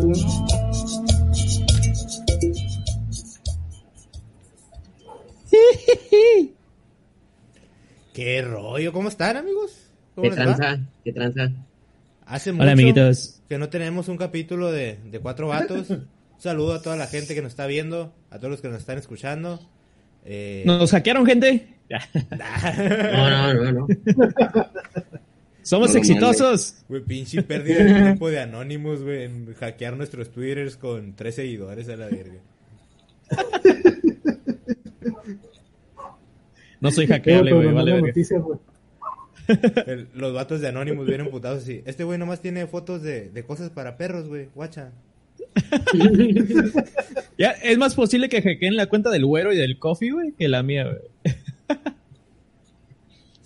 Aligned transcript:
¿Qué 8.14 8.42
rollo? 8.42 8.92
¿Cómo 8.92 9.08
están, 9.08 9.36
amigos? 9.36 9.72
¿Cómo 10.14 10.24
¿Qué 10.24 10.30
va? 10.30 10.36
tranza? 10.36 10.78
¿Qué 11.04 11.12
tranza? 11.12 11.50
Hace 12.26 12.52
mucho 12.52 12.62
Hola, 12.62 12.72
amiguitos. 12.72 13.40
que 13.48 13.58
no 13.58 13.68
tenemos 13.68 14.08
un 14.08 14.16
capítulo 14.16 14.70
de, 14.70 14.98
de 15.10 15.20
Cuatro 15.20 15.48
Vatos. 15.48 15.90
Un 15.90 16.06
saludo 16.38 16.74
a 16.74 16.82
toda 16.82 16.96
la 16.96 17.06
gente 17.06 17.34
que 17.34 17.42
nos 17.42 17.52
está 17.52 17.66
viendo, 17.66 18.14
a 18.30 18.38
todos 18.38 18.50
los 18.50 18.60
que 18.62 18.68
nos 18.68 18.78
están 18.78 18.96
escuchando. 18.96 19.60
Eh, 20.24 20.62
¿Nos 20.64 20.90
hackearon, 20.90 21.26
gente? 21.26 21.76
No, 22.30 23.30
no, 23.30 23.54
no, 23.54 23.72
no. 23.72 23.86
Somos 25.70 25.92
No 25.94 25.98
exitosos. 26.00 26.74
Güey, 26.88 27.00
pinche 27.04 27.44
pérdida 27.44 27.84
de 27.84 27.94
tiempo 27.94 28.28
de 28.30 28.40
Anonymous, 28.40 29.04
güey, 29.04 29.22
en 29.22 29.54
hackear 29.54 29.96
nuestros 29.96 30.30
twitters 30.32 30.76
con 30.76 31.14
tres 31.14 31.36
seguidores 31.36 31.88
a 31.88 31.94
la 31.96 32.08
verga. 32.08 32.40
No 36.80 36.90
soy 36.90 37.06
hackeable, 37.06 37.52
güey. 37.52 37.72
Vale, 37.72 37.92
verga. 37.92 38.08
noticias. 38.08 38.42
El- 39.86 40.08
los 40.14 40.34
vatos 40.34 40.60
de 40.60 40.66
Anonymous 40.66 41.06
vienen 41.06 41.30
putados 41.30 41.62
así. 41.62 41.82
Este 41.86 42.02
güey 42.02 42.18
nomás 42.18 42.40
tiene 42.40 42.66
fotos 42.66 43.02
de, 43.02 43.28
de 43.30 43.44
cosas 43.44 43.70
para 43.70 43.96
perros, 43.96 44.26
güey. 44.26 44.48
Guacha. 44.54 44.90
Ya, 47.38 47.52
es 47.52 47.78
más 47.78 47.94
posible 47.94 48.28
que 48.28 48.42
hackeen 48.42 48.76
la 48.76 48.86
cuenta 48.86 49.08
del 49.08 49.24
güero 49.24 49.50
y 49.52 49.56
del 49.56 49.78
coffee, 49.78 50.10
güey, 50.10 50.32
que 50.32 50.46
la 50.48 50.62
mía, 50.64 50.84
güey. 50.84 50.98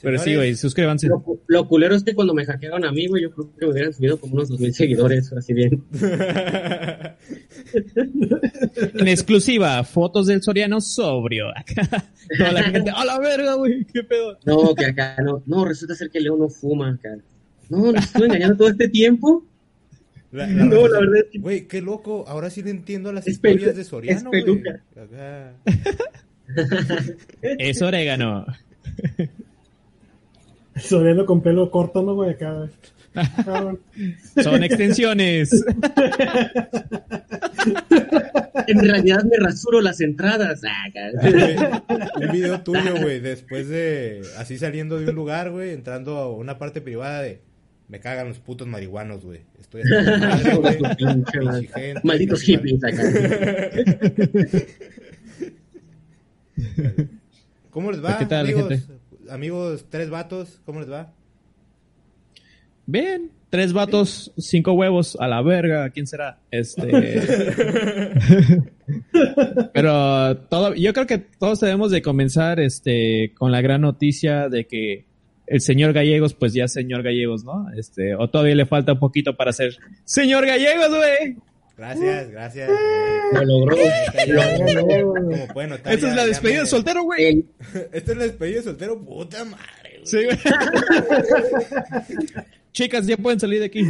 Pero 0.05 0.19
sí, 0.19 0.35
güey, 0.37 0.55
suscríbanse. 0.55 1.09
Lo, 1.09 1.25
lo 1.47 1.67
culero 1.69 1.95
es 1.97 2.05
que 2.05 2.15
cuando 2.15 2.35
me 2.35 2.45
hackearon 2.45 2.85
a 2.85 2.93
mí, 2.93 3.07
güey, 3.09 3.23
yo 3.25 3.31
creo 3.33 3.51
que 3.59 3.67
me 3.67 3.73
hubieran 3.73 3.93
subido 3.93 4.21
como 4.21 4.35
unos 4.35 4.49
2000 4.51 4.75
seguidores, 4.75 5.33
así 5.33 5.53
bien. 5.55 5.83
En 8.95 9.09
exclusiva, 9.09 9.83
fotos 9.85 10.27
del 10.27 10.43
Soriano 10.43 10.81
sobrio. 10.81 11.47
Toda 12.39 12.53
la 12.53 12.63
gente, 12.65 12.91
a 12.95 13.05
la 13.05 13.19
verga, 13.19 13.55
güey, 13.55 13.85
qué 13.93 14.03
pedo. 14.05 14.39
No, 14.45 14.75
que 14.75 14.87
acá 14.87 15.17
no. 15.25 15.43
No, 15.47 15.65
resulta 15.65 15.95
ser 15.95 16.11
que 16.11 16.21
Leo 16.21 16.37
no 16.37 16.49
fuma 16.49 16.91
acá. 16.91 17.17
No, 17.69 17.93
nos 17.93 18.05
estuve 18.05 18.27
engañando 18.27 18.57
todo 18.57 18.69
este 18.69 18.89
tiempo. 18.89 19.45
La- 20.33 20.47
No, 20.47 20.89
la 20.89 21.01
verdad 21.01 21.17
es 21.25 21.31
que- 21.33 21.39
Güey, 21.39 21.67
qué 21.67 21.81
loco. 21.81 22.25
Ahora 22.27 22.51
sí 22.51 22.63
le 22.63 22.71
entiendo 22.71 23.13
las 23.13 23.27
Es 23.27 23.35
historias 23.35 23.77
de 23.77 23.85
Soriano, 23.85 24.19
es 24.19 24.25
güey. 24.25 24.43
peluca. 24.43 24.81
Acá. 24.97 25.53
Es 27.43 27.83
orégano. 27.83 28.45
Soriano 30.81 31.25
con 31.27 31.43
pelo 31.43 31.71
corto, 31.71 32.03
¿no, 32.03 32.15
güey? 32.15 32.31
Acá. 32.31 32.69
Son 34.43 34.65
extensiones. 34.65 35.65
En 38.67 38.79
realidad 38.79 39.25
me 39.25 39.37
rasuro 39.37 39.81
las 39.81 40.01
entradas. 40.01 40.63
Ah, 40.65 41.83
un 42.17 42.33
video 42.33 42.63
tuyo, 42.63 42.97
güey, 43.01 43.21
después 43.21 43.69
de 43.69 44.23
así 44.39 44.59
saliendo 44.59 44.99
de 44.99 45.11
un 45.11 45.15
lugar, 45.15 45.51
güey, 45.51 45.73
entrando 45.73 46.17
a 46.17 46.31
una 46.31 46.57
parte 46.59 46.81
privada 46.81 47.23
de 47.23 47.43
me 47.89 48.01
cagan 48.01 48.29
los 48.29 48.39
putos 48.39 48.67
marihuanos, 48.67 49.25
güey. 49.25 49.43
Estoy 49.61 49.83
madre, 51.43 51.95
Malditos 52.03 52.43
hippies 52.43 52.83
acá. 52.85 53.03
¿Cómo 57.71 57.91
les 57.91 58.05
va, 58.05 58.19
¿Qué 58.19 58.27
tal, 58.27 58.47
amigos? 58.47 58.69
gente? 58.69 58.95
Amigos, 59.35 59.87
tres 59.91 60.11
vatos, 60.11 60.61
¿cómo 60.65 60.79
les 60.79 60.89
va? 60.89 61.13
Bien, 62.87 63.33
tres 63.51 63.73
vatos, 63.73 64.33
cinco 64.39 64.75
huevos, 64.75 65.17
a 65.19 65.27
la 65.27 65.43
verga, 65.43 65.91
¿quién 65.91 66.07
será? 66.07 66.39
Este. 66.53 66.87
Pero 69.75 70.37
todo, 70.37 70.75
yo 70.77 70.93
creo 70.93 71.09
que 71.09 71.19
todos 71.19 71.59
debemos 71.59 71.91
de 71.91 72.01
comenzar 72.01 72.61
este 72.61 73.35
con 73.37 73.51
la 73.51 73.61
gran 73.61 73.81
noticia 73.81 74.49
de 74.49 74.69
que 74.69 75.05
el 75.49 75.61
señor 75.61 75.95
Gallegos, 75.95 76.35
pues 76.35 76.53
ya 76.53 76.69
señor 76.69 77.03
Gallegos, 77.03 77.43
¿no? 77.43 77.67
Este, 77.77 78.15
o 78.15 78.31
todavía 78.31 78.55
le 78.55 78.67
falta 78.67 78.93
un 78.93 79.01
poquito 79.01 79.37
para 79.37 79.53
ser 79.53 79.77
señor 80.05 80.47
Gallegos, 80.47 80.91
güey. 80.91 81.37
Gracias, 81.77 82.31
gracias. 82.31 82.71
Lo 83.33 83.45
logró. 83.45 83.77
Como 83.77 85.47
pueden 85.49 85.71
notar, 85.71 85.93
Esta 85.93 86.09
es 86.09 86.15
la 86.17 86.27
despedida 86.27 86.61
de 86.61 86.67
soltero, 86.67 87.03
güey. 87.03 87.25
El- 87.25 87.45
Esta 87.93 88.13
es 88.13 88.19
la 88.19 88.25
despedida 88.25 88.57
de 88.59 88.63
soltero, 88.63 89.01
puta 89.01 89.45
madre, 89.45 90.01
güey. 90.03 90.07
Sí, 90.07 90.25
güey. 90.25 90.39
Chicas, 92.73 93.07
ya 93.07 93.17
pueden 93.17 93.41
salir 93.41 93.61
de 93.61 93.67
aquí. 93.67 93.83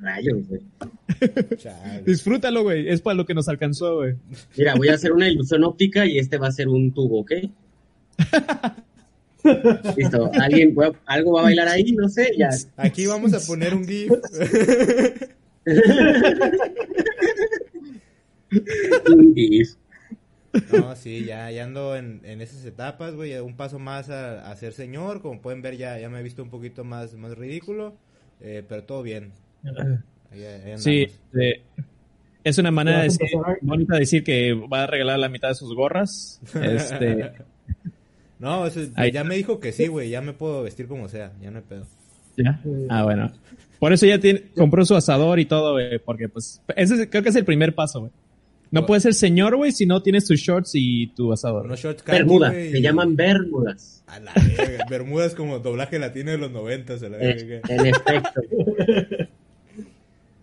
Rayos, 0.00 0.48
güey. 0.48 0.60
Chale. 1.56 2.02
Disfrútalo, 2.04 2.62
güey. 2.62 2.88
Es 2.88 3.00
para 3.00 3.14
lo 3.14 3.26
que 3.26 3.34
nos 3.34 3.48
alcanzó, 3.48 3.96
güey. 3.96 4.14
Mira, 4.56 4.74
voy 4.76 4.88
a 4.88 4.94
hacer 4.94 5.12
una 5.12 5.28
ilusión 5.28 5.64
óptica 5.64 6.06
y 6.06 6.18
este 6.18 6.38
va 6.38 6.48
a 6.48 6.52
ser 6.52 6.68
un 6.68 6.92
tubo, 6.92 7.20
¿ok? 7.20 7.32
Listo. 9.96 10.30
Alguien, 10.40 10.74
algo 11.06 11.32
va 11.32 11.40
a 11.40 11.44
bailar 11.44 11.68
ahí, 11.68 11.92
no 11.92 12.08
sé, 12.08 12.30
ya. 12.36 12.50
Aquí 12.76 13.06
vamos 13.06 13.32
a 13.34 13.40
poner 13.46 13.74
un 13.74 13.86
GIF. 13.86 14.10
Un 19.10 19.34
gif. 19.34 19.74
No, 20.72 20.96
sí, 20.96 21.24
ya, 21.26 21.50
ya 21.50 21.64
ando 21.64 21.94
en, 21.96 22.20
en 22.24 22.40
esas 22.40 22.64
etapas, 22.64 23.14
güey, 23.14 23.38
un 23.38 23.54
paso 23.56 23.78
más 23.78 24.08
a, 24.10 24.50
a 24.50 24.56
ser 24.56 24.72
señor, 24.72 25.20
como 25.20 25.40
pueden 25.40 25.60
ver 25.62 25.76
ya, 25.76 25.98
ya 25.98 26.08
me 26.08 26.20
he 26.20 26.22
visto 26.22 26.42
un 26.42 26.48
poquito 26.50 26.84
más, 26.84 27.14
más 27.14 27.36
ridículo, 27.36 27.94
eh, 28.40 28.64
pero 28.66 28.84
todo 28.84 29.02
bien. 29.02 29.32
Ahí- 29.64 30.42
ahí 30.44 30.54
andamos. 30.62 30.82
Sí, 30.82 31.06
eh, 31.38 31.62
es 32.42 32.56
una 32.58 32.70
manera 32.70 32.98
de 32.98 33.04
decir, 33.04 33.28
bonita 33.60 33.94
de 33.94 34.00
decir 34.00 34.24
que 34.24 34.54
va 34.54 34.84
a 34.84 34.86
regalar 34.86 35.18
la 35.18 35.28
mitad 35.28 35.48
de 35.48 35.54
sus 35.54 35.74
gorras. 35.74 36.40
Este, 36.54 37.32
No, 38.38 38.66
eso 38.66 38.80
es- 38.80 38.90
Ahí. 38.94 39.10
ya 39.12 39.24
me 39.24 39.34
dijo 39.36 39.58
que 39.60 39.72
sí, 39.72 39.86
güey, 39.88 40.10
ya 40.10 40.20
me 40.20 40.32
puedo 40.32 40.62
vestir 40.62 40.86
como 40.86 41.08
sea, 41.08 41.32
ya 41.40 41.50
no 41.50 41.58
hay 41.58 41.64
pedo. 41.68 41.86
¿ya? 42.36 42.60
Ah, 42.88 43.02
bueno. 43.04 43.32
Por 43.80 43.92
eso 43.92 44.06
ya 44.06 44.18
tiene, 44.20 44.42
compró 44.56 44.84
su 44.84 44.94
asador 44.94 45.38
y 45.40 45.44
todo, 45.46 45.72
güey, 45.72 45.98
porque 45.98 46.28
pues 46.28 46.60
ese 46.76 46.94
es- 47.02 47.08
creo 47.10 47.22
que 47.22 47.28
es 47.30 47.36
el 47.36 47.44
primer 47.44 47.74
paso, 47.74 48.00
güey. 48.00 48.12
No 48.70 48.84
puedes 48.84 49.02
ser 49.02 49.14
señor, 49.14 49.56
güey, 49.56 49.72
si 49.72 49.86
no 49.86 50.02
tienes 50.02 50.26
tus 50.26 50.38
shorts 50.40 50.72
y 50.74 51.06
tu 51.14 51.32
asador. 51.32 51.64
Unos 51.64 51.80
shorts 51.80 52.02
khaki, 52.02 52.18
Bermuda. 52.18 52.50
güey, 52.50 52.70
Se 52.72 52.82
llaman 52.82 53.16
bermudas. 53.16 54.04
A 54.06 54.20
la 54.20 54.32
verga, 54.34 54.84
Bermudas 54.90 55.34
como 55.34 55.58
doblaje 55.58 55.98
latino 55.98 56.30
de 56.32 56.38
los 56.38 56.50
noventas, 56.50 57.02
a 57.02 57.08
la 57.08 57.16
Eh, 57.18 57.34
verga. 57.34 57.60
en 57.68 57.86
efecto. 57.86 58.40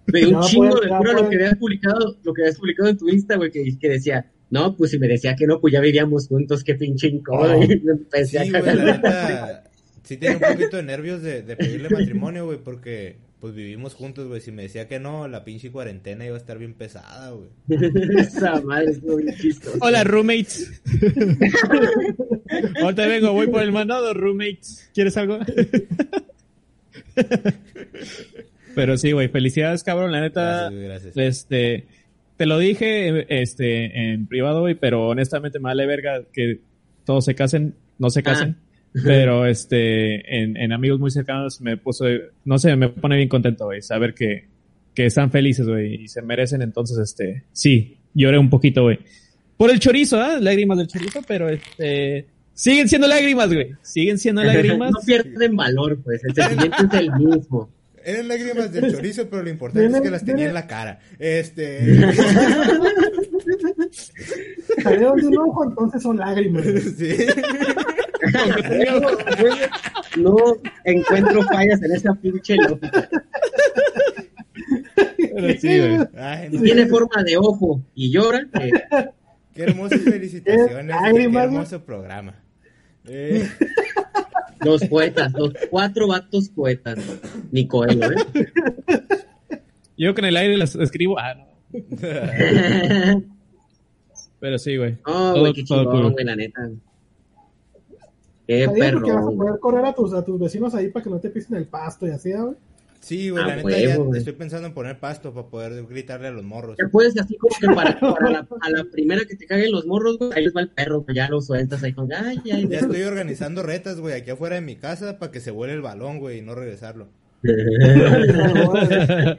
Me 0.07 0.19
dio 0.19 0.29
Ya 0.31 0.37
un 0.37 0.43
chingo 0.43 0.69
puedes- 0.69 0.89
de 0.91 0.97
cura 0.97 1.13
lo 1.13 1.29
que 1.29 1.35
habías 1.35 1.55
publicado, 1.57 2.15
lo 2.23 2.33
que 2.33 2.41
habías 2.43 2.57
publicado 2.57 2.89
en 2.89 2.97
tu 2.97 3.09
Insta, 3.09 3.35
güey, 3.37 3.51
que, 3.51 3.77
que 3.79 3.89
decía, 3.89 4.25
no, 4.49 4.75
pues 4.75 4.91
si 4.91 4.99
me 4.99 5.07
decía 5.07 5.35
que 5.35 5.47
no, 5.47 5.59
pues 5.59 5.73
ya 5.73 5.81
vivíamos 5.81 6.27
juntos, 6.27 6.63
qué 6.63 6.75
pinche 6.75 7.07
incómodo. 7.07 7.57
Oh. 7.57 7.63
Y 7.63 7.79
me 7.79 7.93
empecé 7.93 8.45
Sí, 8.45 8.55
a 8.55 8.59
güey, 8.59 8.75
la 8.75 8.83
neta, 8.85 9.63
sí 10.03 10.17
tenía 10.17 10.37
un 10.37 10.55
poquito 10.55 10.77
de 10.77 10.83
nervios 10.83 11.21
de, 11.21 11.41
de 11.41 11.55
pedirle 11.55 11.89
matrimonio, 11.89 12.45
güey, 12.45 12.59
porque 12.63 13.17
pues 13.45 13.53
vivimos 13.53 13.93
juntos, 13.93 14.27
güey, 14.27 14.41
si 14.41 14.51
me 14.51 14.63
decía 14.63 14.87
que 14.87 14.99
no, 14.99 15.27
la 15.27 15.43
pinche 15.43 15.69
cuarentena 15.69 16.25
iba 16.25 16.33
a 16.35 16.39
estar 16.39 16.57
bien 16.57 16.73
pesada, 16.73 17.29
güey. 17.29 17.49
Esa 18.17 18.59
madre 18.61 18.91
estuvo 18.91 19.17
bien 19.17 19.35
chistosa. 19.35 19.77
Hola, 19.81 20.03
roommates. 20.03 20.81
Ahorita 22.81 23.05
vengo, 23.07 23.33
voy 23.33 23.45
por 23.47 23.61
el 23.61 23.71
mandado, 23.71 24.15
roommates. 24.15 24.89
¿Quieres 24.95 25.15
algo? 25.17 25.37
Pero 28.73 28.97
sí, 28.97 29.11
güey, 29.11 29.27
felicidades, 29.27 29.83
cabrón, 29.83 30.11
la 30.11 30.21
neta. 30.21 30.71
Gracias, 30.71 31.13
gracias. 31.15 31.17
Este, 31.17 31.85
te 32.37 32.45
lo 32.45 32.57
dije 32.57 33.25
este, 33.41 34.11
en 34.11 34.27
privado, 34.27 34.61
güey, 34.61 34.75
pero 34.75 35.07
honestamente 35.07 35.59
me 35.59 35.65
vale 35.69 35.85
verga 35.85 36.21
que 36.33 36.59
todos 37.05 37.25
se 37.25 37.35
casen, 37.35 37.75
no 37.97 38.09
se 38.09 38.23
casen. 38.23 38.57
Pero 39.03 39.45
este, 39.45 40.41
en, 40.41 40.55
en 40.55 40.71
amigos 40.71 41.01
muy 41.01 41.11
cercanos 41.11 41.59
me 41.59 41.75
puso, 41.75 42.05
no 42.45 42.57
sé, 42.57 42.77
me 42.77 42.87
pone 42.87 43.17
bien 43.17 43.27
contento, 43.27 43.65
güey, 43.65 43.81
saber 43.81 44.13
que, 44.13 44.45
que 44.93 45.07
están 45.07 45.31
felices, 45.31 45.67
güey, 45.67 45.95
y 45.95 46.07
se 46.07 46.21
merecen. 46.21 46.61
Entonces, 46.61 46.97
este, 46.99 47.43
sí, 47.51 47.97
lloré 48.13 48.39
un 48.39 48.49
poquito, 48.49 48.83
güey. 48.83 48.99
Por 49.57 49.69
el 49.69 49.79
chorizo, 49.79 50.21
¿ah? 50.21 50.37
Lágrimas 50.39 50.77
del 50.77 50.87
chorizo, 50.87 51.19
pero 51.27 51.49
este, 51.49 52.25
siguen 52.53 52.87
siendo 52.87 53.07
lágrimas, 53.07 53.53
güey. 53.53 53.73
Siguen 53.81 54.17
siendo 54.17 54.43
lágrimas. 54.45 54.91
No 54.91 54.99
pierden 55.05 55.57
valor, 55.57 55.99
pues, 56.01 56.23
el 56.23 56.33
sentimiento 56.33 56.85
es 56.85 56.93
el 56.93 57.11
mismo. 57.11 57.69
Eran 58.05 58.27
lágrimas 58.27 58.71
del 58.71 58.91
chorizo, 58.95 59.27
pero 59.27 59.41
lo 59.41 59.49
importante 59.49 59.97
es 59.97 60.01
que 60.01 60.11
las 60.11 60.23
tenía 60.23 60.47
en 60.47 60.53
la 60.53 60.67
cara. 60.67 60.99
Este. 61.17 61.95
Salieron 64.83 65.17
de 65.19 65.27
un 65.27 65.37
ojo, 65.39 65.63
entonces 65.65 66.03
son 66.03 66.17
lágrimas. 66.17 66.63
sí. 66.97 67.15
No 70.17 70.37
encuentro 70.85 71.41
fallas 71.43 71.81
en 71.83 71.91
esa 71.91 72.13
pinche 72.13 72.55
lógica. 72.55 73.09
Pero 75.17 75.59
sí. 75.59 75.67
Ay, 76.17 76.49
no. 76.51 76.61
tiene 76.61 76.87
forma 76.87 77.21
de 77.23 77.37
ojo 77.37 77.81
y 77.93 78.11
llora, 78.11 78.47
eh, 78.61 78.71
Qué 79.53 79.63
hermosas 79.63 79.99
felicitaciones. 80.01 80.95
Qué 80.95 81.01
lágrimas, 81.01 81.13
Qué 81.15 81.27
güey. 81.27 81.43
hermoso 81.43 81.83
programa. 81.83 82.44
Eh, 83.07 83.47
los 84.61 84.83
poetas, 84.85 85.33
los 85.33 85.53
cuatro 85.69 86.07
vatos 86.07 86.49
poetas. 86.49 86.97
Ni 87.51 87.67
Coelho, 87.67 88.11
¿eh? 88.11 88.15
Yo 89.97 90.13
con 90.15 90.25
el 90.25 90.35
aire 90.37 90.57
las 90.57 90.75
escribo. 90.75 91.17
Ah, 91.19 91.35
no. 91.35 91.45
Pero 94.39 94.57
sí, 94.59 94.77
güey. 94.77 94.91
No, 94.93 95.33
Todo- 95.33 95.39
güey, 95.39 95.53
qué 95.53 95.63
todo 95.63 95.79
chingón, 95.83 96.01
cool. 96.03 96.11
güey, 96.13 96.25
la 96.25 96.35
neta. 96.35 96.69
Qué 98.47 98.67
bien 98.67 98.93
porque 98.93 99.11
vas 99.11 99.23
a 99.23 99.27
perro. 99.29 99.37
poder 99.37 99.59
correr 99.59 99.85
a 99.85 99.93
tus, 99.93 100.13
a 100.13 100.23
tus 100.23 100.39
vecinos 100.39 100.75
ahí 100.75 100.89
para 100.89 101.03
que 101.03 101.09
no 101.09 101.19
te 101.19 101.29
pisen 101.29 101.57
el 101.57 101.65
pasto 101.65 102.05
y 102.07 102.11
así, 102.11 102.31
¿ah, 102.31 102.43
güey. 102.43 102.55
Sí, 103.05 103.29
güey, 103.29 103.43
Ah, 103.43 103.47
la 103.47 103.55
neta 103.57 103.67
huevo, 103.67 103.87
ya 103.87 103.97
güey. 103.97 104.19
estoy 104.19 104.33
pensando 104.33 104.67
en 104.67 104.73
poner 104.73 104.99
pasto 104.99 105.33
para 105.33 105.47
poder 105.47 105.85
gritarle 105.85 106.27
a 106.27 106.31
los 106.31 106.43
morros. 106.43 106.75
Ya 106.81 106.89
puedes 106.91 107.17
así 107.19 107.37
como 107.37 107.55
que 107.59 107.67
para, 107.67 107.99
para 107.99 108.29
la, 108.31 108.47
a 108.61 108.69
la 108.69 108.83
primera 108.91 109.21
que 109.25 109.35
te 109.35 109.45
caguen 109.45 109.71
los 109.71 109.85
morros, 109.85 110.17
güey, 110.17 110.31
ahí 110.35 110.43
les 110.43 110.55
va 110.55 110.61
el 110.61 110.69
perro, 110.69 111.05
que 111.05 111.13
ya 111.13 111.29
lo 111.29 111.41
sueltas 111.41 111.83
ahí 111.83 111.93
con, 111.93 112.11
ay, 112.11 112.41
ay, 112.51 112.67
Ya 112.67 112.79
estoy 112.79 113.03
organizando 113.03 113.61
retas, 113.63 113.99
güey, 113.99 114.15
aquí 114.15 114.31
afuera 114.31 114.55
de 114.55 114.61
mi 114.61 114.75
casa 114.75 115.19
para 115.19 115.31
que 115.31 115.39
se 115.39 115.51
vuele 115.51 115.73
el 115.73 115.81
balón, 115.81 116.19
güey, 116.19 116.39
y 116.39 116.41
no 116.41 116.55
regresarlo. 116.55 117.07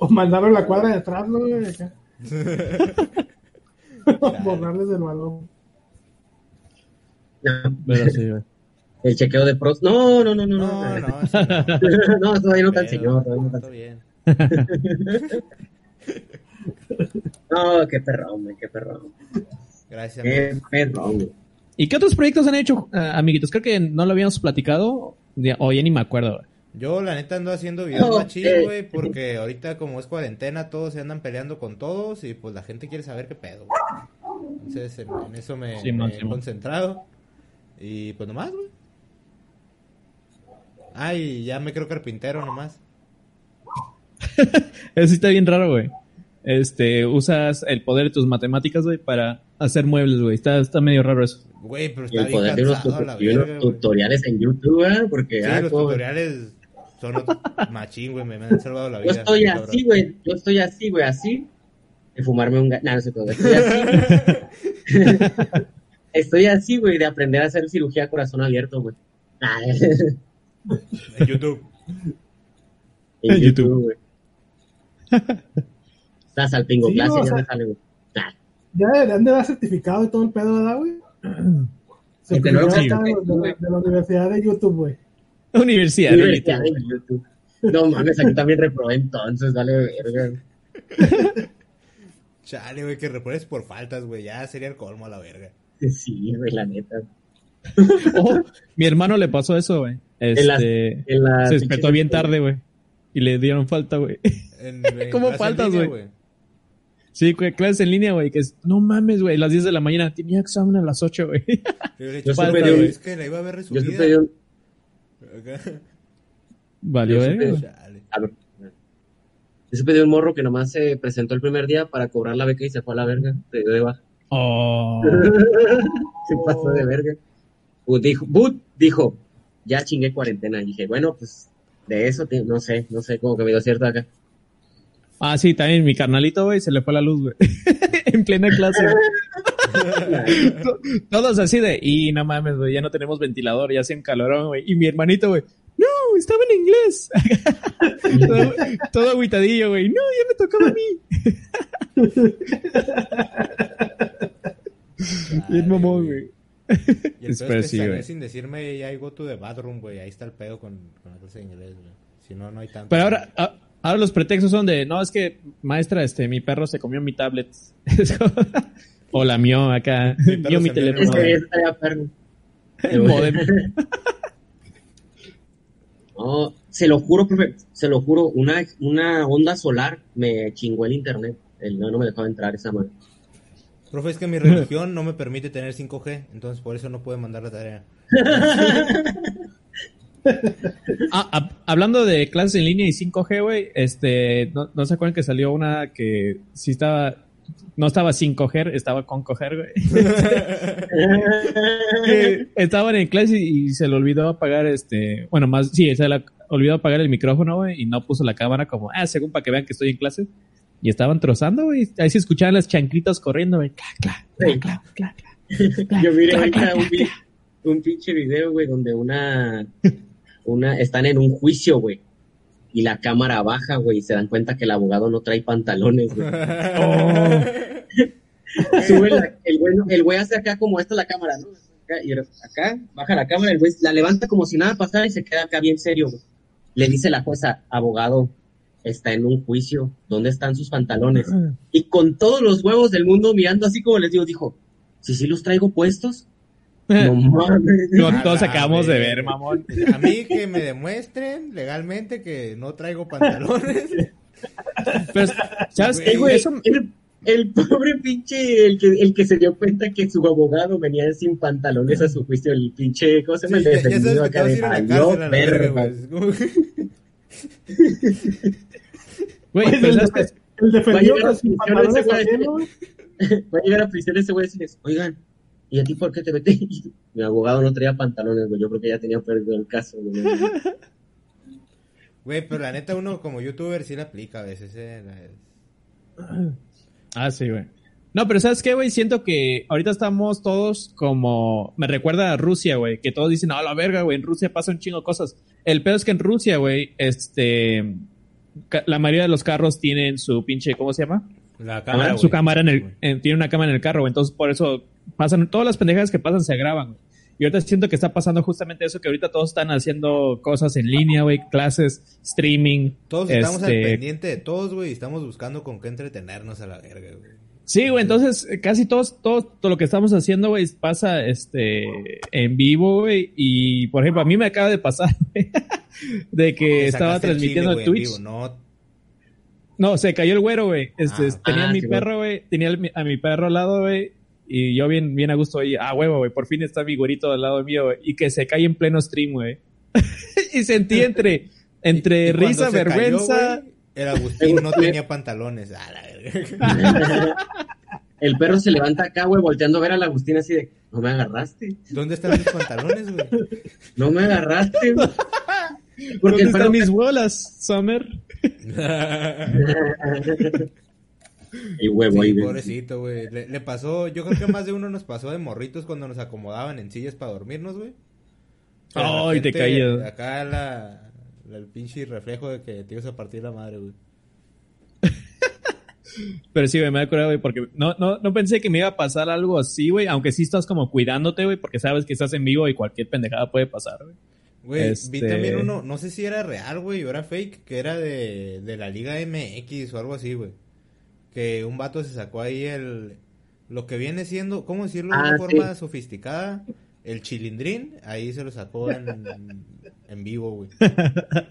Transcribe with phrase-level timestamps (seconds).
[0.00, 1.40] O mandarlo a la cuadra de atrás, ¿no?
[1.40, 1.64] güey?
[1.66, 1.92] Acá.
[4.42, 5.48] Borrarles del balón.
[7.86, 8.42] Pero sí, güey.
[9.04, 9.82] El chequeo de pros.
[9.82, 11.08] No, no, no, no, No, no.
[11.08, 11.36] no, sí,
[12.20, 12.34] no.
[12.34, 13.98] No, todavía no tan Pero, señor, todavía no tan Todo bien.
[17.50, 19.12] No, qué perrón, güey, qué perrón.
[19.90, 21.30] Gracias, Qué güey.
[21.76, 23.50] ¿Y qué otros proyectos han hecho, ah, amiguitos?
[23.50, 25.16] Creo que no lo habíamos platicado.
[25.58, 26.44] O ya ni me acuerdo, güey.
[26.74, 28.62] Yo, la neta, ando haciendo videos No, machín, eh.
[28.64, 32.62] güey, porque ahorita, como es cuarentena, todos se andan peleando con todos y pues la
[32.62, 33.80] gente quiere saber qué pedo, güey.
[34.66, 36.32] Entonces, en, en eso me, Simón, me he Simón.
[36.34, 37.04] concentrado.
[37.80, 38.66] Y pues nomás, güey.
[41.00, 42.80] Ay, ya me creo carpintero nomás.
[44.94, 45.90] Eso sí está bien raro, güey.
[46.44, 50.34] Este, usas el poder de tus matemáticas, güey, para hacer muebles, güey.
[50.34, 51.44] Está, está medio raro eso.
[51.62, 52.84] Güey, pero Y está el bien poder de unos,
[53.18, 55.06] verga, tutoriales en YouTube, ¿eh?
[55.10, 56.52] Porque, Sí, ah, los tutoriales
[57.00, 57.40] son otro-
[57.70, 59.12] machín, güey, me, me han salvado la yo vida.
[59.20, 59.64] estoy cabrón.
[59.68, 61.46] así, güey, yo estoy así, güey, así,
[62.16, 62.70] de fumarme un...
[62.70, 64.32] ga- No, no sé todo, estoy así.
[66.12, 68.94] estoy así, güey, de aprender a hacer cirugía a corazón abierto, güey.
[71.18, 71.62] En YouTube.
[73.22, 73.82] en En YouTube.
[73.82, 73.96] Güey.
[76.28, 77.76] Estás al pingo Sí, clase, no, o ya sea- me sale, güey.
[78.74, 80.92] Ya deberían de dar certificado y todo el pedo, ¿verdad, güey?
[82.42, 84.96] Creo, acá de, la, de la Universidad de YouTube, güey.
[85.54, 86.10] Universidad.
[86.10, 86.76] de Universidad YouTube.
[86.76, 87.24] de YouTube.
[87.62, 90.42] No mames, aquí también reprobé entonces, dale verga.
[92.44, 95.50] Chale, güey, que repruebes por faltas, güey, ya sería el colmo a la verga.
[95.80, 96.96] Sí, güey, la neta.
[98.16, 98.40] Oh,
[98.76, 99.98] mi hermano le pasó eso, güey.
[100.20, 102.56] Este, En la se despertó bien tarde, güey.
[103.14, 104.18] Y le dieron falta, güey.
[105.12, 106.04] ¿Cómo faltas, güey?
[107.12, 109.80] Sí, güey, clases en línea, güey, que es, no mames, güey, las 10 de la
[109.80, 111.44] mañana, tenía examen a las 8, güey.
[111.98, 114.04] Yo Yo supe "Falta, güey, es que la iba a ver Yo resumida.
[114.04, 114.30] supe.
[116.80, 117.60] Valió, Yo supe- güey.
[117.60, 118.02] Chale.
[118.10, 118.30] A ver.
[119.70, 122.44] Yo supe de un morro que nomás se presentó el primer día para cobrar la
[122.44, 123.34] beca y se fue a la verga.
[123.50, 124.00] Se dio de baja.
[124.30, 125.02] Oh.
[126.28, 127.14] Se pasó de verga.
[127.96, 129.16] Dijo, But dijo,
[129.64, 130.62] ya chingué cuarentena.
[130.62, 131.48] Y dije, bueno, pues
[131.86, 134.06] de eso no sé, no sé, como que me dio cierto acá.
[135.20, 137.34] Ah, sí, también mi carnalito, güey, se le fue la luz, güey.
[138.06, 138.84] en plena clase,
[141.10, 144.46] Todos así de, y no mames, güey, ya no tenemos ventilador, ya hace un calorón,
[144.48, 144.62] güey.
[144.66, 145.42] Y mi hermanito, güey,
[145.76, 145.86] no,
[146.16, 147.10] estaba en inglés.
[148.28, 148.54] todo,
[148.92, 151.00] todo agüitadillo, güey, no, ya me tocaba a mí.
[155.48, 156.37] Bien mamón, güey.
[157.20, 160.08] Y el Pero es que sí, sin decirme, ya go to the bathroom, güey, ahí
[160.08, 161.92] está el pedo con, con la clase de inglés, güey.
[162.26, 162.90] Si no, no hay tanto.
[162.90, 166.66] Pero ahora, a- ahora los pretextos son de, no, es que, maestra, este, mi perro
[166.66, 167.48] se comió mi tablet.
[169.10, 171.12] O la mío acá, Mi perro yo mi teléfono.
[172.82, 173.34] El modem.
[176.18, 180.92] No, se lo juro, profe, se lo juro, una, una onda solar me chingó el
[180.92, 181.36] internet.
[181.60, 182.88] El, no, no me dejaba entrar esa madre.
[183.90, 187.18] Profe, es que mi religión no me permite tener 5G, entonces por eso no puedo
[187.18, 187.84] mandar la tarea.
[191.12, 195.14] Ah, hab- hablando de clases en línea y 5G, güey, este, ¿no, no se acuerdan
[195.14, 197.16] que salió una que sí estaba,
[197.76, 199.68] no estaba sin coger, estaba con coger, güey?
[202.56, 206.22] Estaban en clase y, y se le olvidó apagar, este, bueno, más, sí, se le
[206.50, 209.50] olvidó apagar el micrófono, güey, y no puso la cámara como, ah, según para que
[209.50, 210.26] vean que estoy en clase.
[210.80, 214.94] Y estaban trozando, güey, ahí se escuchaban las chancritas corriendo, güey, clac, clac, clac, clac,
[214.94, 215.38] clac, clac.
[216.04, 217.26] Yo miré clac, ahorita clac,
[217.64, 219.66] un, un pinche video, güey, donde una,
[220.44, 222.00] una, están en un juicio, güey.
[222.72, 226.14] Y la cámara baja, güey, y se dan cuenta que el abogado no trae pantalones,
[226.14, 226.28] güey.
[228.60, 228.80] Oh.
[228.86, 231.48] Sube la- el güey, el güey hace acá como esta la cámara, ¿no?
[231.84, 235.10] Acá, y acá, baja la cámara, el güey la levanta como si nada pasara y
[235.10, 236.22] se queda acá bien serio, güey.
[236.74, 238.30] Le dice la jueza, abogado,
[238.88, 241.26] está en un juicio, ¿dónde están sus pantalones?
[241.72, 244.56] Y con todos los huevos del mundo mirando así como les digo, dijo,
[245.00, 246.26] si sí los traigo puestos.
[246.88, 247.90] No mames.
[247.90, 249.66] No, todos acabamos de ver, mamón.
[249.92, 253.90] A mí que me demuestren legalmente que no traigo pantalones.
[255.12, 255.32] Pero,
[255.68, 256.18] ¿sabes qué, güey?
[256.18, 256.90] güey, Eso, el,
[257.26, 261.36] el pobre pinche, el que, el que se dio cuenta que su abogado venía sin
[261.36, 263.60] pantalones a su juicio, el pinche, ¿cómo se llama?
[263.60, 266.36] Sí, el defendido acá de la valió cárcel a la verga, verga.
[269.52, 269.66] güey.
[269.66, 270.64] Es como que- güey, Oye, pero el, ¿sabes defe- qué?
[270.64, 272.68] el defendido Va a llegar a pantalones.
[273.54, 275.18] Va a llegar a prisión ese güey y decirles, oigan,
[275.70, 276.92] ¿y a ti por qué te metí?
[277.14, 280.22] Mi abogado no traía pantalones, güey, yo creo que ya tenía perdido el caso, güey.
[282.24, 284.72] Güey, pero la neta uno como youtuber sí la aplica a veces.
[284.76, 285.02] eh,
[286.18, 286.52] la-
[287.14, 287.64] Ah, sí, güey.
[288.12, 288.90] No, pero ¿sabes qué, güey?
[288.90, 291.72] Siento que ahorita estamos todos como...
[291.78, 293.00] Me recuerda a Rusia, güey.
[293.00, 294.16] Que todos dicen, ah, la verga, güey.
[294.16, 295.36] En Rusia pasa un chingo de cosas.
[295.64, 297.94] El pedo es que en Rusia, güey, este...
[298.68, 300.74] ca- La mayoría de los carros tienen su pinche...
[300.74, 301.28] ¿Cómo se llama?
[301.58, 302.94] La Ah, cámara, su cámara en el...
[303.00, 304.06] en- tiene una cámara en el carro.
[304.06, 304.84] Entonces, por eso
[305.16, 305.48] pasan...
[305.50, 306.96] Todas las pendejadas que pasan se graban.
[307.40, 310.86] Y ahorita siento que está pasando justamente eso, que ahorita todos están haciendo cosas en
[310.86, 311.40] línea, güey.
[311.52, 312.90] Clases, streaming.
[313.06, 316.66] Todos estamos al este, pendiente de todos, güey, y estamos buscando con qué entretenernos a
[316.66, 317.30] la verga, güey.
[317.70, 321.84] Sí, güey, entonces eh, casi todos, todo, todo lo que estamos haciendo, güey, pasa este
[322.32, 325.50] en vivo, güey, y por ejemplo, a mí me acaba de pasar, güey,
[326.32, 328.08] de que estaba transmitiendo chile, güey, Twitch.
[328.08, 328.56] vivo, no,
[329.76, 330.92] No, se cayó el güero, güey.
[330.96, 331.40] Este, Ah.
[331.44, 334.12] tenía Ah, a mi sí, perro, güey, tenía el- a mi perro al lado, güey,
[334.48, 337.30] y yo bien, bien a gusto ahí, ah, huevo, güey, por fin está mi güerito
[337.30, 339.58] al lado mío, güey, y que se cae en pleno stream, güey.
[340.54, 341.48] y sentí entre,
[341.82, 343.62] entre Y- y cuando risa, cayó, vergüenza.
[344.02, 345.72] El Agustín no tenía pantalones.
[345.72, 347.36] A la verga.
[348.20, 351.00] El perro se levanta acá, güey, volteando a ver a la Agustina así de, no
[351.00, 353.26] me agarraste, ¿Dónde están mis pantalones, güey?
[353.96, 355.06] no me agarraste, güey.
[355.96, 358.08] ¿Dónde Porque el perro están mis bolas, Summer?
[361.80, 362.44] Y huevo Sí, güey.
[362.44, 363.30] pobrecito, güey.
[363.30, 366.18] Le, le pasó, yo creo que más de uno nos pasó de morritos cuando nos
[366.18, 367.92] acomodaban en sillas para dormirnos, güey.
[368.94, 370.02] Ay, te repente, caías.
[370.04, 371.07] Acá la, la-
[371.50, 373.92] el pinche reflejo de que te ibas a partir la madre, güey.
[376.52, 378.88] Pero sí, güey, me da cuidado, güey, porque no, no, no pensé que me iba
[378.88, 382.32] a pasar algo así, güey, aunque sí estás como cuidándote, güey, porque sabes que estás
[382.32, 384.16] en vivo y cualquier pendejada puede pasar, güey.
[384.64, 387.78] Güey, vi Este- también uno, no sé si era real, güey, o era fake, que
[387.78, 390.50] era de, de la Liga MX o algo así, güey.
[391.32, 393.14] Que un vato se sacó ahí el...
[393.68, 395.44] Lo que viene siendo, ¿cómo decirlo de Ah, una sí.
[395.44, 396.64] forma sofisticada?
[397.04, 399.06] El chilindrín, ahí se lo sacó en,
[400.08, 400.68] en vivo, güey.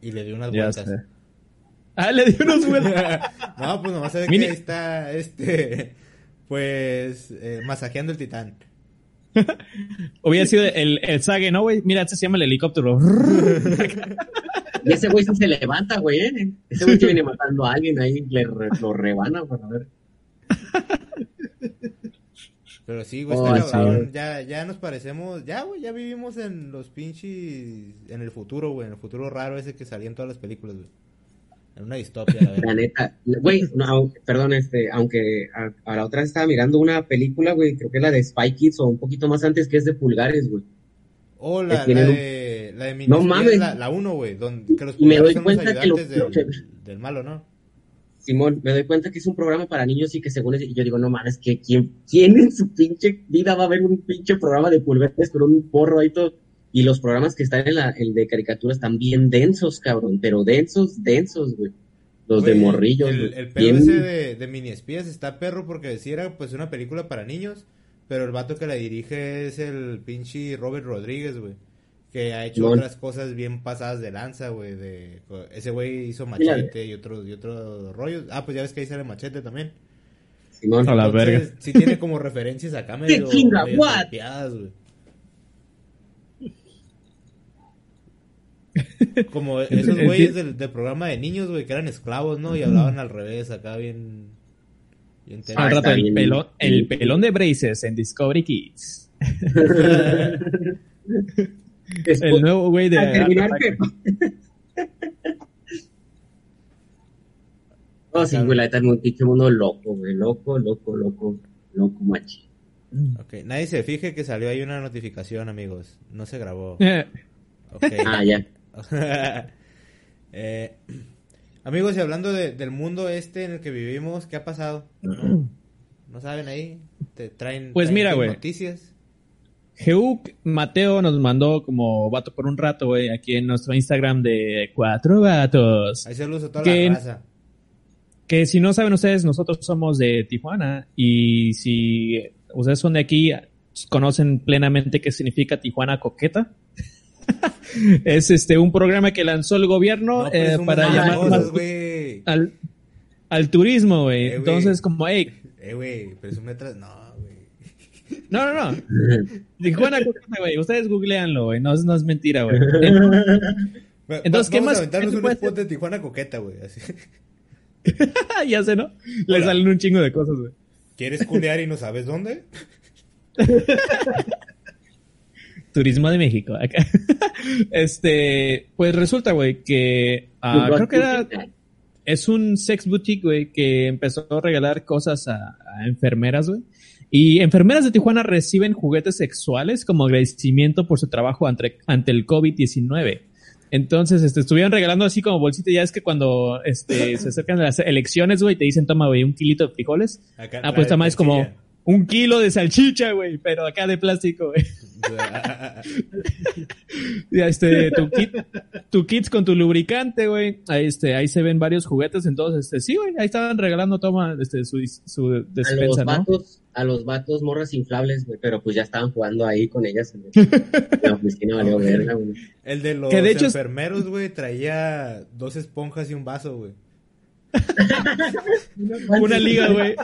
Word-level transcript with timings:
Y 0.00 0.12
le 0.12 0.24
dio 0.24 0.36
unas 0.36 0.52
Ya 0.52 0.62
vueltas. 0.64 0.84
sé. 0.88 0.96
Ah, 1.96 2.12
le 2.12 2.24
di 2.26 2.36
unos 2.40 2.64
vueltas. 2.68 3.20
no, 3.58 3.82
pues 3.82 3.92
nomás 3.92 4.12
se 4.12 4.20
ve 4.20 4.28
Mini- 4.28 4.44
que 4.44 4.50
ahí 4.50 4.56
está, 4.56 5.12
este, 5.12 5.94
pues, 6.46 7.32
eh, 7.32 7.60
masajeando 7.66 8.12
el 8.12 8.18
titán. 8.18 8.54
Hubiera 10.22 10.46
sido 10.46 10.64
el, 10.64 11.00
el 11.02 11.20
Sage, 11.22 11.50
¿no, 11.50 11.62
güey? 11.62 11.82
Mira, 11.84 12.02
este 12.02 12.14
se 12.14 12.26
llama 12.26 12.36
el 12.36 12.42
helicóptero. 12.44 12.98
Y 14.84 14.92
ese 14.92 15.08
güey 15.08 15.24
sí 15.24 15.34
se 15.34 15.48
levanta, 15.48 15.98
güey, 15.98 16.20
¿eh? 16.20 16.52
Ese 16.70 16.84
güey 16.84 16.96
que 16.98 17.06
viene 17.06 17.24
matando 17.24 17.64
a 17.66 17.72
alguien 17.72 18.00
ahí, 18.00 18.20
le 18.30 18.44
re- 18.44 18.68
lo 18.80 18.92
rebana, 18.92 19.44
para 19.44 19.66
ver. 19.66 19.86
Pero 22.88 23.04
sí, 23.04 23.22
güey, 23.22 23.36
Oh, 23.38 23.54
está 23.54 23.70
cabrón. 23.70 24.10
Ya, 24.14 24.40
ya 24.40 24.64
nos 24.64 24.78
parecemos, 24.78 25.44
ya, 25.44 25.62
güey, 25.62 25.82
ya 25.82 25.92
vivimos 25.92 26.38
en 26.38 26.72
los 26.72 26.88
pinches, 26.88 27.92
en 28.08 28.22
el 28.22 28.30
futuro, 28.30 28.70
güey, 28.70 28.86
en 28.86 28.94
el 28.94 28.98
futuro 28.98 29.28
raro 29.28 29.58
ese 29.58 29.74
que 29.74 29.84
salía 29.84 30.06
en 30.08 30.14
todas 30.14 30.30
las 30.30 30.38
películas, 30.38 30.76
güey. 30.76 30.88
En 31.76 31.84
una 31.84 31.96
distopia, 31.96 32.40
la 32.40 32.48
La 32.48 32.54
verdad. 32.56 32.74
neta, 32.76 33.16
güey, 33.26 33.60
no, 33.74 34.10
perdón, 34.24 34.54
este, 34.54 34.90
aunque 34.90 35.50
a, 35.54 35.70
a 35.84 35.96
la 35.96 36.06
otra 36.06 36.22
estaba 36.22 36.46
mirando 36.46 36.78
una 36.78 37.06
película, 37.06 37.52
güey, 37.52 37.76
creo 37.76 37.90
que 37.90 37.98
es 37.98 38.02
la 38.02 38.10
de 38.10 38.24
Spy 38.24 38.52
Kids 38.54 38.80
o 38.80 38.86
un 38.86 38.96
poquito 38.96 39.28
más 39.28 39.44
antes, 39.44 39.68
que 39.68 39.76
es 39.76 39.84
de 39.84 39.92
pulgares, 39.92 40.48
güey. 40.48 40.64
O 41.36 41.62
la, 41.62 41.74
la 41.74 41.80
un- 41.84 41.94
de, 41.94 42.72
la 42.74 42.84
de 42.86 42.92
No 43.06 43.20
Minispies, 43.20 43.26
mames. 43.26 43.58
la, 43.58 43.74
la 43.74 43.90
uno, 43.90 44.14
güey, 44.14 44.34
donde, 44.34 44.74
que 44.74 44.84
los 44.86 44.96
Y 44.98 45.04
me 45.04 45.18
doy 45.18 45.34
son 45.34 45.44
los 45.44 45.54
cuenta 45.54 45.78
que 45.78 45.86
lo- 45.86 45.96
ayudantes 45.98 46.32
que- 46.32 46.40
del, 46.44 46.84
del 46.84 46.98
malo, 46.98 47.22
¿no? 47.22 47.44
Simón, 48.28 48.60
me 48.62 48.72
doy 48.72 48.84
cuenta 48.84 49.10
que 49.10 49.20
es 49.20 49.26
un 49.26 49.34
programa 49.34 49.66
para 49.66 49.86
niños 49.86 50.14
y 50.14 50.20
que 50.20 50.28
según 50.28 50.54
es, 50.54 50.60
y 50.60 50.74
yo 50.74 50.84
digo, 50.84 50.98
no 50.98 51.08
mames, 51.08 51.38
que 51.38 51.60
quién, 51.62 51.92
quién 52.06 52.38
en 52.38 52.52
su 52.52 52.74
pinche 52.74 53.24
vida 53.26 53.54
va 53.54 53.64
a 53.64 53.68
ver 53.68 53.80
un 53.80 54.02
pinche 54.02 54.36
programa 54.36 54.68
de 54.68 54.80
pulgares 54.82 55.30
con 55.30 55.42
un 55.42 55.70
porro 55.70 56.00
ahí 56.00 56.10
todo. 56.10 56.34
Y 56.70 56.82
los 56.82 57.00
programas 57.00 57.34
que 57.34 57.42
están 57.42 57.66
en 57.66 57.76
la, 57.76 57.94
el 57.96 58.12
de 58.12 58.26
caricaturas 58.26 58.76
están 58.76 58.98
bien 58.98 59.30
densos, 59.30 59.80
cabrón, 59.80 60.18
pero 60.20 60.44
densos, 60.44 61.02
densos, 61.02 61.56
güey. 61.56 61.72
Los 62.26 62.44
de 62.44 62.54
morrillos, 62.54 63.08
El, 63.08 63.18
güey. 63.30 63.40
el 63.40 63.46
Bien- 63.54 63.76
ese 63.78 63.92
de, 63.92 64.34
de 64.34 64.46
mini 64.46 64.68
espías 64.68 65.06
está 65.06 65.38
perro 65.38 65.64
porque 65.66 65.96
sí 65.96 66.10
era 66.10 66.36
pues 66.36 66.52
una 66.52 66.68
película 66.68 67.08
para 67.08 67.24
niños, 67.24 67.64
pero 68.08 68.26
el 68.26 68.32
vato 68.32 68.56
que 68.56 68.66
la 68.66 68.74
dirige 68.74 69.46
es 69.46 69.58
el 69.58 70.00
pinche 70.04 70.54
Robert 70.58 70.84
Rodríguez, 70.84 71.38
güey. 71.38 71.54
Que 72.12 72.32
ha 72.32 72.46
hecho 72.46 72.70
otras 72.70 72.96
cosas 72.96 73.34
bien 73.34 73.62
pasadas 73.62 74.00
de 74.00 74.10
lanza, 74.10 74.48
güey. 74.48 74.74
De, 74.74 75.20
ese 75.52 75.70
güey 75.70 76.06
hizo 76.06 76.24
machete 76.26 76.86
y 76.86 76.94
otros 76.94 77.26
y 77.26 77.32
otros 77.32 77.94
rollos. 77.94 78.24
Ah, 78.30 78.46
pues 78.46 78.54
ya 78.54 78.62
ves 78.62 78.72
que 78.72 78.80
ahí 78.80 78.86
sale 78.86 79.04
machete 79.04 79.42
también. 79.42 79.72
Simón. 80.50 80.88
A 80.88 80.94
la 80.94 81.06
Entonces, 81.06 81.30
verga. 81.30 81.54
Sí 81.58 81.72
tiene 81.72 81.98
como 81.98 82.18
referencias 82.18 82.72
acá 82.74 82.96
medio, 82.96 83.28
chinga, 83.28 83.64
medio 83.64 83.82
güey. 84.50 84.72
Como 89.30 89.60
esos 89.62 90.00
güeyes 90.00 90.34
del, 90.34 90.56
del 90.56 90.70
programa 90.70 91.08
de 91.08 91.18
niños, 91.18 91.48
güey, 91.48 91.66
que 91.66 91.74
eran 91.74 91.88
esclavos, 91.88 92.38
¿no? 92.40 92.56
Y 92.56 92.62
hablaban 92.62 92.98
al 92.98 93.10
revés, 93.10 93.50
acá 93.50 93.76
bien... 93.76 94.28
bien 95.26 95.42
Ah, 95.56 95.68
rato, 95.68 95.90
el 95.90 96.14
pelón, 96.14 96.46
el 96.58 96.86
pelón 96.86 97.20
de 97.20 97.30
Braces 97.30 97.84
en 97.84 97.94
Discovery 97.94 98.42
Kids. 98.44 99.10
Después- 102.04 102.22
El 102.32 102.42
nuevo 102.42 102.70
güey 102.70 102.88
de... 102.88 102.96
Terminar 102.96 103.50
que- 103.58 103.76
Oh, 108.10 108.26
sí, 108.26 108.36
güey, 108.38 108.56
la 108.56 108.64
neta 108.64 108.78
es 108.78 108.84
un 108.84 108.98
pinche 109.00 109.24
mundo 109.24 109.50
loco, 109.50 109.94
güey, 109.94 110.14
loco, 110.14 110.58
loco, 110.58 110.96
loco, 110.96 111.38
loco, 111.74 112.00
machi. 112.02 112.48
Ok, 113.20 113.34
nadie 113.44 113.66
se 113.66 113.82
fije 113.82 114.14
que 114.14 114.24
salió 114.24 114.48
ahí 114.48 114.62
una 114.62 114.80
notificación, 114.80 115.48
amigos. 115.48 115.98
No 116.10 116.26
se 116.26 116.38
grabó. 116.38 116.78
Ok. 117.70 117.82
Ah, 118.06 118.24
ya. 118.24 118.46
Eh, 120.32 120.72
amigos, 121.64 121.96
y 121.96 122.00
hablando 122.00 122.32
de- 122.32 122.52
del 122.52 122.70
mundo 122.70 123.10
este 123.10 123.44
en 123.44 123.52
el 123.52 123.60
que 123.60 123.70
vivimos, 123.70 124.26
¿qué 124.26 124.36
ha 124.36 124.44
pasado? 124.44 124.86
¿No, 125.02 125.46
¿No 126.10 126.20
saben 126.22 126.48
ahí? 126.48 126.80
¿Te 127.14 127.28
traen, 127.28 127.74
Pues 127.74 127.88
traen 127.88 127.94
mira, 127.94 128.14
güey. 128.14 128.28
noticias? 128.30 128.94
Geuk 129.78 130.30
Mateo 130.42 131.00
nos 131.02 131.18
mandó 131.20 131.62
como 131.62 132.10
vato 132.10 132.34
por 132.34 132.46
un 132.46 132.58
rato, 132.58 132.86
güey, 132.86 133.10
aquí 133.10 133.36
en 133.36 133.46
nuestro 133.46 133.74
Instagram 133.74 134.22
de 134.22 134.70
Cuatro 134.74 135.20
Vatos. 135.20 136.04
Ahí 136.06 136.14
a 136.20 136.26
toda 136.50 136.62
Que- 136.64 136.88
la 136.88 136.94
raza. 136.94 137.22
Que 138.26 138.44
si 138.44 138.60
no 138.60 138.72
saben 138.74 138.92
ustedes, 138.92 139.24
nosotros 139.24 139.58
somos 139.62 139.96
de 139.96 140.24
Tijuana 140.24 140.86
y 140.96 141.54
si 141.54 142.22
ustedes 142.52 142.78
son 142.78 142.92
de 142.94 143.00
aquí, 143.00 143.32
conocen 143.88 144.40
plenamente 144.40 145.00
qué 145.00 145.12
significa 145.12 145.60
Tijuana 145.60 145.98
Coqueta. 145.98 146.52
es 148.04 148.30
este 148.30 148.58
un 148.58 148.72
programa 148.72 149.12
que 149.12 149.24
lanzó 149.24 149.56
el 149.56 149.66
gobierno 149.66 150.24
No 150.24 150.30
eh, 150.32 150.58
para 150.66 150.88
llamar 150.92 151.16
cosas, 151.16 151.52
al, 152.26 152.52
al 153.28 153.50
turismo, 153.50 154.02
güey. 154.04 154.26
Eh, 154.26 154.28
güey. 154.28 154.36
Entonces, 154.38 154.80
como, 154.82 155.06
hey, 155.08 155.40
Eh, 155.60 155.74
güey, 155.74 156.14
presume. 156.16 156.54
No. 156.76 157.07
No, 158.30 158.52
no, 158.54 158.72
no. 158.72 158.76
Tijuana 159.62 160.04
Coqueta, 160.04 160.36
güey. 160.38 160.58
Ustedes 160.58 160.88
googleanlo, 160.88 161.46
güey. 161.46 161.60
No, 161.60 161.74
es- 161.74 161.84
no 161.84 161.94
es 161.94 162.04
mentira, 162.04 162.42
güey. 162.44 162.56
Entonces, 164.24 164.50
¿qué 164.50 164.58
vamos 164.60 164.64
más- 164.72 164.76
a 164.76 164.78
aventarnos 164.78 165.14
qué 165.14 165.20
un 165.20 165.30
spot 165.32 165.54
de 165.54 165.64
Tijuana 165.66 166.00
coqueta, 166.00 166.38
güey. 166.38 166.56
así. 166.62 166.80
ya 168.48 168.62
sé, 168.62 168.74
¿no? 168.76 168.92
Le 169.26 169.42
salen 169.42 169.68
un 169.68 169.78
chingo 169.78 170.00
de 170.00 170.12
cosas, 170.12 170.36
güey. 170.36 170.52
¿Quieres 170.96 171.24
culear 171.26 171.60
y 171.60 171.66
no 171.66 171.76
sabes 171.76 172.06
dónde? 172.06 172.44
Turismo 175.72 176.10
de 176.10 176.18
México. 176.18 176.54
Acá. 176.54 176.84
este, 177.70 178.68
pues 178.76 178.94
resulta, 178.94 179.32
güey, 179.32 179.62
que 179.62 180.30
ah, 180.40 180.70
creo 180.74 180.88
que 180.88 180.96
era, 180.96 181.28
es 182.04 182.28
un 182.28 182.56
sex 182.56 182.86
boutique, 182.86 183.22
güey, 183.22 183.52
que 183.52 183.86
empezó 183.86 184.26
a 184.30 184.40
regalar 184.40 184.84
cosas 184.84 185.28
a, 185.28 185.36
a 185.76 185.86
enfermeras, 185.86 186.48
güey. 186.48 186.62
Y 187.10 187.40
enfermeras 187.40 187.84
de 187.84 187.90
Tijuana 187.90 188.22
reciben 188.22 188.72
juguetes 188.72 189.16
sexuales 189.16 189.84
como 189.84 190.04
agradecimiento 190.04 190.86
por 190.86 190.98
su 190.98 191.08
trabajo 191.08 191.46
ante, 191.46 191.78
ante 191.86 192.10
el 192.10 192.26
COVID-19. 192.26 193.22
Entonces, 193.70 194.22
este, 194.22 194.40
estuvieron 194.40 194.72
regalando 194.72 195.04
así 195.04 195.22
como 195.22 195.38
bolsitas. 195.38 195.72
Ya 195.72 195.82
es 195.82 195.92
que 195.92 196.02
cuando 196.02 196.60
este, 196.64 197.16
se 197.16 197.28
acercan 197.28 197.58
las 197.58 197.78
elecciones, 197.78 198.42
güey, 198.42 198.56
te 198.56 198.64
dicen, 198.64 198.86
toma, 198.86 199.06
güey, 199.06 199.24
un 199.24 199.34
kilito 199.34 199.68
de 199.68 199.74
frijoles. 199.74 200.20
Acá 200.36 200.60
Ah, 200.62 200.74
pues 200.74 200.88
toma, 200.88 201.06
es 201.06 201.16
como. 201.16 201.46
Un 201.90 202.06
kilo 202.06 202.38
de 202.38 202.50
salchicha, 202.50 203.12
güey, 203.12 203.38
pero 203.38 203.66
acá 203.66 203.86
de 203.86 203.96
plástico, 203.96 204.48
güey. 204.48 204.62
Ya, 207.30 207.46
este, 207.46 207.90
tu 207.92 208.10
kit, 208.10 208.34
tu 208.90 209.06
kits 209.06 209.30
con 209.30 209.44
tu 209.44 209.54
lubricante, 209.54 210.26
güey. 210.26 210.60
Ahí, 210.68 210.86
este, 210.86 211.14
ahí 211.14 211.28
se 211.28 211.40
ven 211.40 211.58
varios 211.58 211.86
juguetes, 211.86 212.26
entonces, 212.26 212.66
este, 212.66 212.80
sí, 212.80 212.96
güey, 212.96 213.14
ahí 213.18 213.26
estaban 213.26 213.56
regalando, 213.56 213.98
toma, 214.00 214.36
este, 214.40 214.64
su, 214.64 214.78
su 215.04 215.28
a 215.28 215.30
los 215.38 215.54
despensa, 215.54 216.04
¿no? 216.04 216.18
vatos, 216.18 216.60
a 216.74 216.84
los 216.84 217.04
vatos 217.04 217.42
morras 217.42 217.72
inflables, 217.72 218.26
güey, 218.26 218.38
pero 218.42 218.60
pues 218.62 218.76
ya 218.76 218.82
estaban 218.82 219.10
jugando 219.12 219.46
ahí 219.46 219.68
con 219.68 219.86
ellas 219.86 220.12
la 221.02 221.14
oficina, 221.14 221.56
valió 221.56 221.78
verga, 221.78 222.14
güey. 222.14 222.34
El 222.64 222.82
de 222.82 222.94
los 222.94 223.10
Que 223.10 223.22
de 223.22 223.30
hecho 223.30 223.46
es- 223.46 223.54
enfermeros, 223.54 224.06
güey, 224.08 224.28
traía 224.28 225.22
dos 225.38 225.56
esponjas 225.56 226.10
y 226.10 226.14
un 226.14 226.24
vaso, 226.24 226.56
güey. 226.56 226.72
Una 229.22 229.38
liga, 229.38 229.68
güey. 229.68 229.94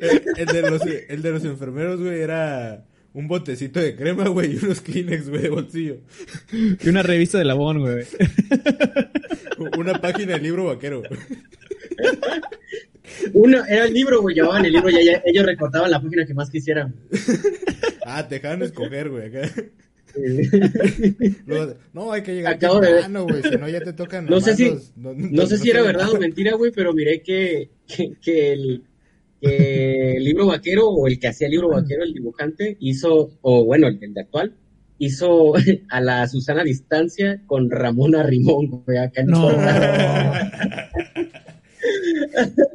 El, 0.00 0.22
el 0.36 0.46
de 0.46 0.70
los, 0.70 0.82
el 1.08 1.22
de 1.22 1.30
los 1.30 1.44
enfermeros, 1.44 2.00
güey, 2.00 2.20
era 2.20 2.84
un 3.12 3.28
botecito 3.28 3.80
de 3.80 3.94
crema, 3.94 4.28
güey, 4.28 4.54
y 4.54 4.64
unos 4.64 4.80
Kleenex, 4.80 5.28
güey, 5.30 5.42
de 5.42 5.48
bolsillo. 5.50 5.96
Y 6.52 6.88
una 6.88 7.02
revista 7.02 7.38
de 7.38 7.44
Labón, 7.44 7.80
güey. 7.80 8.04
Una 9.78 10.00
página 10.00 10.32
del 10.32 10.42
libro 10.42 10.64
vaquero. 10.64 11.02
Uno, 13.32 13.64
era 13.66 13.84
el 13.84 13.94
libro, 13.94 14.20
güey, 14.20 14.34
llevaban 14.34 14.64
el 14.64 14.72
libro 14.72 14.90
y 14.90 15.04
ya- 15.04 15.22
ellos 15.24 15.46
recortaban 15.46 15.90
la 15.90 16.00
página 16.02 16.26
que 16.26 16.34
más 16.34 16.50
quisieran. 16.50 16.94
Ah, 18.04 18.26
te 18.26 18.36
dejaban 18.36 18.62
escoger, 18.62 19.10
güey, 19.10 19.28
acá. 19.28 19.48
No, 21.92 22.12
hay 22.12 22.22
que 22.22 22.34
llegar 22.34 22.54
Acabo 22.54 22.80
de 22.80 22.92
ver- 22.92 23.02
temprano, 23.02 23.26
güey, 23.28 23.42
si 23.42 23.50
no 23.56 23.68
ya 23.68 23.80
te 23.80 23.92
tocan 23.92 24.26
No 24.26 24.40
sé 24.40 24.54
si- 24.56 24.70
los- 24.70 24.92
no, 24.96 25.14
No 25.14 25.46
sé 25.46 25.58
si 25.58 25.70
era 25.70 25.82
verdad 25.82 26.10
o 26.10 26.18
mentira, 26.18 26.54
güey, 26.54 26.72
pero 26.72 26.92
miré 26.92 27.22
que, 27.22 27.70
que, 27.86 28.12
que 28.20 28.52
el, 28.52 28.82
que 29.44 30.16
el 30.16 30.24
libro 30.24 30.46
vaquero 30.46 30.88
o 30.88 31.06
el 31.06 31.18
que 31.18 31.28
hacía 31.28 31.46
el 31.46 31.52
libro 31.52 31.68
vaquero, 31.70 32.02
el 32.02 32.12
dibujante, 32.14 32.76
hizo, 32.80 33.38
o 33.42 33.64
bueno, 33.64 33.86
el, 33.88 33.98
el 34.00 34.14
de 34.14 34.20
actual, 34.22 34.54
hizo 34.98 35.52
a 35.90 36.00
la 36.00 36.26
Susana 36.28 36.62
a 36.62 36.64
Distancia 36.64 37.42
con 37.46 37.70
Ramona 37.70 38.22
Rimón, 38.22 38.84
güey, 38.84 38.98
acá 38.98 39.20
en 39.22 39.26
No. 39.28 39.50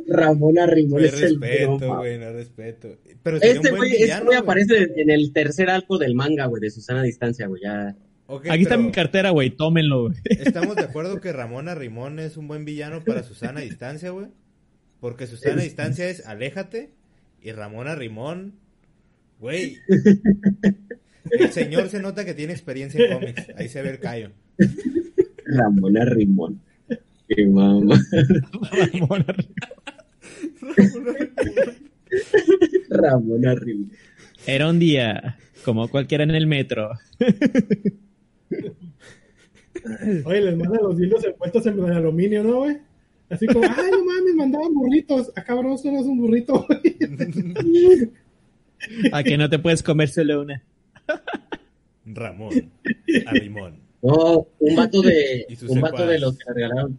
Ramona 0.08 0.66
Rimón 0.66 1.04
es 1.04 1.14
el 1.14 1.40
respeto, 1.40 1.78
broma. 1.78 1.98
güey, 2.00 2.18
no 2.18 2.32
respeto. 2.32 2.98
Pero 3.24 3.38
Este 3.42 3.72
güey, 3.72 4.04
este 4.04 4.24
güey 4.24 4.38
aparece 4.38 4.92
en 4.96 5.10
el 5.10 5.34
tercer 5.34 5.70
arco 5.70 5.98
del 5.98 6.16
manga, 6.16 6.46
güey, 6.46 6.62
de 6.62 6.70
Susana 6.70 7.02
a 7.02 7.04
Distancia, 7.04 7.48
güey, 7.48 7.62
ya. 7.64 7.96
Aquí 8.50 8.64
está 8.64 8.78
mi 8.78 8.92
cartera, 8.92 9.32
güey, 9.32 9.50
tómenlo, 9.50 10.04
güey. 10.04 10.16
Estamos 10.26 10.76
de 10.76 10.84
acuerdo 10.84 11.20
que 11.20 11.32
Ramona 11.34 11.74
Rimón 11.74 12.20
es 12.20 12.38
un 12.38 12.48
buen 12.48 12.64
villano 12.66 13.04
para 13.04 13.24
Susana 13.24 13.60
a 13.60 13.64
Distancia, 13.64 14.12
güey. 14.12 14.28
Porque 15.00 15.28
Susana 15.28 15.62
a 15.62 15.64
Distancia 15.64 16.10
es 16.10 16.26
Aléjate 16.26 16.90
y 17.42 17.52
Ramona 17.52 17.96
Rimón, 17.96 18.54
güey. 19.40 19.78
El 21.32 21.52
señor 21.52 21.90
se 21.90 22.02
nota 22.02 22.26
que 22.26 22.34
tiene 22.34 22.54
experiencia 22.54 23.06
en 23.06 23.14
cómics. 23.14 23.48
Ahí 23.56 23.70
se 23.70 23.82
ve 23.82 23.92
el 23.92 24.00
callo. 24.00 24.32
Ramona 25.46 26.06
Rimón. 26.06 26.60
Qué 27.28 27.46
mamá. 27.46 28.02
Ramona 32.90 33.56
Rimón. 33.56 33.92
Era 34.48 34.70
un 34.70 34.80
día, 34.80 35.38
como 35.64 35.90
cualquiera 35.90 36.24
en 36.24 36.32
el 36.32 36.48
metro. 36.48 36.92
Oye, 40.26 40.42
les 40.42 40.58
mandan 40.58 40.84
los 40.84 41.00
hilos 41.00 41.24
envueltos 41.24 41.66
en 41.68 41.80
aluminio, 41.84 42.44
¿no, 42.44 42.58
güey? 42.60 42.78
Así 43.30 43.46
como, 43.48 43.66
ay, 43.66 43.92
no 43.92 44.06
mames, 44.06 44.36
mandaban 44.36 44.74
burritos. 44.74 45.32
Ah, 45.36 45.44
cabrón, 45.44 45.74
esto 45.74 45.92
no 45.92 46.00
es 46.00 46.06
un 46.06 46.18
burrito, 46.18 46.66
güey. 46.68 46.98
A 49.12 49.24
que 49.24 49.38
no 49.38 49.50
te 49.50 49.60
puedes 49.60 49.84
comer 49.84 50.10
solo 50.10 50.42
una. 50.42 50.64
Ramón 52.06 52.72
a 53.26 53.32
Rimón. 53.32 53.76
No, 54.02 54.48
un 54.60 54.76
vato 54.76 55.02
de, 55.02 55.46
un 55.68 55.82
vato 55.82 56.08
de 56.08 56.20
los 56.20 56.38
que 56.38 56.44
le 56.48 56.54
regalaron. 56.54 56.98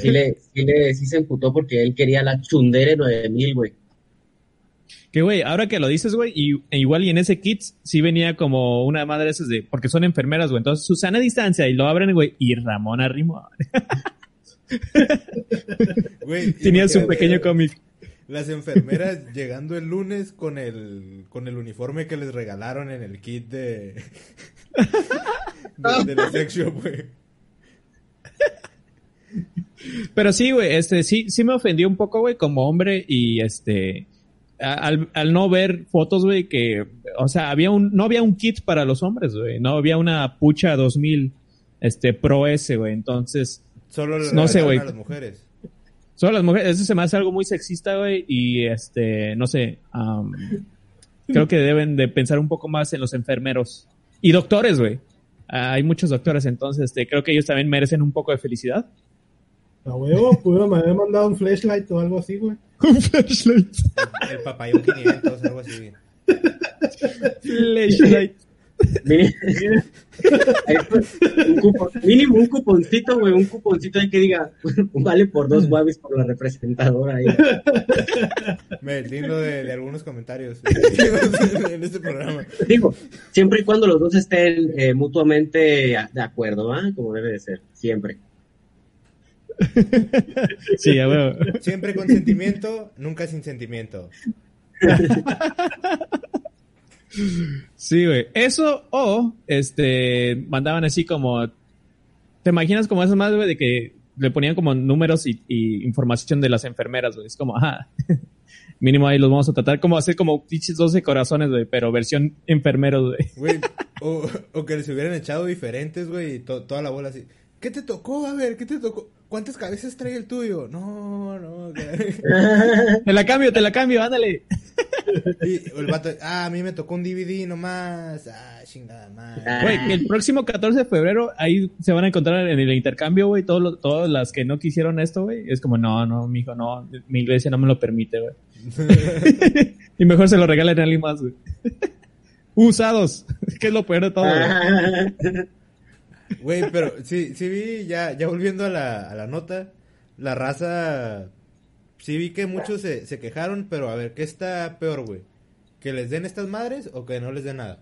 Sí, 0.00 0.10
le, 0.10 0.36
sí, 0.54 0.64
le, 0.64 0.94
sí 0.94 1.06
se 1.06 1.18
emputó 1.18 1.52
porque 1.52 1.82
él 1.82 1.94
quería 1.94 2.22
la 2.22 2.40
Chundere 2.40 2.96
9000, 2.96 3.54
güey. 3.54 3.72
Que, 5.10 5.20
güey, 5.20 5.42
ahora 5.42 5.66
que 5.66 5.78
lo 5.78 5.88
dices, 5.88 6.14
güey, 6.14 6.32
y, 6.34 6.62
e 6.70 6.78
igual 6.78 7.04
y 7.04 7.10
en 7.10 7.18
ese 7.18 7.40
kit 7.40 7.60
sí 7.82 8.00
venía 8.00 8.36
como 8.36 8.86
una 8.86 9.04
madre 9.04 9.26
de 9.26 9.30
esas 9.32 9.48
de, 9.48 9.62
porque 9.62 9.88
son 9.88 10.04
enfermeras, 10.04 10.50
güey. 10.50 10.60
Entonces, 10.60 10.86
Susana 10.86 11.18
a 11.18 11.20
distancia 11.20 11.68
y 11.68 11.74
lo 11.74 11.86
abren, 11.86 12.14
güey, 12.14 12.34
y 12.38 12.54
Ramona 12.54 13.08
Rimón. 13.08 13.42
Güey, 16.26 16.52
Tenía 16.52 16.88
su 16.88 17.06
pequeño 17.06 17.40
cómic. 17.40 17.78
Las 18.28 18.48
enfermeras 18.48 19.20
llegando 19.34 19.76
el 19.76 19.86
lunes 19.86 20.32
con 20.32 20.56
el 20.58 21.24
con 21.28 21.48
el 21.48 21.56
uniforme 21.56 22.06
que 22.06 22.16
les 22.16 22.32
regalaron 22.32 22.90
en 22.90 23.02
el 23.02 23.20
kit 23.20 23.48
de 23.48 23.94
de, 25.76 26.04
de 26.06 26.14
la 26.14 26.30
sex 26.30 26.54
shop, 26.54 26.80
güey. 26.80 27.04
Pero 30.14 30.32
sí, 30.32 30.52
güey, 30.52 30.76
este, 30.76 31.02
sí, 31.02 31.26
sí 31.28 31.42
me 31.44 31.54
ofendió 31.54 31.88
un 31.88 31.96
poco, 31.96 32.20
güey, 32.20 32.36
como 32.36 32.68
hombre 32.68 33.04
y 33.08 33.40
este, 33.40 34.06
a- 34.60 34.74
al, 34.74 35.08
al 35.12 35.32
no 35.32 35.48
ver 35.48 35.86
fotos, 35.90 36.24
güey, 36.24 36.48
que, 36.48 36.86
o 37.18 37.26
sea, 37.28 37.50
había 37.50 37.70
un, 37.70 37.90
no 37.92 38.04
había 38.04 38.22
un 38.22 38.36
kit 38.36 38.60
para 38.60 38.84
los 38.84 39.02
hombres, 39.02 39.34
güey, 39.34 39.58
no 39.58 39.70
había 39.76 39.96
una 39.96 40.38
pucha 40.38 40.76
2000, 40.76 41.32
este, 41.80 42.14
Pro 42.14 42.46
S, 42.46 42.76
güey, 42.76 42.92
entonces, 42.92 43.64
Solo 43.92 44.18
le 44.18 44.32
No 44.32 44.48
sé, 44.48 44.60
regalaron 44.60 44.64
güey. 44.64 44.78
a 44.78 44.84
las 44.84 44.94
mujeres. 44.94 45.44
solo 46.14 46.32
las 46.32 46.42
mujeres, 46.44 46.76
eso 46.76 46.84
se 46.84 46.94
me 46.94 47.02
hace 47.02 47.16
algo 47.18 47.30
muy 47.30 47.44
sexista, 47.44 47.96
güey, 47.98 48.24
y 48.26 48.64
este, 48.66 49.36
no 49.36 49.46
sé, 49.46 49.78
creo 51.26 51.46
que 51.46 51.56
deben 51.58 51.96
de 51.96 52.08
pensar 52.08 52.38
un 52.38 52.48
poco 52.48 52.68
más 52.68 52.92
en 52.94 53.00
los 53.00 53.12
enfermeros 53.12 53.86
y 54.20 54.32
doctores, 54.32 54.78
güey. 54.78 54.98
Hay 55.48 55.82
muchos 55.82 56.08
doctores, 56.10 56.46
entonces, 56.46 56.84
este, 56.84 57.06
creo 57.06 57.22
que 57.22 57.32
ellos 57.32 57.44
también 57.44 57.68
merecen 57.68 58.00
un 58.00 58.12
poco 58.12 58.32
de 58.32 58.38
felicidad. 58.38 58.86
A 59.84 59.94
huevo, 59.94 60.40
pudieron 60.42 60.72
haber 60.74 60.94
mandado 60.94 61.26
un 61.26 61.36
flashlight 61.36 61.90
o 61.90 62.00
algo 62.00 62.18
así, 62.20 62.36
güey. 62.38 62.56
Un 62.82 63.00
flashlight. 63.00 63.76
El 64.30 64.38
papayón 64.42 64.82
500, 64.82 65.44
algo 65.44 65.60
así. 65.60 65.90
Flashlight. 67.42 68.32
Mini- 69.04 69.34
un 71.48 71.56
cupo- 71.60 71.90
mínimo 72.04 72.34
un 72.36 72.46
cuponcito, 72.46 73.18
güey, 73.18 73.32
un 73.32 73.44
cuponcito 73.46 73.98
ahí 73.98 74.08
que 74.10 74.18
diga, 74.18 74.50
vale 74.92 75.26
por 75.26 75.48
dos 75.48 75.66
wavis 75.68 75.98
por 75.98 76.16
la 76.16 76.24
representadora 76.24 77.16
ahí. 77.16 77.26
Me 78.80 79.02
digno 79.02 79.36
de, 79.36 79.64
de 79.64 79.72
algunos 79.72 80.02
comentarios 80.02 80.60
en 81.70 81.82
este 81.82 82.00
programa. 82.00 82.44
Digo, 82.68 82.94
siempre 83.30 83.60
y 83.60 83.64
cuando 83.64 83.86
los 83.86 83.98
dos 84.00 84.14
estén 84.14 84.72
eh, 84.78 84.94
mutuamente 84.94 85.58
de 86.12 86.20
acuerdo, 86.20 86.72
¿ah? 86.72 86.90
Como 86.94 87.12
debe 87.14 87.32
de 87.32 87.40
ser, 87.40 87.60
siempre. 87.72 88.18
Sí, 90.78 90.98
a 90.98 91.08
huevo. 91.08 91.36
Siempre 91.60 91.94
con 91.94 92.08
sentimiento, 92.08 92.90
nunca 92.96 93.26
sin 93.26 93.42
sentimiento. 93.42 94.08
Sí, 97.76 98.06
güey. 98.06 98.26
Eso 98.34 98.84
o, 98.90 99.34
este, 99.46 100.36
mandaban 100.48 100.84
así 100.84 101.04
como, 101.04 101.46
¿te 102.42 102.50
imaginas 102.50 102.88
como 102.88 103.02
esas 103.02 103.16
más, 103.16 103.34
güey, 103.34 103.48
de 103.48 103.56
que 103.56 103.94
le 104.16 104.30
ponían 104.30 104.54
como 104.54 104.74
números 104.74 105.26
y, 105.26 105.42
y 105.48 105.84
información 105.84 106.40
de 106.40 106.48
las 106.48 106.64
enfermeras, 106.64 107.14
güey? 107.14 107.26
Es 107.26 107.36
como, 107.36 107.56
ajá, 107.56 107.88
mínimo 108.80 109.06
ahí 109.08 109.18
los 109.18 109.30
vamos 109.30 109.48
a 109.48 109.52
tratar 109.52 109.80
como 109.80 109.96
hacer 109.96 110.16
como 110.16 110.44
pinches 110.46 110.76
12 110.76 111.02
corazones, 111.02 111.50
güey, 111.50 111.64
pero 111.64 111.92
versión 111.92 112.34
enfermeros, 112.46 113.16
güey. 113.36 113.60
O, 114.04 114.28
o 114.54 114.66
que 114.66 114.74
les 114.76 114.88
hubieran 114.88 115.14
echado 115.14 115.46
diferentes, 115.46 116.08
güey, 116.08 116.34
y 116.34 116.38
to- 116.40 116.64
toda 116.64 116.82
la 116.82 116.90
bola 116.90 117.10
así. 117.10 117.24
¿Qué 117.60 117.70
te 117.70 117.82
tocó? 117.82 118.26
A 118.26 118.34
ver, 118.34 118.56
¿qué 118.56 118.66
te 118.66 118.80
tocó? 118.80 119.08
¿Cuántas 119.28 119.56
cabezas 119.56 119.96
trae 119.96 120.16
el 120.16 120.26
tuyo? 120.26 120.66
No, 120.68 121.38
no. 121.38 121.72
Te 123.04 123.12
la 123.12 123.24
cambio, 123.24 123.52
te 123.52 123.60
la 123.60 123.70
cambio, 123.70 124.02
ándale. 124.02 124.42
Y 125.42 125.78
el 125.78 125.86
vato, 125.86 126.10
ah, 126.20 126.46
a 126.46 126.50
mí 126.50 126.62
me 126.62 126.72
tocó 126.72 126.94
un 126.94 127.02
DVD 127.02 127.46
nomás. 127.46 128.28
Ah, 128.28 128.60
chingada 128.64 129.08
madre. 129.10 129.42
Güey, 129.62 129.86
que 129.86 129.92
el 129.94 130.06
próximo 130.06 130.44
14 130.44 130.80
de 130.80 130.84
febrero 130.84 131.30
ahí 131.36 131.70
se 131.80 131.92
van 131.92 132.04
a 132.04 132.08
encontrar 132.08 132.48
en 132.48 132.58
el 132.58 132.72
intercambio, 132.72 133.28
güey, 133.28 133.42
todos 133.42 133.80
todas 133.80 134.08
las 134.08 134.32
que 134.32 134.44
no 134.44 134.58
quisieron 134.58 135.00
esto, 135.00 135.24
güey. 135.24 135.50
Es 135.50 135.60
como, 135.60 135.78
no, 135.78 136.06
no, 136.06 136.26
mijo, 136.28 136.54
no, 136.54 136.88
mi 137.08 137.20
iglesia 137.20 137.50
no 137.50 137.58
me 137.58 137.66
lo 137.66 137.78
permite, 137.78 138.20
güey. 138.20 138.34
y 139.98 140.04
mejor 140.04 140.28
se 140.28 140.36
lo 140.36 140.46
regalen 140.46 140.78
a 140.78 140.82
alguien 140.82 141.00
más, 141.00 141.20
güey. 141.20 141.34
Usados, 142.54 143.26
que 143.60 143.68
es 143.68 143.72
lo 143.72 143.84
peor 143.86 144.02
de 144.02 144.10
todo, 144.10 144.26
güey. 144.26 145.46
Güey, 146.40 146.70
pero 146.70 146.92
sí, 147.02 147.34
sí 147.34 147.48
vi, 147.48 147.86
ya, 147.86 148.16
ya 148.16 148.28
volviendo 148.28 148.64
a 148.64 148.68
la, 148.68 149.10
a 149.10 149.14
la 149.14 149.26
nota, 149.26 149.72
la 150.16 150.34
raza, 150.34 151.28
sí 152.02 152.18
vi 152.18 152.30
que 152.30 152.46
muchos 152.46 152.80
se, 152.80 153.06
se 153.06 153.18
quejaron, 153.20 153.68
pero 153.70 153.88
a 153.88 153.94
ver, 153.94 154.12
¿qué 154.12 154.24
está 154.24 154.78
peor, 154.78 155.06
güey? 155.06 155.20
¿Que 155.80 155.92
les 155.92 156.10
den 156.10 156.26
estas 156.26 156.48
madres 156.48 156.90
o 156.92 157.06
que 157.06 157.20
no 157.20 157.30
les 157.32 157.44
den 157.44 157.58
nada? 157.58 157.78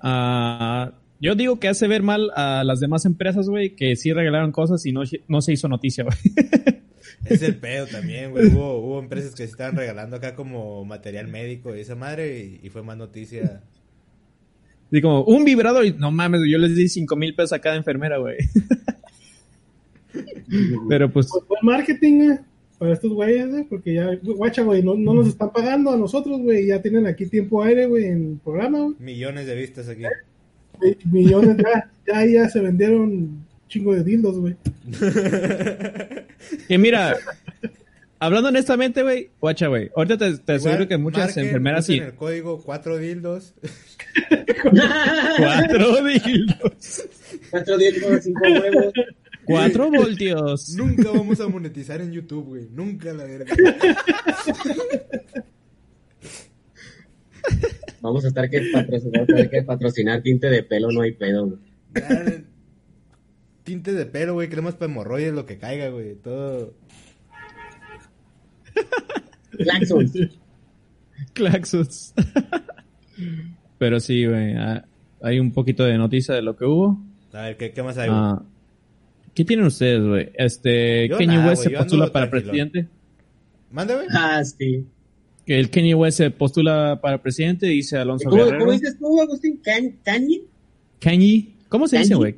Ah, 0.00 0.92
yo 1.20 1.34
digo 1.34 1.58
que 1.58 1.68
hace 1.68 1.88
ver 1.88 2.02
mal 2.02 2.30
a 2.34 2.62
las 2.64 2.80
demás 2.80 3.04
empresas, 3.06 3.48
güey, 3.48 3.74
que 3.74 3.96
sí 3.96 4.12
regalaron 4.12 4.52
cosas 4.52 4.86
y 4.86 4.92
no, 4.92 5.02
no 5.28 5.42
se 5.42 5.52
hizo 5.52 5.68
noticia, 5.68 6.04
güey. 6.04 6.16
Es 7.24 7.42
el 7.42 7.56
pedo 7.56 7.86
también, 7.90 8.30
güey. 8.30 8.46
Hubo, 8.48 8.78
hubo 8.78 8.98
empresas 8.98 9.30
que 9.30 9.44
se 9.44 9.50
estaban 9.50 9.76
regalando 9.76 10.16
acá 10.16 10.34
como 10.34 10.84
material 10.84 11.28
médico 11.28 11.74
y 11.74 11.80
esa 11.80 11.94
madre 11.94 12.58
y, 12.62 12.66
y 12.66 12.70
fue 12.70 12.82
más 12.82 12.96
noticia. 12.96 13.62
Así 14.90 15.00
como, 15.00 15.24
un 15.24 15.44
vibrador 15.44 15.86
y 15.86 15.92
no 15.92 16.10
mames, 16.10 16.42
yo 16.50 16.58
les 16.58 16.76
di 16.76 16.88
cinco 16.88 17.16
mil 17.16 17.34
pesos 17.34 17.52
a 17.52 17.60
cada 17.60 17.76
enfermera, 17.76 18.18
güey. 18.18 18.36
Pero 20.88 21.10
pues, 21.12 21.28
Pues 21.30 21.46
buen 21.48 21.60
marketing, 21.62 22.24
güey, 22.24 22.38
para 22.78 22.92
estos 22.94 23.12
güeyes, 23.12 23.48
güey, 23.50 23.64
porque 23.64 23.94
ya, 23.94 24.10
guacha, 24.22 24.62
güey, 24.62 24.82
no, 24.82 24.94
no 24.94 25.14
nos 25.14 25.28
están 25.28 25.52
pagando 25.52 25.90
a 25.92 25.96
nosotros, 25.96 26.40
güey, 26.40 26.66
ya 26.66 26.82
tienen 26.82 27.06
aquí 27.06 27.26
tiempo 27.26 27.62
aire, 27.62 27.86
güey, 27.86 28.04
en 28.06 28.32
el 28.32 28.38
programa, 28.42 28.80
güey. 28.80 28.96
Millones 28.98 29.46
de 29.46 29.54
vistas 29.54 29.88
aquí. 29.88 30.02
Mi- 30.80 30.96
Millones, 31.24 31.56
ya, 31.58 31.90
ya, 32.06 32.26
ya 32.26 32.48
se 32.48 32.60
vendieron 32.60 33.00
un 33.00 33.46
chingo 33.68 33.94
de 33.94 34.02
dildos, 34.02 34.38
güey. 34.38 34.56
que 36.68 36.76
mira, 36.78 37.16
hablando 38.18 38.48
honestamente, 38.48 39.02
güey, 39.02 39.30
guacha, 39.40 39.68
güey, 39.68 39.90
ahorita 39.94 40.18
te, 40.18 40.38
te 40.38 40.52
aseguro 40.54 40.88
que 40.88 40.96
muchas 40.96 41.26
marquen, 41.28 41.44
enfermeras 41.44 41.86
sí. 41.86 41.98
el 41.98 42.14
código 42.14 42.60
4 42.62 42.98
dildos. 42.98 43.54
Cuatro 45.38 46.04
dildos. 46.04 47.08
Cuatro 47.50 47.76
con 48.02 48.20
cinco 48.22 48.40
huevos. 48.42 48.92
Cuatro 49.44 49.90
voltios. 49.92 50.74
Nunca 50.76 51.10
vamos 51.10 51.40
a 51.40 51.48
monetizar 51.48 52.00
en 52.00 52.12
YouTube, 52.12 52.46
güey. 52.46 52.68
Nunca 52.70 53.12
la 53.12 53.24
verga. 53.24 53.54
Vamos 58.00 58.24
a 58.24 58.28
estar 58.28 58.50
que 58.50 58.60
patrocinar, 58.72 59.26
que 59.50 59.62
patrocinar 59.62 60.22
tinte 60.22 60.48
de 60.48 60.62
pelo, 60.62 60.90
no 60.90 61.02
hay 61.02 61.12
pedo, 61.12 61.46
güey. 61.46 61.58
Tinte 63.62 63.92
de 63.92 64.06
pelo, 64.06 64.34
güey. 64.34 64.48
Cremas 64.48 64.74
para 64.74 64.90
hemorroides, 64.90 65.32
lo 65.32 65.46
que 65.46 65.58
caiga, 65.58 65.88
güey. 65.88 66.14
Todo. 66.16 66.74
Claxons. 69.56 70.12
Claxons. 71.32 72.14
Pero 73.78 74.00
sí, 74.00 74.26
güey, 74.26 74.54
hay 75.22 75.38
un 75.38 75.52
poquito 75.52 75.84
de 75.84 75.96
noticia 75.98 76.34
de 76.34 76.42
lo 76.42 76.56
que 76.56 76.64
hubo. 76.64 77.00
A 77.32 77.42
ver, 77.42 77.56
¿qué, 77.56 77.72
qué 77.72 77.82
más 77.82 77.96
hay? 77.98 78.08
Ah, 78.12 78.42
¿Qué 79.34 79.44
tienen 79.44 79.66
ustedes, 79.66 80.02
güey? 80.02 80.30
Este, 80.34 81.08
Yo 81.08 81.16
Kanye 81.18 81.36
nada, 81.36 81.50
West 81.50 81.62
se 81.64 81.70
yo 81.70 81.78
postula 81.78 82.12
para 82.12 82.28
tranquilo. 82.30 82.52
presidente. 82.52 82.88
Manda, 83.70 83.94
güey. 83.94 84.06
Ah, 84.14 84.42
sí. 84.44 84.86
Que 85.46 85.58
el 85.58 85.70
Kanye 85.70 85.94
West 85.94 86.18
se 86.18 86.30
postula 86.30 87.00
para 87.02 87.22
presidente, 87.22 87.66
dice 87.66 87.96
Alonso 87.96 88.28
¿Cómo, 88.28 88.44
Guerrero. 88.44 88.60
cómo 88.60 88.72
dices 88.72 88.96
tú, 88.98 89.20
Agustín? 89.20 89.56
¿Can- 89.62 89.96
¿Kanye? 90.04 90.42
Kanye. 91.00 91.48
¿Cómo 91.68 91.88
se 91.88 91.98
dice, 91.98 92.14
güey? 92.14 92.36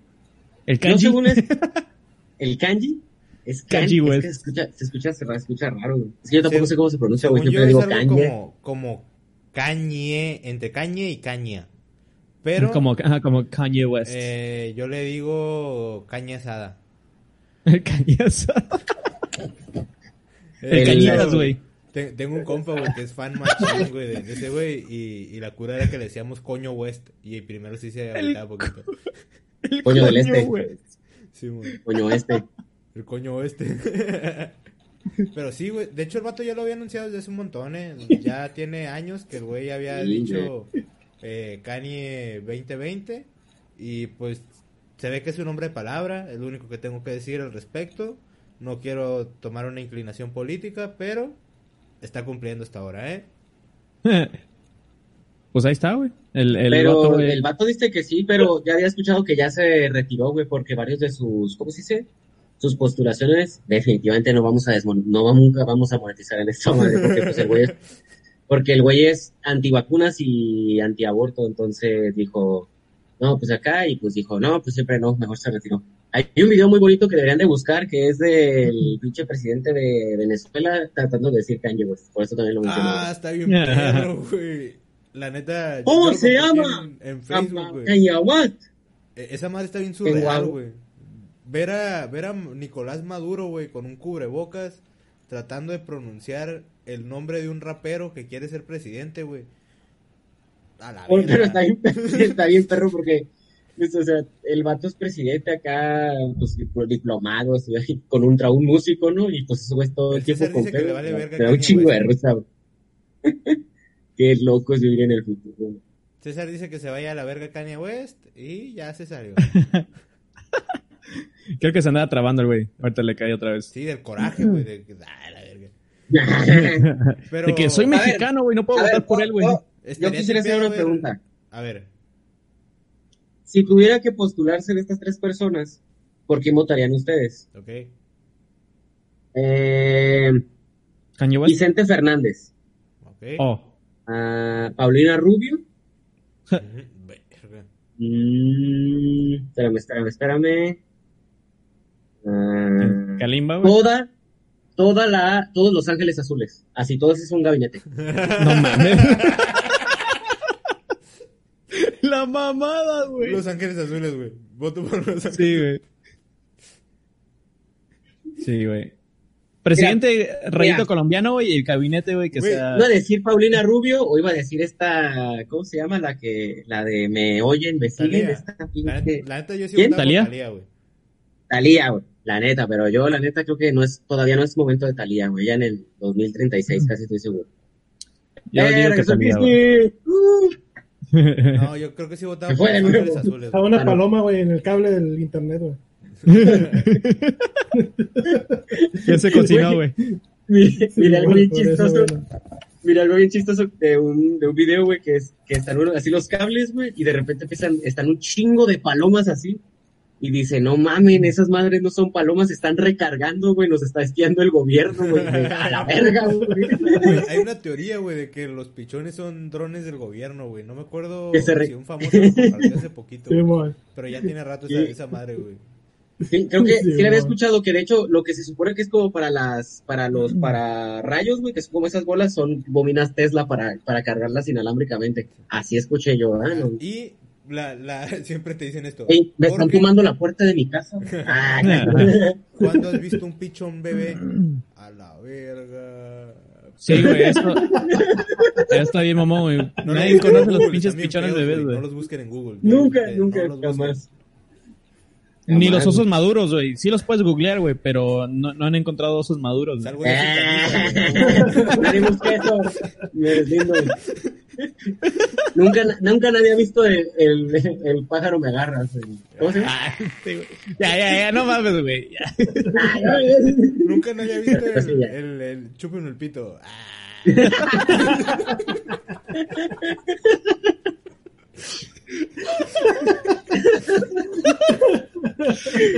El 0.66 0.76
No, 0.76 0.80
Kanye. 0.80 0.98
según 0.98 1.26
es 1.26 1.36
el 2.38 2.56
kanji. 2.58 3.00
Es 3.44 3.62
Kanji 3.62 3.98
kanji, 3.98 3.98
es 3.98 4.02
West. 4.04 4.22
que 4.22 4.28
se 4.28 4.30
escucha, 4.38 4.68
se 4.72 4.84
escucha, 4.84 5.12
se 5.12 5.24
escucha 5.36 5.70
raro, 5.70 5.96
güey. 5.98 6.08
Es 6.22 6.30
que 6.30 6.36
yo 6.36 6.42
tampoco 6.42 6.64
Se- 6.64 6.70
sé 6.70 6.76
cómo 6.76 6.90
se 6.90 6.98
pronuncia, 6.98 7.28
güey. 7.28 7.50
Yo 7.50 7.60
es 7.60 7.68
digo 7.68 7.80
kanye. 7.80 8.06
como, 8.06 8.54
como 8.62 9.04
cañe, 9.52 10.40
entre 10.48 10.70
cañe 10.72 11.10
y 11.10 11.16
caña. 11.18 11.68
Pero 12.42 12.70
como, 12.72 12.92
ajá, 12.92 13.20
como 13.22 13.46
Kanye 13.48 13.86
West. 13.86 14.12
eh, 14.14 14.74
yo 14.76 14.86
le 14.86 15.02
digo 15.04 16.04
caña 16.08 16.36
asada. 16.36 16.78
El 17.64 17.82
Kanye. 17.82 18.16
el 20.62 21.08
El- 21.08 21.34
güey. 21.34 21.58
Te- 21.92 22.10
Tengo 22.12 22.34
un 22.36 22.44
compa, 22.44 22.72
güey, 22.72 22.92
que 22.94 23.02
es 23.02 23.12
fan 23.12 23.38
machín, 23.38 23.90
güey, 23.92 24.08
de, 24.08 24.32
ese 24.32 24.48
güey. 24.50 24.84
Y, 24.88 25.28
y 25.32 25.38
la 25.40 25.52
cura 25.52 25.76
era 25.76 25.88
que 25.88 25.96
le 25.96 26.04
decíamos 26.04 26.40
coño 26.40 26.72
West. 26.72 27.10
Y 27.22 27.40
primero 27.42 27.76
sí 27.76 27.92
se 27.92 28.10
agüitaba 28.10 28.48
poquito. 28.48 28.82
El 29.62 29.82
Coño 29.82 30.04
del 30.04 30.16
este. 30.18 30.42
West. 30.44 30.98
Sí, 31.32 31.48
güey. 31.48 31.78
Coño, 31.78 32.10
este. 32.10 32.42
El 32.94 33.04
coño 33.04 33.36
oeste. 33.36 33.76
Pero 35.34 35.52
sí, 35.52 35.68
güey. 35.70 35.86
De 35.86 36.02
hecho, 36.02 36.18
el 36.18 36.24
vato 36.24 36.42
ya 36.42 36.54
lo 36.54 36.62
había 36.62 36.74
anunciado 36.74 37.06
desde 37.06 37.18
hace 37.20 37.30
un 37.30 37.36
montón, 37.36 37.74
¿eh? 37.76 37.96
Ya 38.20 38.52
tiene 38.52 38.88
años 38.88 39.24
que 39.24 39.38
el 39.38 39.44
güey 39.44 39.70
había 39.70 40.02
Sí, 40.02 40.08
dicho 40.08 40.68
eh, 41.22 41.60
Kanye 41.62 42.40
2020. 42.46 43.24
Y 43.78 44.08
pues 44.08 44.42
se 44.98 45.10
ve 45.10 45.22
que 45.22 45.30
es 45.30 45.38
un 45.38 45.48
hombre 45.48 45.68
de 45.68 45.74
palabra. 45.74 46.30
Es 46.30 46.38
lo 46.38 46.46
único 46.46 46.68
que 46.68 46.78
tengo 46.78 47.02
que 47.02 47.10
decir 47.10 47.40
al 47.40 47.52
respecto. 47.52 48.16
No 48.60 48.80
quiero 48.80 49.26
tomar 49.26 49.66
una 49.66 49.80
inclinación 49.80 50.30
política, 50.30 50.94
pero 50.96 51.32
está 52.00 52.24
cumpliendo 52.24 52.64
hasta 52.64 52.78
ahora, 52.78 53.12
¿eh? 53.12 53.24
Pues 55.54 55.64
ahí 55.64 55.72
está, 55.72 55.94
güey. 55.94 56.10
El, 56.32 56.56
el 56.56 56.70
pero 56.72 56.96
vato, 56.96 57.12
güey. 57.12 57.30
el 57.30 57.40
vato 57.40 57.64
dice 57.64 57.88
que 57.88 58.02
sí, 58.02 58.24
pero 58.24 58.60
ya 58.64 58.74
había 58.74 58.88
escuchado 58.88 59.22
que 59.22 59.36
ya 59.36 59.50
se 59.50 59.88
retiró, 59.88 60.32
güey, 60.32 60.46
porque 60.46 60.74
varios 60.74 60.98
de 60.98 61.10
sus, 61.10 61.56
¿cómo 61.56 61.70
se 61.70 61.76
dice? 61.76 62.06
Sus 62.58 62.74
postulaciones, 62.74 63.62
definitivamente 63.68 64.32
no 64.32 64.42
vamos 64.42 64.66
a 64.66 64.72
desmon 64.72 65.04
no 65.06 65.22
vamos, 65.22 65.42
nunca 65.44 65.64
vamos 65.64 65.92
a 65.92 65.98
monetizar 66.00 66.40
en 66.40 66.48
esta 66.48 66.72
madre, 66.72 66.98
porque 66.98 67.22
pues 67.22 67.38
el 67.38 67.46
güey 67.46 67.62
es, 67.62 67.74
porque 68.48 68.72
el 68.72 68.82
güey 68.82 69.06
es 69.06 69.32
antivacunas 69.44 70.16
y 70.18 70.80
antiaborto, 70.80 71.46
entonces 71.46 72.16
dijo, 72.16 72.68
no, 73.20 73.38
pues 73.38 73.50
acá, 73.50 73.86
y 73.86 73.96
pues 73.96 74.14
dijo, 74.14 74.38
no, 74.40 74.60
pues 74.62 74.74
siempre 74.74 74.98
no, 74.98 75.16
mejor 75.16 75.38
se 75.38 75.50
retiró. 75.50 75.82
Hay 76.12 76.28
un 76.42 76.48
video 76.48 76.68
muy 76.68 76.78
bonito 76.78 77.08
que 77.08 77.16
deberían 77.16 77.38
de 77.38 77.44
buscar, 77.44 77.88
que 77.88 78.08
es 78.08 78.18
del 78.18 78.98
pinche 79.00 79.26
presidente 79.26 79.72
de 79.72 80.16
Venezuela 80.16 80.88
tratando 80.94 81.30
de 81.30 81.38
decir 81.38 81.60
Kanye 81.60 81.84
West, 81.84 82.12
por 82.12 82.22
eso 82.24 82.36
también 82.36 82.54
lo 82.56 82.60
mencioné. 82.62 82.88
Ah, 82.88 83.08
está 83.12 83.32
bien 83.32 83.50
perro, 83.50 84.24
güey. 84.30 84.76
La 85.12 85.30
neta. 85.30 85.82
¿Cómo 85.84 86.12
se 86.14 86.32
llama? 86.32 86.90
En, 87.00 87.08
en 87.08 87.22
Facebook, 87.22 87.70
güey. 87.72 87.84
Kanye 87.84 88.16
West. 88.18 88.62
E- 89.16 89.28
Esa 89.30 89.48
madre 89.48 89.66
está 89.66 89.78
bien 89.78 89.94
surreal, 89.94 90.46
güey. 90.46 90.66
Ver 91.46 91.70
a, 91.70 92.06
ver 92.06 92.24
a 92.26 92.32
Nicolás 92.32 93.04
Maduro, 93.04 93.46
güey, 93.46 93.68
con 93.68 93.86
un 93.86 93.96
cubrebocas, 93.96 94.82
tratando 95.28 95.72
de 95.72 95.78
pronunciar 95.78 96.62
el 96.86 97.08
nombre 97.08 97.40
de 97.42 97.48
un 97.48 97.60
rapero 97.60 98.12
que 98.14 98.26
quiere 98.26 98.48
ser 98.48 98.64
presidente, 98.64 99.22
güey. 99.24 99.44
La 100.92 101.06
pero 101.08 101.44
está 101.44 101.60
bien, 101.60 101.78
está 102.20 102.46
bien 102.46 102.66
perro 102.66 102.90
porque 102.92 103.26
pues, 103.76 103.94
o 103.94 104.02
sea, 104.04 104.24
el 104.44 104.62
vato 104.62 104.86
es 104.86 104.94
presidente 104.94 105.50
acá, 105.52 106.12
pues 106.38 106.56
dipl- 106.56 106.86
diplomado, 106.86 107.54
así, 107.56 107.72
con 108.08 108.22
un, 108.22 108.38
tra- 108.38 108.54
un 108.54 108.64
músico, 108.64 109.10
¿no? 109.10 109.28
Y 109.30 109.44
pues 109.44 109.62
eso 109.62 109.82
es 109.82 109.92
todo 109.92 110.12
el 110.12 110.18
El 110.18 110.24
tiempo 110.24 110.50
con 110.52 110.64
Te 110.64 111.42
da 111.42 111.50
un 111.50 111.58
chingo 111.58 111.90
de 111.90 111.98
risa, 112.00 112.32
güey. 112.32 112.44
Qué 114.16 114.36
loco 114.40 114.74
es 114.74 114.80
vivir 114.80 115.02
en 115.02 115.10
el 115.12 115.24
futuro. 115.24 115.72
César 116.20 116.48
dice 116.48 116.70
que 116.70 116.78
se 116.78 116.88
vaya 116.88 117.10
a 117.10 117.14
la 117.14 117.24
verga 117.24 117.48
Kanye 117.48 117.76
West 117.76 118.18
y 118.36 118.74
ya 118.74 118.94
se 118.94 119.06
salió. 119.06 119.34
Creo 121.60 121.72
que 121.72 121.82
se 121.82 121.88
andaba 121.88 122.08
trabando 122.08 122.42
el 122.42 122.46
güey. 122.46 122.68
Ahorita 122.80 123.02
le 123.02 123.14
cae 123.16 123.34
otra 123.34 123.52
vez. 123.52 123.66
Sí, 123.66 123.84
del 123.84 124.02
coraje, 124.02 124.44
güey. 124.44 124.64
De, 124.64 124.82
que, 124.84 124.96
ah, 125.06 125.30
la 125.30 125.42
verga. 125.42 127.16
Pero, 127.30 127.48
de 127.48 127.54
que 127.54 127.68
soy 127.68 127.86
mexicano, 127.86 128.42
güey. 128.42 128.54
No 128.56 128.64
puedo 128.64 128.80
votar 128.80 129.00
ver, 129.00 129.06
por 129.06 129.22
él, 129.22 129.32
güey. 129.32 129.46
Yo- 130.00 130.10
quisiera 130.12 130.40
hacer 130.40 130.58
una 130.60 130.70
pregunta. 130.70 131.20
A 131.50 131.60
ver, 131.62 131.86
Si 133.44 133.64
tuviera 133.64 134.00
que 134.00 134.10
postularse 134.12 134.74
de 134.74 134.80
estas 134.80 134.98
tres 134.98 135.18
personas, 135.18 135.80
¿por 136.26 136.40
quién 136.40 136.54
votarían 136.56 136.92
ustedes? 136.92 137.48
ok. 137.56 137.68
Eh. 139.36 140.32
Vicente 141.46 141.84
Fernández. 141.86 142.52
Ok. 143.04 143.22
Oh. 143.38 143.60
a 144.06 144.72
Paulina 144.76 145.16
Rubio. 145.16 145.60
Mm, 147.96 149.34
espérame, 149.50 149.76
espérame, 149.76 150.08
espérame. 150.08 150.78
Ah, 152.26 153.16
Kalimba, 153.20 153.62
toda, 153.62 154.10
toda 154.74 155.06
la, 155.06 155.50
todos 155.54 155.72
los 155.72 155.88
ángeles 155.88 156.18
azules. 156.18 156.64
Así, 156.74 156.98
todos 156.98 157.20
es 157.20 157.30
un 157.30 157.44
gabinete. 157.44 157.82
No 157.86 158.54
mames. 158.56 158.98
La 162.26 162.30
mamada, 162.30 163.06
güey. 163.06 163.30
Los 163.30 163.46
Ángeles 163.46 163.76
Azules, 163.78 164.14
güey. 164.14 164.32
Voto 164.56 164.84
por 164.84 165.06
Los 165.06 165.24
Ángeles. 165.26 165.36
Sí, 165.36 165.58
güey. 165.58 165.80
Sí, 168.38 168.64
güey. 168.66 168.92
Presidente 169.62 170.28
rayito 170.50 170.76
mira. 170.76 170.86
colombiano, 170.86 171.32
güey, 171.32 171.52
y 171.52 171.56
el 171.56 171.62
gabinete, 171.64 172.14
güey, 172.14 172.28
que 172.30 172.40
Güey, 172.40 172.52
sea... 172.52 172.76
¿Iba 172.76 172.84
a 172.84 172.88
decir 172.90 173.22
Paulina 173.22 173.62
Rubio 173.62 174.04
o 174.06 174.18
iba 174.18 174.28
a 174.28 174.34
decir 174.34 174.60
esta, 174.60 175.14
¿cómo 175.48 175.64
se 175.64 175.78
llama? 175.78 175.98
La 175.98 176.18
que, 176.18 176.64
la 176.66 176.84
de 176.84 177.08
me 177.08 177.40
oyen, 177.40 177.78
me 177.78 177.88
siguen, 177.88 178.10
Talía. 178.26 178.30
esta 178.30 178.56
La, 178.58 178.66
pinche 178.70 178.92
neta- 179.02 179.28
la 179.28 179.36
neta 179.38 179.56
yo 179.56 179.66
sí 179.68 179.76
¿Quién? 179.76 179.90
¿Talía? 179.92 180.24
Talía, 180.24 180.48
güey. 180.50 180.64
Talía, 181.48 181.88
güey. 181.90 182.04
La 182.24 182.40
neta, 182.40 182.66
pero 182.68 182.88
yo 182.90 183.08
la 183.08 183.18
neta 183.18 183.42
creo 183.44 183.56
que 183.56 183.72
no 183.72 183.82
es, 183.82 184.02
todavía 184.06 184.36
no 184.36 184.42
es 184.44 184.54
momento 184.56 184.84
de 184.84 184.92
Talía, 184.92 185.28
güey. 185.28 185.46
Ya 185.46 185.54
en 185.54 185.62
el 185.62 185.86
2036 185.98 186.84
casi 186.86 187.04
estoy 187.04 187.18
seguro. 187.18 187.48
Yo 188.52 188.62
¡Eh, 188.64 188.66
digo 188.68 188.76
que 188.80 188.88
regresó 188.90 189.12
Talía! 189.12 189.38
¡Uh! 190.04 190.50
No, 191.14 191.76
yo 191.76 191.94
creo 191.94 192.08
que 192.08 192.16
sí 192.16 192.24
votaba 192.24 192.54
por 192.54 192.68
Los. 192.68 192.84
Ángeles 192.84 193.16
Azules. 193.16 193.46
Estaba 193.46 193.66
una 193.66 193.84
paloma, 193.84 194.20
güey, 194.22 194.40
en 194.40 194.50
el 194.50 194.62
cable 194.62 194.90
del 194.90 195.20
internet, 195.20 195.60
güey. 195.60 195.74
Ya 199.06 199.18
se 199.18 199.30
cocinó, 199.32 199.74
güey. 199.74 199.92
Mira, 200.46 200.88
mira 200.96 201.18
algo 201.18 201.34
bien 201.34 201.50
eso, 201.52 201.62
chistoso. 201.62 202.06
güey. 202.06 202.22
Mira 202.82 203.02
algo 203.02 203.16
bien 203.16 203.30
chistoso 203.30 203.66
de 203.78 203.98
un, 203.98 204.38
de 204.38 204.48
un 204.48 204.54
video, 204.54 204.84
güey, 204.84 205.00
que 205.00 205.16
es 205.16 205.34
que 205.46 205.54
están 205.54 205.78
así 205.96 206.10
los 206.10 206.28
cables, 206.28 206.72
güey, 206.72 206.92
y 206.96 207.04
de 207.04 207.12
repente 207.12 207.44
empiezan, 207.44 207.78
están 207.82 208.08
un 208.08 208.18
chingo 208.18 208.66
de 208.66 208.78
palomas 208.78 209.28
así. 209.28 209.58
Y 210.26 210.30
dice, 210.30 210.58
no 210.58 210.78
mamen, 210.78 211.26
esas 211.26 211.50
madres 211.50 211.82
no 211.82 211.90
son 211.90 212.10
palomas, 212.10 212.50
están 212.50 212.78
recargando, 212.78 213.54
güey, 213.54 213.68
nos 213.68 213.82
está 213.82 214.00
espiando 214.00 214.40
el 214.40 214.50
gobierno, 214.50 215.06
güey. 215.06 215.22
A 215.52 215.68
la 215.68 215.84
verga, 215.84 216.26
güey. 216.32 216.48
Hay 217.28 217.36
una 217.40 217.60
teoría, 217.60 217.98
güey, 217.98 218.16
de 218.16 218.30
que 218.30 218.48
los 218.48 218.68
pichones 218.68 219.16
son 219.16 219.50
drones 219.50 219.84
del 219.84 219.98
gobierno, 219.98 220.48
güey. 220.48 220.64
No 220.64 220.74
me 220.74 220.80
acuerdo 220.80 221.30
Que 221.30 221.42
se 221.42 221.54
re- 221.54 221.66
si 221.66 221.74
un 221.74 221.84
famoso 221.84 222.08
lo 222.16 222.32
compartió 222.34 222.74
hace 222.74 222.88
poquito, 222.88 223.28
Sí. 223.28 223.36
Pero 223.94 224.08
ya 224.08 224.22
tiene 224.22 224.42
rato 224.42 224.66
esa, 224.66 224.80
esa 224.80 225.06
madre, 225.06 225.34
güey. 225.36 225.56
Sí, 226.30 226.46
creo 226.48 226.64
que 226.64 226.78
Sí, 226.78 226.92
sí, 226.92 227.02
le 227.02 227.08
había 227.08 227.18
escuchado 227.18 227.60
que 227.60 227.74
de 227.74 227.80
hecho 227.80 228.06
lo 228.08 228.22
que 228.22 228.32
se 228.32 228.44
supone 228.44 228.74
que 228.74 228.80
es 228.80 228.88
como 228.88 229.10
para 229.12 229.28
las, 229.30 229.82
para 229.84 230.08
los, 230.08 230.32
para 230.32 231.02
rayos, 231.02 231.42
güey, 231.42 231.52
que 231.52 231.60
son 231.60 231.72
como 231.72 231.86
esas 231.86 232.06
bolas, 232.06 232.32
son 232.32 232.64
bobinas 232.66 233.14
Tesla 233.14 233.46
para, 233.46 233.76
para 233.84 234.02
cargarlas 234.02 234.48
inalámbricamente. 234.48 235.28
Así 235.50 235.76
escuché 235.76 236.16
yo, 236.16 236.34
ah, 236.36 236.54
no. 236.54 236.70
Y 236.80 237.12
la, 237.48 237.74
la, 237.74 238.08
siempre 238.24 238.54
te 238.54 238.66
dicen 238.66 238.86
esto. 238.86 239.06
Me 239.38 239.48
están 239.48 239.70
fumando 239.70 240.02
la 240.02 240.14
puerta 240.14 240.44
de 240.44 240.54
mi 240.54 240.68
casa. 240.68 240.98
Ah, 241.26 241.60
¿Cuándo 242.58 242.88
has 242.88 243.00
visto 243.00 243.24
un 243.24 243.38
pichón 243.38 243.82
bebé? 243.82 244.16
A 244.76 244.90
la 244.90 245.18
verga. 245.20 246.34
Sí, 246.76 247.00
güey, 247.02 247.22
eso... 247.22 247.54
Ya 248.70 248.82
está 248.82 249.02
bien, 249.02 249.16
mamón, 249.16 249.42
güey. 249.42 249.72
No 249.84 249.94
Nadie 249.94 250.18
conoce 250.18 250.50
los 250.50 250.70
pinches 250.70 250.94
pichones 250.94 251.34
bebés, 251.34 251.62
güey. 251.62 251.76
No 251.76 251.82
los 251.82 251.94
busquen 251.94 252.20
en 252.22 252.30
Google. 252.30 252.58
nunca, 252.62 253.00
Eh, 253.10 253.16
nunca, 253.16 253.46
no 253.46 253.56
los 253.56 253.76
busquen. 253.76 253.94
Ni 255.46 255.68
los 255.68 255.86
osos 255.86 256.06
maduros, 256.06 256.52
güey. 256.52 256.76
Sí 256.76 256.90
los 256.90 257.02
puedes 257.02 257.22
googlear, 257.22 257.60
güey, 257.60 257.74
pero 257.74 258.26
no, 258.26 258.54
no 258.54 258.64
han 258.64 258.74
encontrado 258.74 259.18
osos 259.18 259.38
maduros. 259.38 259.82
Salgo 259.82 260.02
de 260.04 260.10
Ah, 260.16 260.90
nunca, 265.54 265.82
nunca 266.00 266.30
nadie 266.30 266.52
ha 266.52 266.56
visto 266.56 266.84
el, 266.84 267.04
el, 267.18 267.54
el 267.84 268.06
pájaro 268.06 268.38
me 268.38 268.48
agarra. 268.48 268.84
güey. 268.92 269.18
¿Cómo 269.38 269.52
se 269.52 269.60
llama? 269.60 269.72
Ah, 269.74 269.94
sí. 270.22 270.40
Ya, 270.78 270.96
ya, 270.96 271.18
ya, 271.18 271.32
no 271.32 271.44
mames, 271.44 271.82
güey. 271.82 272.08
Nunca 273.84 274.14
nadie 274.14 274.34
ha 274.36 274.40
visto 274.40 274.58
Pues 274.72 274.84
sí, 274.84 274.92
el, 274.92 275.02
el, 275.02 275.42
el 275.42 275.76
chúpenme 275.76 276.08
el 276.08 276.16
pito. 276.16 276.58
Ah. 276.62 276.70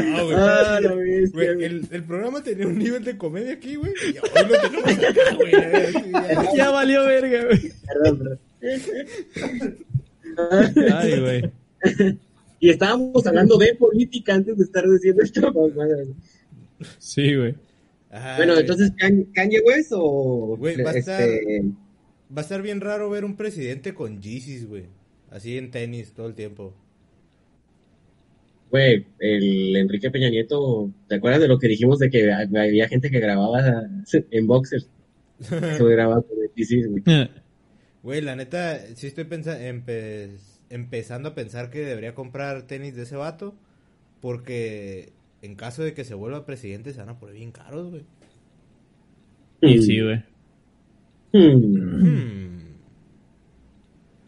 No, 0.06 0.24
güey. 0.24 0.36
Ah, 0.36 0.78
la 0.82 0.94
bestia, 0.94 1.30
Güey, 1.32 1.54
güey. 1.54 1.64
el, 1.64 1.88
el 1.90 2.04
programa 2.04 2.42
tenía 2.42 2.66
un 2.66 2.78
nivel 2.78 3.04
de 3.04 3.16
comedia 3.16 3.52
aquí, 3.54 3.76
güey. 3.76 3.92
Y 4.02 4.18
hoy 4.18 4.48
lo 4.48 4.60
tenemos 4.60 4.90
acá, 4.92 5.34
güey. 5.36 5.54
Así, 5.54 6.12
ya. 6.12 6.54
Ya 6.56 6.70
valió 6.70 7.04
verga, 7.04 7.44
güey. 7.46 7.72
Perdón, 7.86 8.18
perdón. 8.18 8.38
Ay, 10.94 11.20
güey. 11.20 11.50
Y 12.60 12.70
estábamos 12.70 13.26
hablando 13.26 13.58
de 13.58 13.74
política 13.74 14.34
antes 14.34 14.56
de 14.56 14.64
estar 14.64 14.84
diciendo 14.88 15.22
esto. 15.22 15.52
Sí, 16.98 17.34
güey. 17.34 17.54
Ajá, 18.10 18.36
Bueno, 18.36 18.52
güey. 18.54 18.62
entonces, 18.62 18.92
¿Kanye 19.34 19.60
West 19.66 19.92
o...? 19.92 20.56
Güey, 20.58 20.80
va 20.82 20.90
a 20.90 20.94
estar- 20.94 21.20
este, 21.22 21.62
Va 22.36 22.40
a 22.40 22.42
estar 22.42 22.60
bien 22.60 22.80
raro 22.80 23.08
ver 23.08 23.24
un 23.24 23.36
presidente 23.36 23.94
con 23.94 24.20
Yeezys, 24.20 24.66
güey. 24.66 24.84
Así 25.30 25.56
en 25.58 25.70
tenis 25.70 26.12
todo 26.14 26.26
el 26.26 26.34
tiempo. 26.34 26.74
Güey, 28.70 29.06
el 29.20 29.76
Enrique 29.76 30.10
Peña 30.10 30.28
Nieto, 30.28 30.90
¿te 31.08 31.16
acuerdas 31.16 31.40
de 31.40 31.48
lo 31.48 31.58
que 31.58 31.68
dijimos 31.68 31.98
de 31.98 32.10
que 32.10 32.32
había 32.32 32.88
gente 32.88 33.10
que 33.10 33.20
grababa 33.20 33.60
en 34.30 34.46
boxers? 34.46 34.90
Eso 35.40 35.86
grababa 35.86 36.22
con 36.22 36.38
el 36.42 36.88
güey. 36.90 37.04
Güey, 38.02 38.20
la 38.20 38.36
neta, 38.36 38.78
sí 38.94 39.06
estoy 39.08 39.24
empe- 39.24 40.38
empezando 40.70 41.30
a 41.30 41.34
pensar 41.34 41.70
que 41.70 41.80
debería 41.80 42.14
comprar 42.14 42.66
tenis 42.66 42.94
de 42.94 43.02
ese 43.02 43.16
vato. 43.16 43.54
Porque 44.20 45.12
en 45.42 45.56
caso 45.56 45.82
de 45.84 45.94
que 45.94 46.04
se 46.04 46.14
vuelva 46.14 46.46
presidente 46.46 46.92
se 46.92 47.00
van 47.00 47.10
a 47.10 47.18
poner 47.20 47.36
bien 47.36 47.52
caros, 47.52 47.90
güey. 47.90 48.04
Y 49.60 49.82
sí, 49.82 50.00
güey. 50.00 50.22
Hmm. 51.32 51.76
Hmm. 52.00 52.45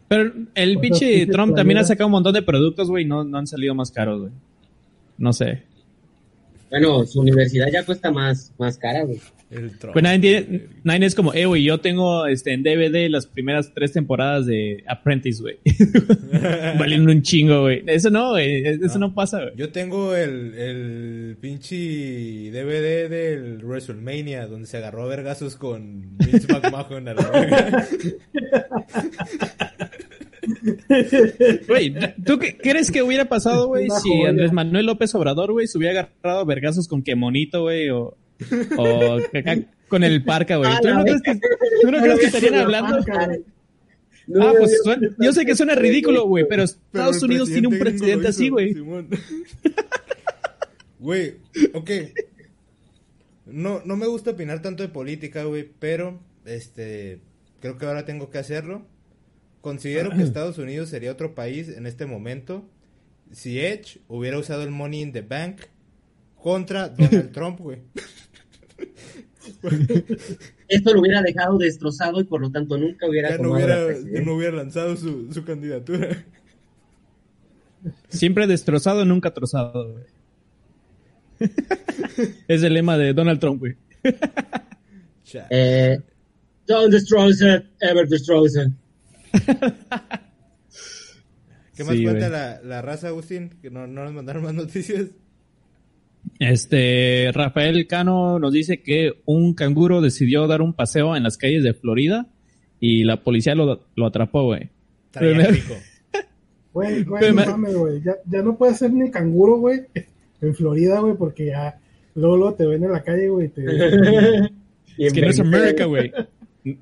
Pero 0.09 0.33
el 0.55 0.79
pinche 0.79 1.25
Trump 1.27 1.55
también 1.55 1.77
ha 1.77 1.83
sacado 1.85 2.07
un 2.07 2.11
montón 2.13 2.33
de 2.33 2.41
productos, 2.41 2.89
güey, 2.89 3.05
no, 3.05 3.23
no 3.23 3.37
han 3.37 3.47
salido 3.47 3.73
más 3.75 3.91
caros, 3.91 4.21
güey. 4.21 4.31
No 5.17 5.31
sé. 5.31 5.61
Bueno, 6.69 7.05
su 7.05 7.21
universidad 7.21 7.67
ya 7.71 7.85
cuesta 7.85 8.11
más, 8.11 8.51
más 8.57 8.77
cara, 8.77 9.03
güey. 9.03 9.19
El 9.51 9.77
Trump. 9.79 9.93
Pues 9.93 10.03
nadie, 10.03 10.19
tiene- 10.19 10.67
nadie 10.83 11.05
es 11.07 11.15
como, 11.15 11.33
eh, 11.33 11.45
güey, 11.47 11.63
yo 11.63 11.79
tengo 11.79 12.27
este, 12.27 12.53
en 12.53 12.61
DVD 12.61 13.09
las 13.09 13.25
primeras 13.25 13.73
tres 13.73 13.91
temporadas 13.93 14.45
de 14.45 14.83
Apprentice, 14.87 15.41
güey. 15.41 15.57
Valiendo 16.77 17.11
un 17.11 17.23
chingo, 17.23 17.61
güey. 17.61 17.83
Eso 17.87 18.11
no, 18.11 18.29
güey. 18.31 18.63
Eso 18.65 18.99
no, 18.99 19.15
pasa, 19.15 19.41
güey. 19.41 19.53
Yo 19.55 19.71
tengo 19.71 20.15
el, 20.15 20.53
el 20.53 21.37
pinche 21.41 21.75
DVD 22.51 23.09
del 23.09 23.63
WrestleMania 23.65 24.45
donde 24.45 24.67
se 24.67 24.77
agarró 24.77 25.03
a 25.03 25.07
vergazos 25.07 25.55
con 25.55 26.17
Vince 26.19 26.45
McMahon 26.53 27.07
a 27.07 27.13
la 27.15 27.29
verga. 27.31 27.87
Güey, 31.67 31.93
¿tú 32.25 32.39
qué 32.39 32.57
crees 32.57 32.91
que 32.91 33.01
hubiera 33.03 33.25
pasado, 33.25 33.67
güey, 33.67 33.87
si 34.01 34.09
joya. 34.09 34.29
Andrés 34.29 34.51
Manuel 34.53 34.85
López 34.85 35.13
Obrador, 35.15 35.51
güey, 35.51 35.67
se 35.67 35.77
hubiera 35.77 36.01
agarrado 36.01 36.39
a 36.41 36.45
vergazos 36.45 36.87
con 36.87 37.01
Quemonito, 37.03 37.61
güey, 37.63 37.89
o, 37.89 38.15
con 39.87 40.03
el 40.03 40.23
Parca, 40.23 40.57
güey? 40.57 40.71
¿Tú 40.81 40.87
no 40.89 41.03
crees 41.03 41.21
que, 41.21 41.39
tú 41.81 41.91
no 41.91 41.99
crees 42.01 42.19
que 42.19 42.25
estarían 42.27 42.55
hablando? 42.55 42.99
No, 44.27 44.47
Ah, 44.49 44.53
pues 44.59 44.71
yo- 44.71 44.83
suena- 44.83 45.09
yo 45.19 45.33
sé 45.33 45.43
que 45.45 45.55
suena 45.55 45.73
ridículo, 45.75 46.25
güey, 46.27 46.45
pero 46.47 46.63
Estados 46.63 47.21
Unidos 47.23 47.49
tiene 47.49 47.67
un 47.67 47.79
presidente 47.79 48.27
así, 48.27 48.49
güey. 48.49 48.75
Güey, 50.99 51.35
ok. 51.73 51.89
No, 53.47 53.81
no 53.85 53.95
me 53.95 54.05
gusta 54.05 54.31
opinar 54.31 54.61
tanto 54.61 54.83
de 54.83 54.89
política, 54.89 55.43
güey, 55.45 55.67
pero 55.79 56.19
este 56.45 57.19
creo 57.61 57.77
que 57.77 57.85
ahora 57.87 58.05
tengo 58.05 58.29
que 58.29 58.37
hacerlo. 58.37 58.85
Considero 59.61 60.11
que 60.11 60.23
Estados 60.23 60.57
Unidos 60.57 60.89
sería 60.89 61.11
otro 61.11 61.35
país 61.35 61.69
en 61.69 61.85
este 61.85 62.05
momento 62.05 62.65
si 63.31 63.59
Edge 63.59 63.99
hubiera 64.07 64.37
usado 64.39 64.63
el 64.63 64.71
Money 64.71 65.01
in 65.01 65.11
the 65.11 65.21
Bank 65.21 65.61
contra 66.35 66.89
Donald 66.89 67.31
Trump, 67.33 67.59
güey. 67.59 67.79
Esto 70.67 70.93
lo 70.93 71.01
hubiera 71.01 71.21
dejado 71.21 71.57
destrozado 71.57 72.19
y 72.21 72.23
por 72.23 72.41
lo 72.41 72.51
tanto 72.51 72.77
nunca 72.77 73.07
hubiera 73.07 73.29
Ya 73.31 73.37
no 73.39 73.53
hubiera, 73.53 73.85
presidencia. 73.85 74.19
ya 74.19 74.25
no 74.25 74.35
hubiera 74.35 74.55
lanzado 74.57 74.95
su, 74.95 75.31
su 75.33 75.43
candidatura. 75.43 76.25
Siempre 78.09 78.45
destrozado, 78.47 79.05
nunca 79.05 79.33
trozado, 79.33 79.93
güey. 79.93 80.03
es 82.47 82.63
el 82.63 82.73
lema 82.73 82.97
de 82.97 83.13
Donald 83.13 83.39
Trump, 83.39 83.59
güey. 83.59 83.75
Eh, 85.49 85.97
don't 86.67 86.91
destroy 86.91 87.29
it, 87.31 87.65
ever 87.81 88.07
destroy 88.07 88.47
it. 88.47 88.73
¿Qué 91.75 91.83
más 91.83 91.95
sí, 91.95 92.03
cuenta 92.03 92.29
la, 92.29 92.61
la 92.61 92.81
raza, 92.81 93.07
Agustín? 93.07 93.51
Que 93.61 93.69
no, 93.69 93.87
no 93.87 94.03
nos 94.03 94.13
mandaron 94.13 94.43
más 94.43 94.53
noticias. 94.53 95.07
Este, 96.39 97.31
Rafael 97.33 97.87
Cano 97.87 98.39
nos 98.39 98.53
dice 98.53 98.81
que 98.81 99.13
un 99.25 99.53
canguro 99.53 100.01
decidió 100.01 100.47
dar 100.47 100.61
un 100.61 100.73
paseo 100.73 101.15
en 101.15 101.23
las 101.23 101.37
calles 101.37 101.63
de 101.63 101.73
Florida 101.73 102.27
y 102.79 103.03
la 103.03 103.23
policía 103.23 103.55
lo, 103.55 103.85
lo 103.95 104.05
atrapó, 104.05 104.43
güey. 104.43 104.69
Güey, 106.71 107.03
güey, 107.03 107.33
no 107.33 107.45
mames, 107.45 107.75
güey. 107.75 108.01
Ya, 108.03 108.13
ya 108.29 108.43
no 108.43 108.55
puede 108.55 108.75
ser 108.75 108.93
ni 108.93 109.09
canguro, 109.09 109.57
güey, 109.57 109.81
en 110.39 110.53
Florida, 110.53 110.99
güey, 110.99 111.15
porque 111.17 111.47
ya 111.47 111.79
luego, 112.13 112.53
te 112.53 112.67
ven 112.67 112.83
en 112.83 112.91
la 112.91 113.01
calle, 113.01 113.27
güey. 113.27 113.49
Te... 113.49 113.65
es 114.97 115.11
que 115.11 115.21
no 115.21 115.29
es 115.29 115.39
América, 115.39 115.85
güey. 115.85 116.11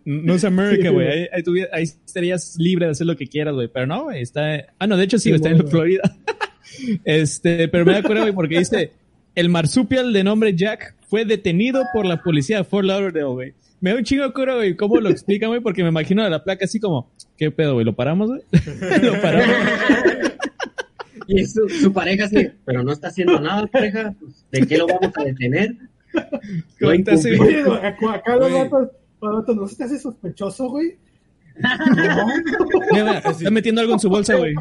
No 0.06 0.36
es 0.36 0.44
América, 0.46 0.90
güey. 0.90 1.08
Ahí, 1.08 1.44
ahí, 1.72 1.84
estarías 1.84 2.56
libre 2.58 2.86
de 2.86 2.92
hacer 2.92 3.08
lo 3.08 3.16
que 3.16 3.28
quieras, 3.28 3.54
güey. 3.54 3.68
Pero 3.68 3.88
no, 3.88 4.06
güey. 4.06 4.22
Está. 4.22 4.68
Ah, 4.80 4.88
no, 4.88 4.98
de 4.98 5.04
hecho 5.04 5.20
sí, 5.20 5.32
está 5.32 5.50
en 5.50 5.68
Florida. 5.68 6.02
este, 7.06 7.68
pero 7.68 7.86
me 7.86 7.94
da 7.94 8.04
cuenta, 8.04 8.22
güey, 8.22 8.34
porque 8.34 8.60
dice: 8.60 8.92
el 9.36 9.50
marsupial 9.50 10.14
de 10.14 10.24
nombre 10.24 10.56
Jack 10.56 10.96
fue 11.10 11.26
detenido 11.26 11.84
por 11.94 12.06
la 12.06 12.22
policía 12.22 12.58
de 12.58 12.64
Fort 12.64 12.86
Lauderdale, 12.86 13.26
güey. 13.26 13.54
Me 13.80 13.92
da 13.92 13.98
un 13.98 14.04
chingo 14.04 14.24
de 14.24 14.34
cura, 14.34 14.56
güey. 14.56 14.76
¿Cómo 14.76 15.00
lo 15.00 15.10
explican, 15.10 15.50
güey? 15.50 15.62
Porque 15.62 15.84
me 15.84 15.90
imagino 15.90 16.24
a 16.24 16.30
la 16.30 16.44
placa 16.44 16.66
así 16.66 16.80
como, 16.80 17.12
¿qué 17.38 17.52
pedo, 17.52 17.74
güey? 17.74 17.86
¿Lo 17.86 17.96
paramos, 17.96 18.30
güey? 18.30 18.42
¿Lo 19.04 19.22
paramos? 19.22 19.56
y 21.28 21.46
su, 21.46 21.70
su, 21.70 21.94
pareja 21.94 22.26
así, 22.26 22.50
pero 22.66 22.84
no 22.84 22.92
está 22.92 23.10
haciendo 23.10 23.40
nada, 23.40 23.68
pareja. 23.68 24.16
Pues, 24.20 24.46
¿De 24.52 24.66
qué 24.66 24.78
lo 24.78 24.88
vamos 24.88 25.12
a 25.16 25.24
detener? 25.24 25.76
No 26.80 28.10
acá 28.10 28.36
los 28.36 28.52
datos, 28.52 28.90
¿no 29.22 29.68
se 29.68 29.76
te 29.76 29.84
hace 29.84 30.00
sospechoso, 30.00 30.70
güey? 30.70 30.98
No. 31.60 33.32
está 33.32 33.50
metiendo 33.50 33.82
algo 33.82 33.94
en 33.94 34.00
su 34.00 34.10
bolsa, 34.10 34.36
güey. 34.36 34.54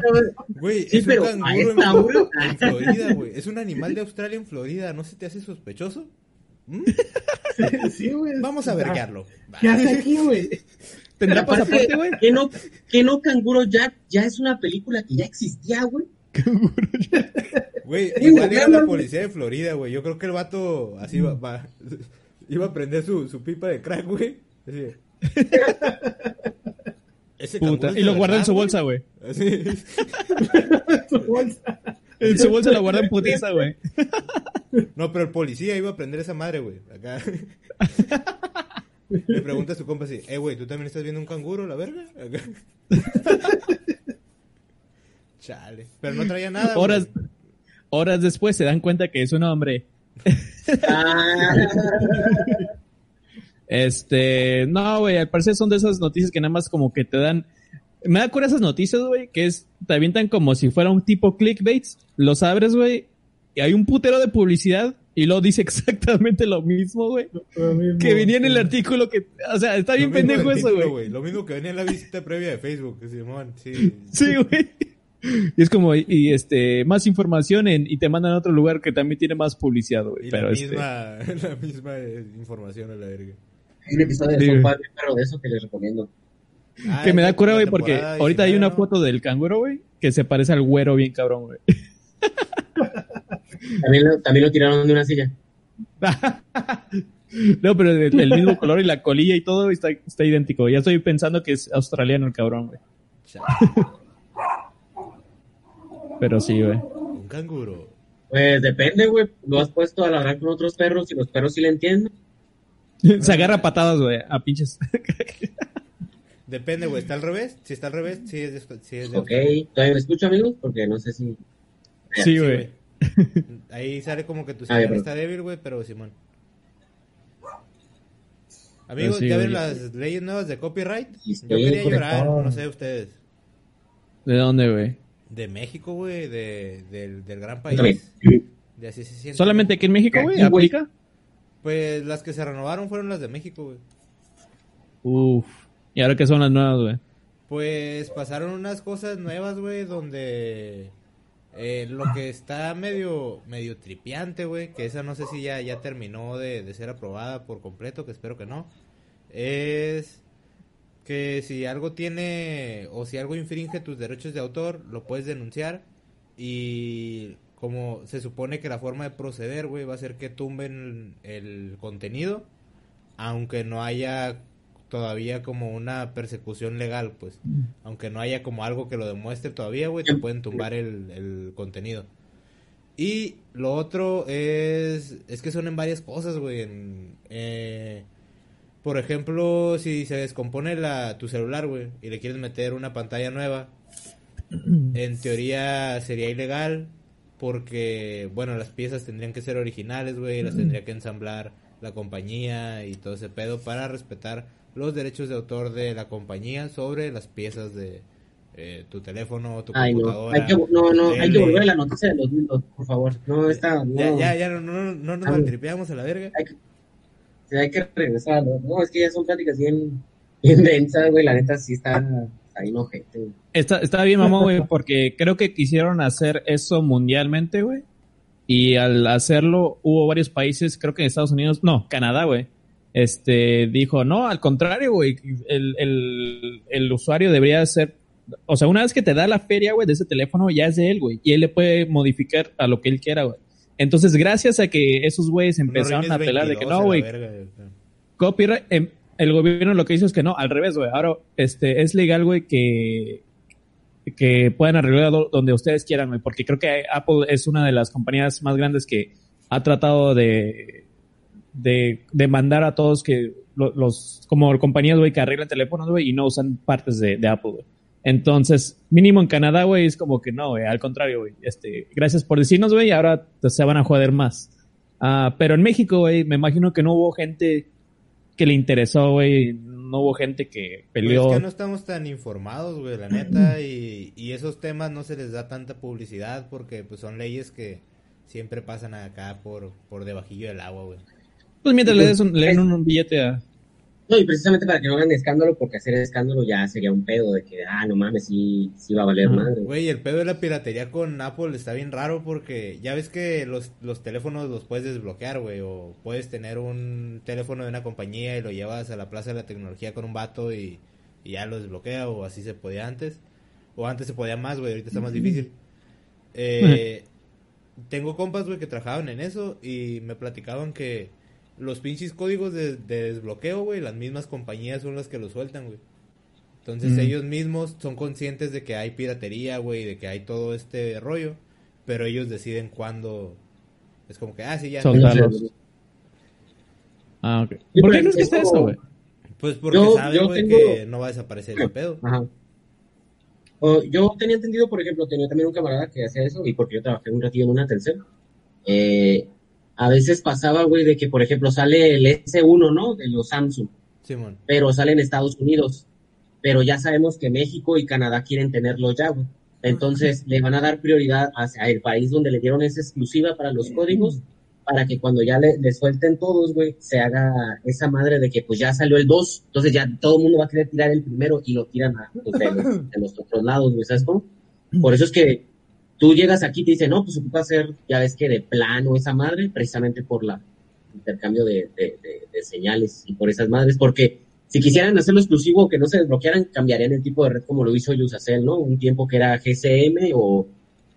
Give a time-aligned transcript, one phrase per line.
[0.47, 3.31] Güey, sí, es pero un canguro en, en, Florida, güey.
[3.35, 4.93] Es un animal de Australia en Florida.
[4.93, 6.07] ¿No se te hace sospechoso?
[6.65, 6.83] ¿Mm?
[7.91, 8.39] Sí, güey.
[8.39, 9.25] Vamos a vergarlo.
[9.59, 10.49] ¿Qué hace aquí, güey?
[11.17, 12.11] ¿Tendrá pasaporte, güey?
[12.19, 12.51] Que no,
[12.87, 16.05] que no Canguro Jack ya es una película que ya existía, güey.
[16.31, 17.83] Canguro Jack.
[17.83, 19.91] Güey, igual era la policía de Florida, güey.
[19.91, 21.67] Yo creo que el vato así va, va
[22.49, 24.46] iba a prender su, su pipa de crack, güey.
[27.39, 29.03] Ese Puta, y lo guarda en su bolsa, güey.
[29.27, 29.63] Así.
[31.09, 31.79] su bolsa.
[32.19, 33.75] En su bolsa lo guarda en putiza, güey.
[34.95, 36.81] No, pero el policía iba a prender esa madre, güey.
[36.93, 37.19] Acá.
[39.09, 41.75] Le pregunta a su compa así, eh, güey, ¿tú también estás viendo un canguro, la
[41.75, 42.05] verga?
[45.39, 45.87] Chale.
[46.01, 47.07] Pero no traía nada, Horas,
[47.89, 49.85] horas después se dan cuenta que es un hombre.
[53.67, 57.17] Este, no, güey, al parecer son de esas noticias que nada más como que te
[57.17, 57.45] dan
[58.03, 61.37] me da cura esas noticias, güey, que es, te avientan como si fuera un tipo
[61.37, 63.07] clickbait, los abres, güey,
[63.55, 67.27] y hay un putero de publicidad y luego dice exactamente lo mismo, güey.
[67.99, 71.09] Que venía en el artículo que, o sea, está bien pendejo eso, güey.
[71.09, 73.93] Lo mismo que venía en la visita previa de Facebook, Simón, sí.
[74.11, 74.69] Sí, güey.
[75.57, 78.91] Y es como, y, este, más información en, y te mandan a otro lugar que
[78.91, 80.29] también tiene más publicidad, güey.
[80.29, 81.17] Pero la este misma,
[81.49, 81.99] la misma
[82.37, 83.33] información a la verga.
[83.87, 84.51] Hay un episodio de sí.
[84.95, 86.09] pero de eso que les recomiendo.
[86.87, 90.11] Ah, que me da cura, güey, porque ahorita hay una foto del canguro, güey, que
[90.11, 91.59] se parece al güero bien cabrón, güey.
[93.81, 95.31] ¿También lo, también lo tiraron de una silla.
[97.61, 100.69] no, pero el, mismo color y la colilla y todo está, está idéntico.
[100.69, 102.79] Ya estoy pensando que es australiano el cabrón, güey.
[106.19, 106.77] pero sí, güey.
[106.77, 107.89] Un canguro.
[108.29, 109.27] Pues depende, güey.
[109.47, 112.11] Lo has puesto a hablar con otros perros y los perros sí le entienden.
[113.21, 114.79] Se agarra patadas, güey, a pinches.
[116.47, 117.01] Depende, güey.
[117.01, 117.57] ¿Está al revés?
[117.63, 119.29] Si está al revés, sí es de, sí es de Ok,
[119.73, 120.55] ¿todavía me escucho, amigos?
[120.61, 121.35] Porque no sé si...
[122.23, 122.69] Sí, güey.
[123.69, 126.11] Ahí sale como que tu señal está débil, güey, pero Simón.
[128.87, 131.09] Amigos, sí, ¿ya ven las leyes nuevas de copyright?
[131.25, 133.09] Yo quería llorar, no sé ustedes.
[134.25, 134.95] ¿De dónde, güey?
[135.29, 138.11] De México, güey, de, del, del gran país.
[138.77, 139.37] De así se siente.
[139.37, 140.41] ¿Solamente aquí en México, güey?
[140.41, 140.89] ¿Aplica?
[141.67, 143.77] Pues las que se renovaron fueron las de México, güey.
[145.03, 145.45] Uf.
[145.93, 146.97] ¿Y ahora qué son las nuevas, güey?
[147.49, 150.91] Pues pasaron unas cosas nuevas, güey, donde
[151.57, 155.81] eh, lo que está medio medio tripiante, güey, que esa no sé si ya, ya
[155.81, 158.65] terminó de, de, ser aprobada por completo, que espero que no,
[159.29, 160.21] es
[161.03, 165.81] que si algo tiene o si algo infringe tus derechos de autor, lo puedes denunciar
[166.37, 171.15] y como se supone que la forma de proceder, güey, va a ser que tumben
[171.23, 172.43] el contenido,
[173.17, 174.37] aunque no haya
[174.89, 177.39] todavía como una persecución legal, pues.
[177.43, 177.61] Mm.
[177.83, 181.53] Aunque no haya como algo que lo demuestre todavía, güey, te pueden tumbar el, el
[181.55, 182.05] contenido.
[182.95, 186.67] Y lo otro es, es que son en varias cosas, güey.
[187.29, 188.03] Eh,
[188.83, 193.31] por ejemplo, si se descompone la, tu celular, güey, y le quieres meter una pantalla
[193.31, 193.67] nueva,
[194.93, 196.87] en teoría sería ilegal
[197.39, 202.85] porque, bueno, las piezas tendrían que ser originales, güey, las tendría que ensamblar la compañía
[202.85, 204.45] y todo ese pedo para respetar
[204.75, 208.01] los derechos de autor de la compañía sobre las piezas de
[208.55, 210.35] eh, tu teléfono, tu computadora.
[210.37, 212.85] No, hay que, no, no, hay que volver a la noticia de los libros, por
[212.87, 213.13] favor.
[213.27, 213.85] No, está.
[213.85, 213.95] No.
[213.95, 216.31] Ya, ya, ya, no, no, no nos maltripeamos a la verga.
[216.35, 218.43] Hay que, hay que regresar.
[218.43, 220.03] No, es que ya son pláticas bien,
[220.41, 221.23] bien densas, güey.
[221.23, 222.03] La neta sí está.
[222.59, 223.27] Ahí no, gente.
[223.53, 227.83] Está, está bien, mamá, güey, porque creo que quisieron hacer eso mundialmente, güey.
[228.47, 232.47] Y al hacerlo, hubo varios países, creo que en Estados Unidos, no, Canadá, güey,
[232.93, 237.95] este, dijo, no, al contrario, güey, el, el, el, usuario debería ser,
[238.45, 240.77] o sea, una vez que te da la feria, güey, de ese teléfono, ya es
[240.77, 243.37] de él, güey, y él le puede modificar a lo que él quiera, güey.
[243.77, 247.03] Entonces, gracias a que esos güeyes empezaron a pelar de que no, güey,
[248.15, 250.89] copyright, em, el gobierno lo que hizo es que no, al revés, güey.
[250.93, 253.23] Ahora, este, es legal, güey, que,
[254.15, 256.19] que puedan arreglar donde ustedes quieran, güey.
[256.19, 259.13] Porque creo que Apple es una de las compañías más grandes que
[259.49, 260.85] ha tratado de,
[261.53, 266.13] de, de mandar a todos que los, como compañías, güey, que arreglan teléfonos, güey, y
[266.13, 267.65] no usan partes de, Apple, güey.
[268.03, 271.33] Entonces, mínimo en Canadá, güey, es como que no, güey, al contrario, güey.
[271.41, 274.51] Este, gracias por decirnos, güey, ahora se van a joder más.
[274.99, 277.67] Ah, pero en México, güey, me imagino que no hubo gente
[278.37, 279.53] que le interesó, güey.
[279.53, 281.23] No hubo gente que peleó.
[281.23, 283.59] Pues es que no estamos tan informados, güey, la neta.
[283.67, 287.81] Y, y esos temas no se les da tanta publicidad porque pues son leyes que
[288.27, 290.99] siempre pasan acá por, por debajillo del agua, güey.
[291.63, 293.41] Pues mientras le, des un, le den un billete a,
[294.09, 297.33] no, y precisamente para que no hagan escándalo, porque hacer escándalo ya sería un pedo
[297.33, 299.61] de que, ah, no mames, sí, sí va a valer madre.
[299.61, 303.45] Güey, el pedo de la piratería con Apple está bien raro porque ya ves que
[303.45, 308.37] los, los teléfonos los puedes desbloquear, güey, o puedes tener un teléfono de una compañía
[308.37, 310.79] y lo llevas a la Plaza de la Tecnología con un vato y,
[311.25, 313.19] y ya lo desbloquea, o así se podía antes.
[313.75, 315.51] O antes se podía más, güey, ahorita está más difícil.
[316.39, 317.03] Eh,
[317.89, 321.09] tengo compas, güey, que trabajaban en eso y me platicaban que
[321.57, 325.77] los pinches códigos de, desbloqueo, güey, las mismas compañías son las que los sueltan, güey.
[326.59, 330.99] Entonces ellos mismos son conscientes de que hay piratería, güey, de que hay todo este
[330.99, 331.35] rollo,
[331.85, 333.35] pero ellos deciden cuándo.
[334.09, 334.81] Es como que, ah, sí, ya.
[334.81, 335.45] Soltarlos.
[337.21, 337.61] Ah, ok.
[337.79, 338.75] ¿Por qué no es que está eso, güey?
[339.39, 341.99] Pues porque saben, güey, que no va a desaparecer el pedo.
[342.01, 342.25] Ajá.
[343.89, 346.83] yo tenía entendido, por ejemplo, tenía también un camarada que hacía eso, y porque yo
[346.83, 348.05] trabajé un ratito en una tercera.
[348.65, 349.25] Eh,
[349.77, 352.95] a veces pasaba, güey, de que, por ejemplo, sale el S1, ¿no?
[352.95, 353.67] De los Samsung.
[354.01, 354.37] Simón.
[354.47, 355.85] Pero sale en Estados Unidos.
[356.41, 359.27] Pero ya sabemos que México y Canadá quieren tenerlo ya, güey.
[359.61, 363.51] Entonces, le van a dar prioridad hacia el país donde le dieron esa exclusiva para
[363.51, 364.21] los códigos,
[364.63, 368.59] para que cuando ya le, suelten todos, güey, se haga esa madre de que pues
[368.59, 371.41] ya salió el 2, entonces ya todo el mundo va a querer tirar el primero
[371.43, 374.23] y lo tiran a, pues, de, los, otros lados, güey, ¿sabes cómo?
[374.81, 375.45] Por eso es que
[375.97, 378.95] tú llegas aquí y te dicen, no, pues ocupa hacer, ya ves que de plano
[378.95, 380.41] esa madre, precisamente por la
[380.93, 381.69] intercambio de,
[382.41, 386.93] señales y por esas madres, porque si quisieran hacerlo exclusivo que no se desbloquearan, cambiarían
[386.93, 388.57] el tipo de red como lo hizo Yusacel, ¿no?
[388.57, 390.47] Un tiempo que era GCM o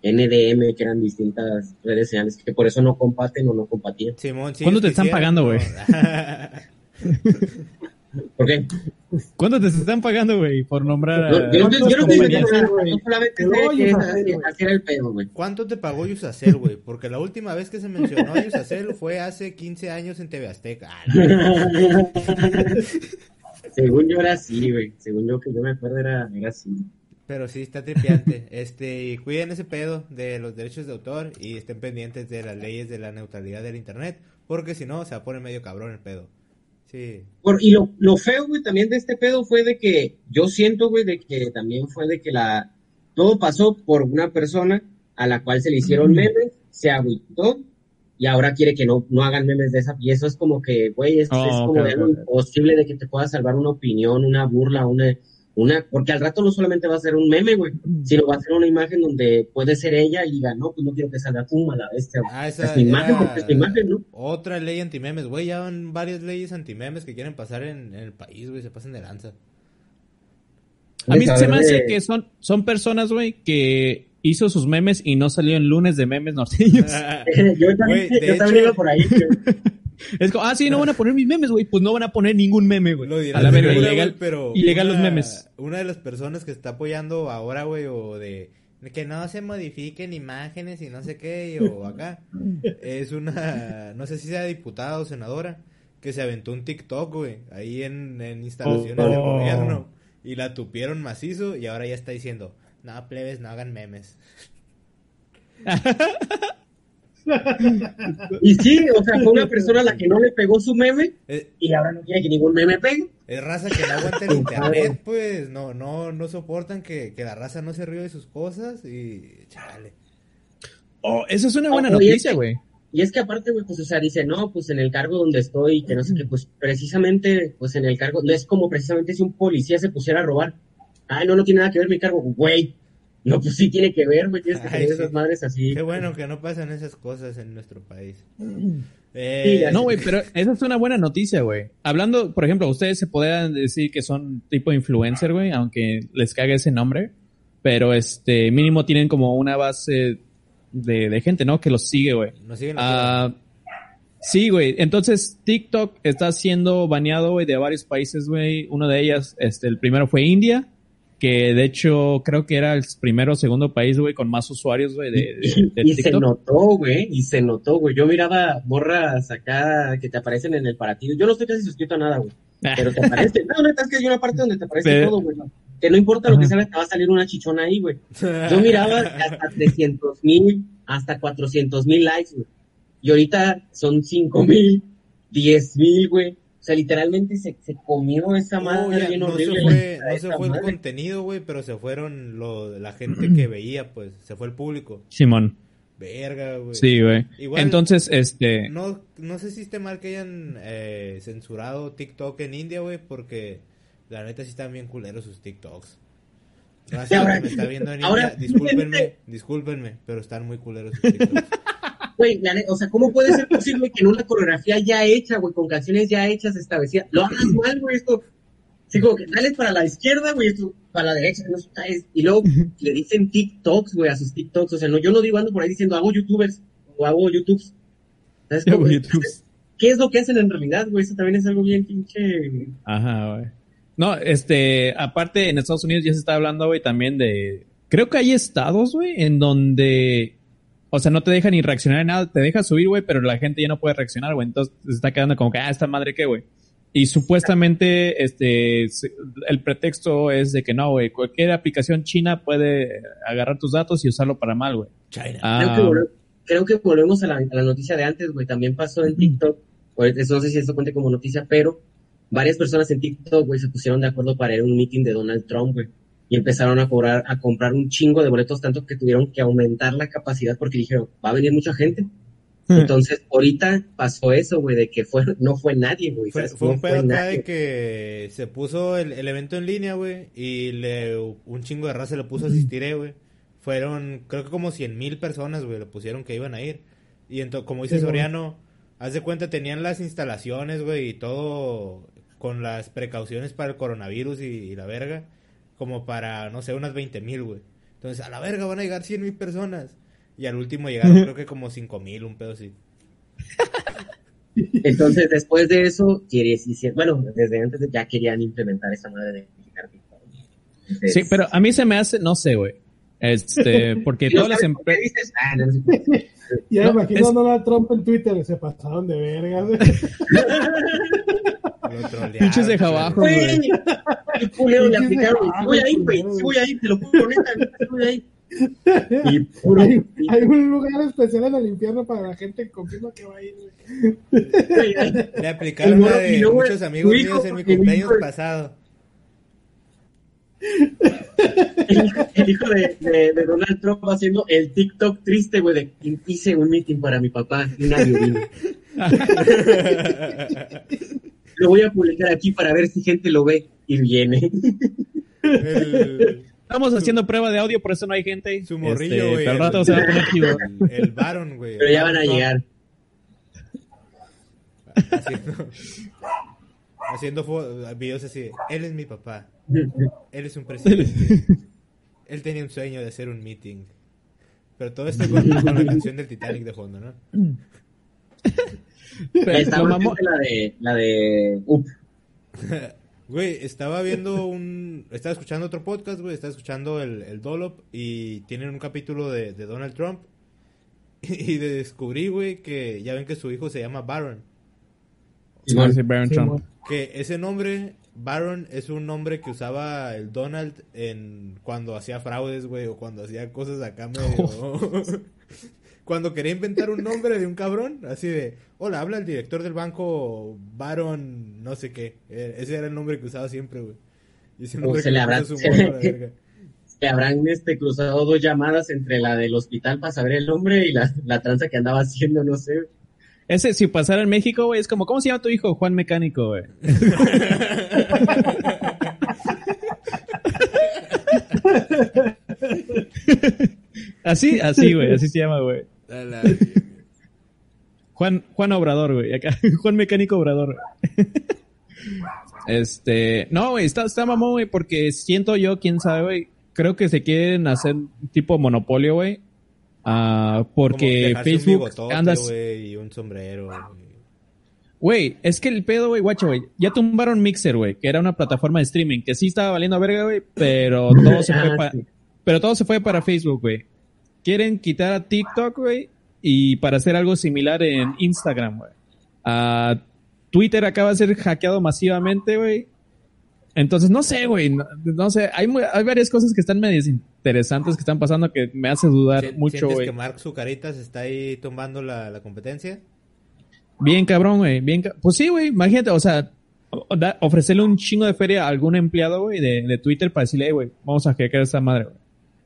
[0.03, 4.15] NDM, que eran distintas redes señales que por eso no comparten o no compartían.
[4.63, 5.59] ¿Cuándo te están pagando, güey?
[8.37, 8.67] ¿Por qué?
[9.37, 11.53] ¿Cuánto te están pagando, güey, por nombrar a...
[11.53, 12.67] Yo, no te no solamente sé
[14.57, 15.27] que el pedo, güey.
[15.29, 16.77] ¿Cuánto te pagó Yusacel, güey?
[16.77, 20.49] Porque la última vez que se mencionó a Yusacel fue hace 15 años en TV
[20.49, 20.89] Azteca.
[20.91, 21.05] Ah,
[23.75, 24.93] Según yo era así, güey.
[24.99, 26.71] Según yo que yo me acuerdo era, era así.
[27.27, 28.49] Pero sí, está tripiante.
[28.51, 32.89] Este, cuiden ese pedo de los derechos de autor y estén pendientes de las leyes
[32.89, 36.01] de la neutralidad del internet, porque si no, se va a poner medio cabrón el
[36.01, 36.29] pedo.
[36.91, 37.23] Sí.
[37.43, 40.89] Por, y lo, lo, feo, güey, también de este pedo fue de que yo siento,
[40.89, 42.73] güey, de que también fue de que la
[43.15, 44.83] todo pasó por una persona
[45.15, 47.61] a la cual se le hicieron memes, se agüitó
[48.19, 49.97] y ahora quiere que no, no hagan memes de esa.
[50.01, 53.29] Y eso es como que, güey, es, es oh, como imposible de que te pueda
[53.29, 55.17] salvar una opinión, una burla, una
[55.55, 57.73] una, porque al rato no solamente va a ser un meme, güey,
[58.05, 60.93] sino va a ser una imagen donde puede ser ella y diga, no, pues no
[60.93, 62.21] quiero que salga Puma la bestia.
[62.31, 64.03] Ah, esa es imagen, porque es imagen, ¿no?
[64.13, 68.49] Otra ley anti-memes, güey, ya van varias leyes anti-memes que quieren pasar en, el país,
[68.49, 69.33] güey, se pasan de lanza.
[71.07, 75.17] A mí se me hace que son, son personas, güey, que hizo sus memes y
[75.17, 76.93] no salió en lunes de memes norteños.
[77.59, 79.01] yo también, yo también iba por ahí.
[80.19, 81.65] Es como, ah, sí, no van a poner mis memes, güey.
[81.65, 83.33] Pues no van a poner ningún meme, güey.
[83.33, 85.49] A la verga, ilegal, pero ilegal los memes.
[85.57, 88.51] Una de las personas que está apoyando ahora, güey, o de
[88.89, 92.21] que no se modifiquen imágenes y no sé qué, o acá,
[92.81, 95.61] es una, no sé si sea diputada o senadora,
[96.01, 99.35] que se aventó un TikTok, güey, ahí en, instalaciones del oh.
[99.35, 99.89] gobierno,
[100.25, 104.17] y la tupieron macizo, y ahora ya está diciendo, no, plebes, no hagan memes.
[108.43, 111.13] y sí, o sea, fue una persona a la que no le pegó su meme
[111.29, 113.09] eh, y ahora no quiere que ningún meme pegue.
[113.27, 117.35] Es raza que no aguanta el internet, pues, no, no, no soportan que, que la
[117.35, 119.93] raza no se ríe de sus cosas y chale.
[121.03, 122.57] Oh, eso es una buena noticia, güey.
[122.93, 125.39] Y es que aparte, güey, pues, o sea, dice, no, pues en el cargo donde
[125.39, 129.15] estoy, que no sé qué, pues precisamente, pues en el cargo, no es como precisamente
[129.15, 130.55] si un policía se pusiera a robar.
[131.07, 132.75] Ay, no, no tiene nada que ver mi cargo, güey.
[133.25, 135.75] No, pues sí tiene que ver, güey, tienes que tener esas madres así.
[135.75, 138.25] Qué bueno que no pasan esas cosas en nuestro país.
[139.13, 141.67] Eh, no, güey, pero esa es una buena noticia, güey.
[141.83, 146.55] Hablando, por ejemplo, ustedes se podrían decir que son tipo influencer, güey, aunque les cague
[146.55, 147.11] ese nombre,
[147.61, 150.21] pero este, mínimo tienen como una base
[150.71, 151.61] de, de gente, ¿no?
[151.61, 152.31] Que los sigue, güey.
[152.47, 152.77] Nos siguen.
[152.79, 153.35] Ah,
[154.23, 154.75] Sí, güey.
[154.79, 158.67] Entonces, TikTok está siendo baneado, güey, de varios países, güey.
[158.71, 160.69] Uno de ellas, este, el primero fue India,
[161.21, 164.95] que de hecho creo que era el primero o segundo país, güey, con más usuarios,
[164.95, 167.95] güey, de, de, y, se notó, güey, y se notó, güey.
[167.95, 171.15] Yo miraba morras acá que te aparecen en el partido.
[171.17, 172.31] Yo no estoy casi suscrito a nada, güey.
[172.61, 173.45] Pero te aparece.
[173.45, 175.11] No, neta, es que hay una parte donde te aparece Pero...
[175.11, 175.37] todo, güey.
[175.81, 177.97] Que no importa lo que salga, te va a salir una chichona ahí, güey.
[178.51, 182.47] Yo miraba hasta 300 mil, hasta 400 mil likes, güey.
[183.03, 184.83] Y ahorita son 5 mil,
[185.31, 186.37] 10 mil, güey.
[186.61, 189.55] O sea, literalmente se, se comió esa madre oh, bien no horrible.
[189.55, 193.47] Se fue, no se fue el contenido, güey, pero se fueron lo, la gente que
[193.49, 194.13] veía, pues.
[194.23, 195.03] Se fue el público.
[195.09, 195.57] Simón.
[195.99, 196.75] Verga, güey.
[196.75, 197.27] Sí, güey.
[197.39, 198.69] Igual, Entonces, este...
[198.69, 203.61] No, no sé si esté mal que hayan eh, censurado TikTok en India, güey, porque
[204.11, 205.99] la neta sí están bien culeros sus TikToks.
[206.91, 208.49] Gracias, ahora- me está viendo en ahora- India.
[208.49, 211.45] Discúlpenme, discúlpenme, pero están muy culeros sus TikToks.
[212.21, 215.55] Güey, la o sea, ¿cómo puede ser posible que en una coreografía ya hecha, güey,
[215.55, 218.23] con canciones ya hechas, establecidas, lo hagas mal, güey, esto?
[218.89, 222.05] Sí, como que dale para la izquierda, güey, esto para la derecha, no sabes.
[222.13, 222.43] Y luego
[222.79, 224.75] le dicen TikToks, güey, a sus TikToks.
[224.75, 226.61] O sea, no, yo no digo ando por ahí diciendo hago YouTubers
[226.99, 227.73] o hago YouTubes.
[228.51, 228.87] ¿Sabes cómo?
[228.87, 229.47] YouTubes.
[229.79, 231.05] ¿Qué es lo que hacen en realidad, güey?
[231.05, 232.69] Eso también es algo bien pinche.
[232.85, 233.47] Ajá, güey.
[233.97, 237.67] No, este, aparte en Estados Unidos ya se está hablando, güey, también de...
[237.89, 240.37] Creo que hay estados, güey, en donde...
[240.91, 243.39] O sea, no te dejan ni reaccionar en nada, te deja subir, güey, pero la
[243.39, 244.47] gente ya no puede reaccionar, güey.
[244.49, 246.43] Entonces se está quedando como que, ah, esta madre qué, güey.
[246.93, 248.83] Y supuestamente, este,
[249.49, 254.09] el pretexto es de que no, güey, cualquier aplicación china puede agarrar tus datos y
[254.09, 254.89] usarlo para mal, güey.
[255.11, 255.39] China.
[255.43, 256.09] Ah, Creo, que volve-
[256.45, 258.45] creo que volvemos a la, a la noticia de antes, güey.
[258.47, 259.57] También pasó en TikTok.
[259.95, 261.81] Pues, eso no sé si esto cuente como noticia, pero
[262.31, 265.13] varias personas en TikTok, güey, se pusieron de acuerdo para ir a un meeting de
[265.13, 265.87] Donald Trump, güey.
[266.31, 269.93] Y empezaron a cobrar, a comprar un chingo de boletos, tanto que tuvieron que aumentar
[269.93, 272.07] la capacidad porque dijeron, va a venir mucha gente.
[272.69, 276.31] Entonces, ahorita pasó eso, güey, de que fue, no fue nadie, güey.
[276.31, 276.57] Fue, ¿sabes?
[276.57, 280.29] fue No un pedo acá de que se puso el, el evento en línea, güey,
[280.37, 283.15] y le, un chingo de raza le puso a asistir, eh, güey.
[283.61, 286.81] Fueron, creo que como 100 mil personas, güey, le pusieron que iban a ir.
[287.29, 288.03] Y entonces, como dice Sí.
[288.03, 288.57] Soriano,
[289.01, 292.07] haz de cuenta, tenían las instalaciones, güey, y todo
[292.39, 295.25] con las precauciones para el coronavirus y, y la verga,
[295.81, 297.61] como para, no sé, unas 20 mil, güey.
[297.95, 299.97] Entonces, a la verga van a llegar 100 mil personas.
[300.37, 302.75] Y al último llegaron, creo que como 5 mil, un pedo así.
[304.55, 309.49] Entonces, después de eso, quiere decir, bueno, desde antes ya querían implementar esa madre de.
[310.87, 312.75] Entonces, Sí, pero a mí se me hace, no sé, güey.
[313.21, 315.03] Este, porque ¿y no todas las empresas...
[315.03, 315.33] dices?
[315.41, 315.67] Ah, no.
[316.69, 319.67] Ya No, me imagino es- a Donald Trump en Twitter, se pasaron de verga.
[322.39, 323.71] Pinches de abajo, güey.
[324.49, 325.51] Culero le aplicaron.
[325.65, 326.23] Voy ahí, güey.
[326.43, 327.51] voy ahí, te lo juro, neta,
[327.91, 328.25] voy ahí.
[329.27, 333.13] Y Pero hay, hay un lugar especial en el infierno para la gente que confirma
[333.15, 333.55] que va a ir.
[335.41, 338.75] Le aplicaron la de muchos amigos míos en mi el cumpleaños hijo- pasado.
[341.89, 345.91] el, hijo- el hijo de, de, de Donald Trump haciendo el TikTok triste, güey, de
[346.27, 348.41] hice un meeting para mi papá y nadie vino.
[351.57, 354.51] Lo voy a publicar aquí para ver si gente lo ve y viene.
[355.43, 358.65] El- Estamos haciendo prueba de audio, por eso no hay gente.
[358.65, 359.47] su morrillo, Este, güey.
[359.49, 360.57] al rato el- se va a poner chido.
[360.89, 361.77] El, el Baron, güey.
[361.79, 362.63] Pero ya van a llegar.
[367.13, 368.51] Haciendo, videos así.
[368.69, 369.49] Él es mi papá.
[370.33, 371.45] Él es un presidente.
[372.27, 373.85] Él tenía un sueño de hacer un meeting.
[374.79, 377.13] Pero todo esto con, con la canción del Titanic de fondo, ¿no?
[379.33, 379.99] Pero Está la
[380.39, 381.85] de, la de, Up.
[383.31, 385.07] Güey, estaba viendo un...
[385.13, 386.35] Estaba escuchando otro podcast, güey.
[386.35, 390.21] Estaba escuchando el, el Dolop y tienen un capítulo de, de Donald Trump.
[391.23, 394.43] Y de descubrí, güey, que ya ven que su hijo se llama Baron.
[395.77, 396.65] Ah, sí, Baron Sí, Trump.
[396.89, 402.67] Que ese nombre, Baron, es un nombre que usaba el Donald en cuando hacía fraudes,
[402.67, 404.51] güey, o cuando hacía cosas acá medio...
[406.11, 409.75] cuando quería inventar un nombre de un cabrón, así de, hola, habla el director del
[409.75, 412.17] banco Baron, no sé qué.
[412.29, 413.95] Eh, Ese era el nombre que usaba siempre, güey.
[414.59, 416.01] Y ese O nombre se que le habrá- puso su verga.
[417.01, 420.91] que habrán este, cruzado dos llamadas entre la del hospital para saber el nombre y
[420.93, 422.73] la, la tranza que andaba haciendo, no sé.
[423.47, 425.77] Ese, si pasara en México, güey, es como, ¿cómo se llama tu hijo?
[425.77, 426.65] Juan Mecánico, güey.
[434.25, 435.83] así, así, güey, así se llama, güey.
[436.11, 436.43] La-
[438.15, 439.33] Juan, Juan Obrador, güey.
[439.35, 440.77] Acá, Juan Mecánico Obrador.
[442.67, 446.49] este, no, güey, está, está mamón, güey, porque siento yo, quién sabe, güey.
[446.73, 447.97] Creo que se quieren hacer
[448.33, 449.41] tipo monopolio, güey.
[450.05, 452.35] Ah, porque un Facebook bigotote, anda.
[452.35, 453.69] güey, y un sombrero.
[454.99, 455.37] güey.
[455.43, 456.63] Es que el pedo, güey, guacho, güey.
[456.79, 460.01] Ya tumbaron Mixer, güey, que era una plataforma de streaming que sí estaba valiendo a
[460.01, 461.93] verga, güey, pero todo se fue Ah, para,
[462.45, 463.85] pero todo se fue para Facebook, güey.
[464.45, 466.09] Quieren quitar a TikTok, güey,
[466.43, 468.91] y para hacer algo similar en Instagram, güey.
[470.51, 472.89] Twitter acaba de ser hackeado masivamente, güey.
[473.75, 478.01] Entonces, no sé, güey, no, no sé, hay, varias cosas que están medias interesantes que
[478.01, 480.07] están pasando que me hace dudar ¿Sien- mucho, ¿Sientes güey.
[480.07, 482.99] que Mark Zucaritas está ahí tumbando la, la competencia?
[484.01, 484.81] Bien cabrón, güey.
[484.81, 485.69] Bien ca- pues sí, güey.
[485.69, 486.51] Imagínate, o sea,
[487.41, 490.73] ofrecerle un chingo de feria a algún empleado, güey, de, de Twitter para decirle, "Ey,
[490.73, 492.17] güey, vamos a hackear esta madre, güey.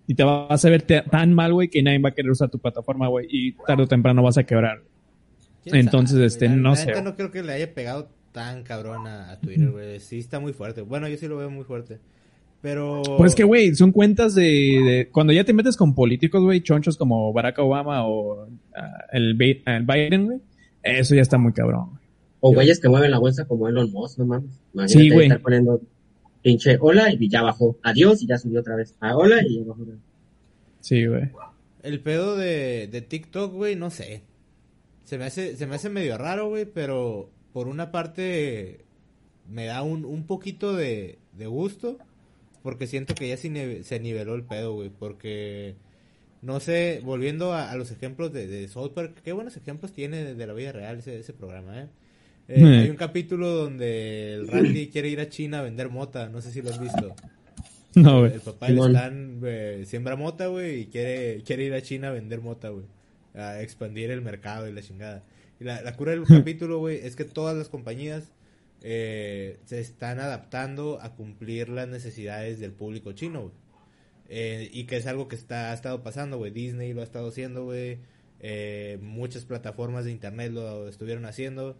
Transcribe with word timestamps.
Y 0.06 0.14
te 0.14 0.22
vas 0.24 0.64
a 0.64 0.70
ver 0.70 0.82
tan 0.82 1.32
mal, 1.34 1.52
güey, 1.54 1.68
que 1.68 1.82
nadie 1.82 1.98
va 1.98 2.10
a 2.10 2.12
querer 2.12 2.30
usar 2.30 2.50
tu 2.50 2.58
plataforma, 2.58 3.08
güey. 3.08 3.26
Y 3.30 3.52
tarde 3.52 3.84
o 3.84 3.86
temprano 3.86 4.22
vas 4.22 4.36
a 4.38 4.44
quebrar. 4.44 4.82
¿Quién 5.62 5.76
Entonces, 5.76 6.14
sabe, 6.16 6.26
este? 6.26 6.48
La- 6.48 6.56
no 6.56 6.70
la 6.70 6.76
sé, 6.76 7.02
no 7.02 7.16
creo 7.16 7.30
que 7.30 7.42
le 7.42 7.52
haya 7.54 7.72
pegado 7.72 8.08
tan 8.32 8.64
cabrón 8.64 9.06
a, 9.06 9.30
a 9.30 9.40
Twitter, 9.40 9.70
güey. 9.70 10.00
Sí 10.00 10.18
está 10.18 10.40
muy 10.40 10.52
fuerte. 10.52 10.82
Bueno, 10.82 11.08
yo 11.08 11.16
sí 11.16 11.26
lo 11.26 11.36
veo 11.38 11.48
muy 11.50 11.64
fuerte. 11.64 12.00
Pero... 12.60 13.02
Pues 13.18 13.34
que, 13.34 13.44
güey, 13.44 13.74
son 13.74 13.92
cuentas 13.92 14.34
de, 14.34 14.42
de- 14.42 15.08
Cuando 15.12 15.32
ya 15.32 15.44
te 15.44 15.52
metes 15.52 15.76
con 15.76 15.94
políticos, 15.94 16.42
güey, 16.42 16.60
chonchos 16.62 16.96
como 16.96 17.32
Barack 17.32 17.58
Obama 17.58 18.06
o 18.06 18.46
ah, 18.74 19.04
el, 19.12 19.38
el 19.66 19.82
Biden, 19.86 20.26
güey, 20.26 20.38
eso 20.82 21.14
ya 21.14 21.22
está 21.22 21.38
muy 21.38 21.52
cabrón, 21.52 21.90
güey. 21.90 22.04
O 22.40 22.52
güeyes 22.52 22.78
que 22.80 22.88
mueven 22.90 23.10
la 23.10 23.18
bolsa 23.18 23.46
como 23.46 23.68
Elon 23.68 23.90
Musk, 23.90 24.18
no 24.18 24.26
mames. 24.26 24.50
Imagínate 24.74 25.02
Sí, 25.04 25.10
güey. 25.10 25.26
estar 25.28 25.40
poniendo 25.40 25.80
pinche 26.44 26.78
hola 26.80 27.12
y 27.12 27.28
ya 27.28 27.42
bajó. 27.42 27.76
Adiós 27.82 28.22
y 28.22 28.26
ya 28.28 28.38
subió 28.38 28.60
otra 28.60 28.76
vez. 28.76 28.94
Ah, 29.00 29.16
hola 29.16 29.42
y 29.44 29.58
ya 29.58 29.64
bajó. 29.64 29.84
Sí, 30.80 31.06
güey. 31.06 31.30
El 31.82 32.00
pedo 32.00 32.36
de, 32.36 32.88
de 32.92 33.00
TikTok, 33.02 33.52
güey, 33.52 33.74
no 33.76 33.90
sé. 33.90 34.22
Se 35.04 35.18
me 35.18 35.24
hace, 35.24 35.56
se 35.56 35.66
me 35.66 35.74
hace 35.76 35.90
medio 35.90 36.16
raro, 36.18 36.48
güey, 36.48 36.66
pero 36.66 37.30
por 37.52 37.68
una 37.68 37.90
parte 37.92 38.84
me 39.50 39.66
da 39.66 39.82
un, 39.82 40.04
un 40.04 40.26
poquito 40.26 40.74
de, 40.74 41.18
de 41.32 41.46
gusto, 41.46 41.98
porque 42.62 42.86
siento 42.86 43.14
que 43.14 43.28
ya 43.28 43.36
se, 43.36 43.50
nive- 43.50 43.82
se 43.82 44.00
niveló 44.00 44.34
el 44.34 44.44
pedo, 44.44 44.74
güey, 44.74 44.90
porque, 44.90 45.74
no 46.42 46.60
sé, 46.60 47.02
volviendo 47.04 47.52
a, 47.52 47.70
a 47.70 47.76
los 47.76 47.90
ejemplos 47.90 48.32
de, 48.32 48.46
de 48.46 48.68
South 48.68 48.92
Park, 48.94 49.20
qué 49.22 49.32
buenos 49.32 49.56
ejemplos 49.56 49.92
tiene 49.92 50.24
de, 50.24 50.34
de 50.34 50.46
la 50.46 50.54
vida 50.54 50.72
real 50.72 50.98
ese, 50.98 51.18
ese 51.18 51.32
programa, 51.34 51.82
¿eh? 51.82 51.88
Eh, 52.48 52.60
Mm. 52.60 52.82
Hay 52.82 52.90
un 52.90 52.96
capítulo 52.96 53.50
donde 53.50 54.34
el 54.34 54.48
Randy 54.48 54.88
quiere 54.92 55.08
ir 55.08 55.20
a 55.20 55.28
China 55.28 55.60
a 55.60 55.62
vender 55.62 55.88
mota, 55.88 56.28
no 56.28 56.40
sé 56.40 56.50
si 56.52 56.62
lo 56.62 56.70
has 56.70 56.80
visto. 56.80 57.14
No, 57.94 58.20
güey. 58.20 58.34
El 58.34 58.40
papá 58.40 58.66
del. 58.66 58.78
Stan 58.78 59.40
eh, 59.44 59.84
siembra 59.86 60.16
mota, 60.16 60.48
güey, 60.48 60.80
y 60.80 60.86
quiere, 60.86 61.42
quiere 61.42 61.64
ir 61.64 61.74
a 61.74 61.82
China 61.82 62.08
a 62.08 62.12
vender 62.12 62.40
mota, 62.40 62.68
güey. 62.68 62.84
A 63.34 63.62
expandir 63.62 64.10
el 64.10 64.20
mercado 64.20 64.68
y 64.68 64.72
la 64.72 64.82
chingada. 64.82 65.22
Y 65.60 65.64
la, 65.64 65.80
la 65.82 65.96
cura 65.96 66.12
del 66.12 66.24
capítulo, 66.28 66.78
güey, 66.78 66.98
es 66.98 67.16
que 67.16 67.24
todas 67.24 67.56
las 67.56 67.68
compañías 67.68 68.32
eh, 68.82 69.58
se 69.64 69.80
están 69.80 70.20
adaptando 70.20 70.98
a 71.00 71.14
cumplir 71.14 71.68
las 71.70 71.88
necesidades 71.88 72.58
del 72.60 72.72
público 72.72 73.12
chino, 73.12 73.42
güey. 73.42 73.54
Eh, 74.28 74.70
y 74.72 74.84
que 74.84 74.96
es 74.96 75.06
algo 75.06 75.28
que 75.28 75.36
está, 75.36 75.70
ha 75.70 75.74
estado 75.74 76.02
pasando, 76.02 76.36
güey. 76.38 76.50
Disney 76.50 76.92
lo 76.92 77.00
ha 77.00 77.04
estado 77.04 77.28
haciendo, 77.28 77.64
güey. 77.64 77.98
Eh, 78.40 78.98
muchas 79.00 79.44
plataformas 79.44 80.04
de 80.04 80.10
internet 80.10 80.52
lo 80.52 80.88
estuvieron 80.88 81.24
haciendo. 81.24 81.78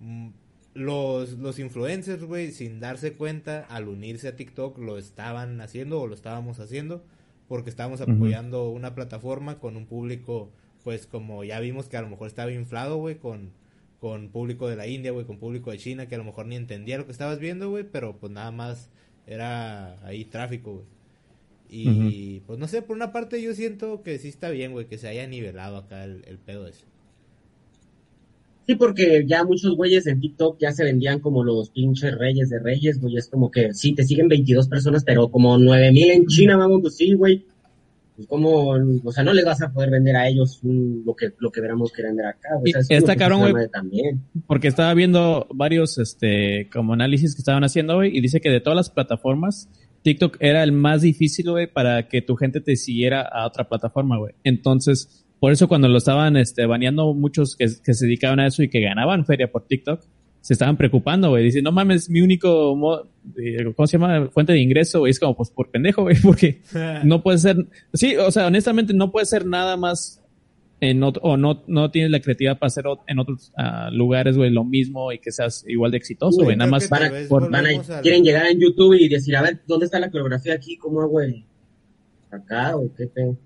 Mm, 0.00 0.28
Los, 0.74 1.32
los 1.38 1.58
influencers, 1.58 2.22
güey, 2.24 2.52
sin 2.52 2.80
darse 2.80 3.14
cuenta, 3.14 3.64
al 3.68 3.88
unirse 3.88 4.28
a 4.28 4.36
TikTok, 4.36 4.78
lo 4.78 4.98
estaban 4.98 5.60
haciendo 5.60 6.00
o 6.00 6.06
lo 6.06 6.14
estábamos 6.14 6.60
haciendo 6.60 7.04
porque 7.48 7.70
estábamos 7.70 8.00
apoyando 8.00 8.70
una 8.70 8.94
plataforma 8.94 9.58
con 9.58 9.76
un 9.76 9.86
público, 9.86 10.52
pues 10.84 11.06
como 11.08 11.42
ya 11.44 11.58
vimos 11.60 11.88
que 11.88 11.96
a 11.96 12.02
lo 12.02 12.08
mejor 12.08 12.28
estaba 12.28 12.52
inflado, 12.52 12.96
güey, 12.98 13.16
con, 13.18 13.52
con 13.98 14.30
público 14.30 14.68
de 14.68 14.76
la 14.76 14.86
India, 14.86 15.10
güey, 15.12 15.26
con 15.26 15.38
público 15.38 15.72
de 15.72 15.78
China, 15.78 16.06
que 16.08 16.14
a 16.14 16.18
lo 16.18 16.24
mejor 16.24 16.46
ni 16.46 16.56
entendía 16.56 16.98
lo 16.98 17.06
que 17.06 17.12
estabas 17.12 17.40
viendo, 17.40 17.68
güey, 17.70 17.84
pero 17.84 18.16
pues 18.18 18.32
nada 18.32 18.52
más 18.52 18.90
era 19.26 20.04
ahí 20.06 20.24
tráfico, 20.24 20.74
güey. 20.74 20.86
Y 21.68 22.40
pues 22.46 22.58
no 22.58 22.68
sé, 22.68 22.82
por 22.82 22.96
una 22.96 23.12
parte 23.12 23.40
yo 23.42 23.54
siento 23.54 24.02
que 24.02 24.18
sí 24.18 24.28
está 24.28 24.50
bien, 24.50 24.72
güey, 24.72 24.86
que 24.86 24.98
se 24.98 25.08
haya 25.08 25.26
nivelado 25.26 25.76
acá 25.76 26.04
el, 26.04 26.24
el 26.26 26.38
pedo 26.38 26.66
ese. 26.68 26.86
Sí, 28.70 28.76
porque 28.76 29.24
ya 29.26 29.42
muchos 29.42 29.74
güeyes 29.74 30.06
en 30.06 30.20
TikTok 30.20 30.56
ya 30.60 30.70
se 30.70 30.84
vendían 30.84 31.18
como 31.18 31.42
los 31.42 31.70
pinches 31.70 32.16
reyes 32.16 32.50
de 32.50 32.60
reyes, 32.60 33.00
güey. 33.00 33.16
Es 33.16 33.26
como 33.28 33.50
que 33.50 33.74
sí, 33.74 33.94
te 33.96 34.04
siguen 34.04 34.28
22 34.28 34.68
personas, 34.68 35.02
pero 35.02 35.28
como 35.28 35.58
9000 35.58 36.10
en 36.12 36.26
China, 36.28 36.56
vamos, 36.56 36.80
pues 36.82 36.94
sí, 36.94 37.14
güey. 37.14 37.44
Pues 38.14 38.28
como, 38.28 38.76
o 39.02 39.10
sea, 39.12 39.24
no 39.24 39.32
le 39.32 39.42
vas 39.42 39.60
a 39.60 39.72
poder 39.72 39.90
vender 39.90 40.14
a 40.14 40.28
ellos 40.28 40.60
un- 40.62 41.02
lo 41.04 41.16
que 41.16 41.30
lo 41.40 41.50
que 41.50 41.60
veramos 41.60 41.90
que 41.90 42.04
vender 42.04 42.26
acá, 42.26 42.50
güey. 42.60 42.70
O 42.70 42.74
sea, 42.74 42.96
es 42.96 43.02
está 43.02 43.16
cabrón, 43.16 43.40
güey. 43.40 43.52
Porque 44.46 44.68
estaba 44.68 44.94
viendo 44.94 45.48
varios, 45.52 45.98
este, 45.98 46.68
como 46.72 46.92
análisis 46.92 47.34
que 47.34 47.40
estaban 47.40 47.64
haciendo, 47.64 47.96
güey, 47.96 48.16
y 48.16 48.20
dice 48.20 48.40
que 48.40 48.50
de 48.50 48.60
todas 48.60 48.76
las 48.76 48.90
plataformas, 48.90 49.68
TikTok 50.02 50.36
era 50.38 50.62
el 50.62 50.70
más 50.70 51.02
difícil, 51.02 51.50
güey, 51.50 51.66
para 51.66 52.06
que 52.06 52.22
tu 52.22 52.36
gente 52.36 52.60
te 52.60 52.76
siguiera 52.76 53.22
a 53.22 53.48
otra 53.48 53.68
plataforma, 53.68 54.16
güey. 54.16 54.32
Entonces, 54.44 55.26
por 55.40 55.50
eso 55.52 55.66
cuando 55.66 55.88
lo 55.88 55.98
estaban, 55.98 56.36
este, 56.36 56.66
baneando 56.66 57.12
muchos 57.14 57.56
que, 57.56 57.66
que 57.84 57.94
se 57.94 58.06
dedicaban 58.06 58.38
a 58.40 58.46
eso 58.46 58.62
y 58.62 58.68
que 58.68 58.80
ganaban 58.80 59.24
feria 59.26 59.50
por 59.50 59.66
TikTok, 59.66 60.02
se 60.42 60.52
estaban 60.54 60.76
preocupando, 60.76 61.28
güey. 61.30 61.44
Dicen, 61.44 61.64
no 61.64 61.72
mames, 61.72 62.08
mi 62.08 62.20
único, 62.22 62.74
mo- 62.76 63.02
eh, 63.36 63.72
¿cómo 63.76 63.86
se 63.86 63.98
llama? 63.98 64.28
Fuente 64.28 64.52
de 64.54 64.60
ingreso, 64.60 65.00
güey. 65.00 65.10
Es 65.10 65.18
como, 65.20 65.36
pues, 65.36 65.50
por 65.50 65.70
pendejo, 65.70 66.02
güey, 66.02 66.16
porque 66.22 66.60
no 67.04 67.22
puede 67.22 67.38
ser, 67.38 67.56
sí, 67.94 68.16
o 68.16 68.30
sea, 68.30 68.46
honestamente 68.46 68.94
no 68.94 69.10
puede 69.10 69.26
ser 69.26 69.44
nada 69.46 69.76
más 69.76 70.16
en 70.82 71.02
otro, 71.02 71.20
o 71.22 71.36
no, 71.36 71.62
no 71.66 71.90
tienes 71.90 72.10
la 72.10 72.20
creatividad 72.20 72.58
para 72.58 72.68
hacer 72.68 72.84
en 73.06 73.18
otros 73.18 73.52
ah, 73.54 73.90
lugares, 73.92 74.38
güey, 74.38 74.48
lo 74.50 74.64
mismo 74.64 75.12
y 75.12 75.18
que 75.18 75.30
seas 75.30 75.62
igual 75.68 75.90
de 75.90 75.98
exitoso, 75.98 76.42
güey, 76.42 76.56
nada 76.56 76.70
más. 76.70 76.84
que 76.84 76.88
Van 76.90 77.00
tal 77.02 77.08
a, 77.10 77.12
vez 77.12 77.28
por- 77.28 77.50
van 77.50 77.66
a- 77.66 78.00
quieren 78.00 78.24
llegar 78.24 78.46
en 78.46 78.60
YouTube 78.60 78.94
y 78.98 79.06
decir, 79.08 79.36
a 79.36 79.42
ver, 79.42 79.60
¿dónde 79.66 79.84
está 79.84 80.00
la 80.00 80.10
coreografía 80.10 80.54
aquí? 80.54 80.78
¿Cómo 80.78 81.02
hago 81.02 81.20
el 81.20 81.44
acá 82.30 82.76
o 82.76 82.88
qué 82.96 83.06
pedo? 83.08 83.36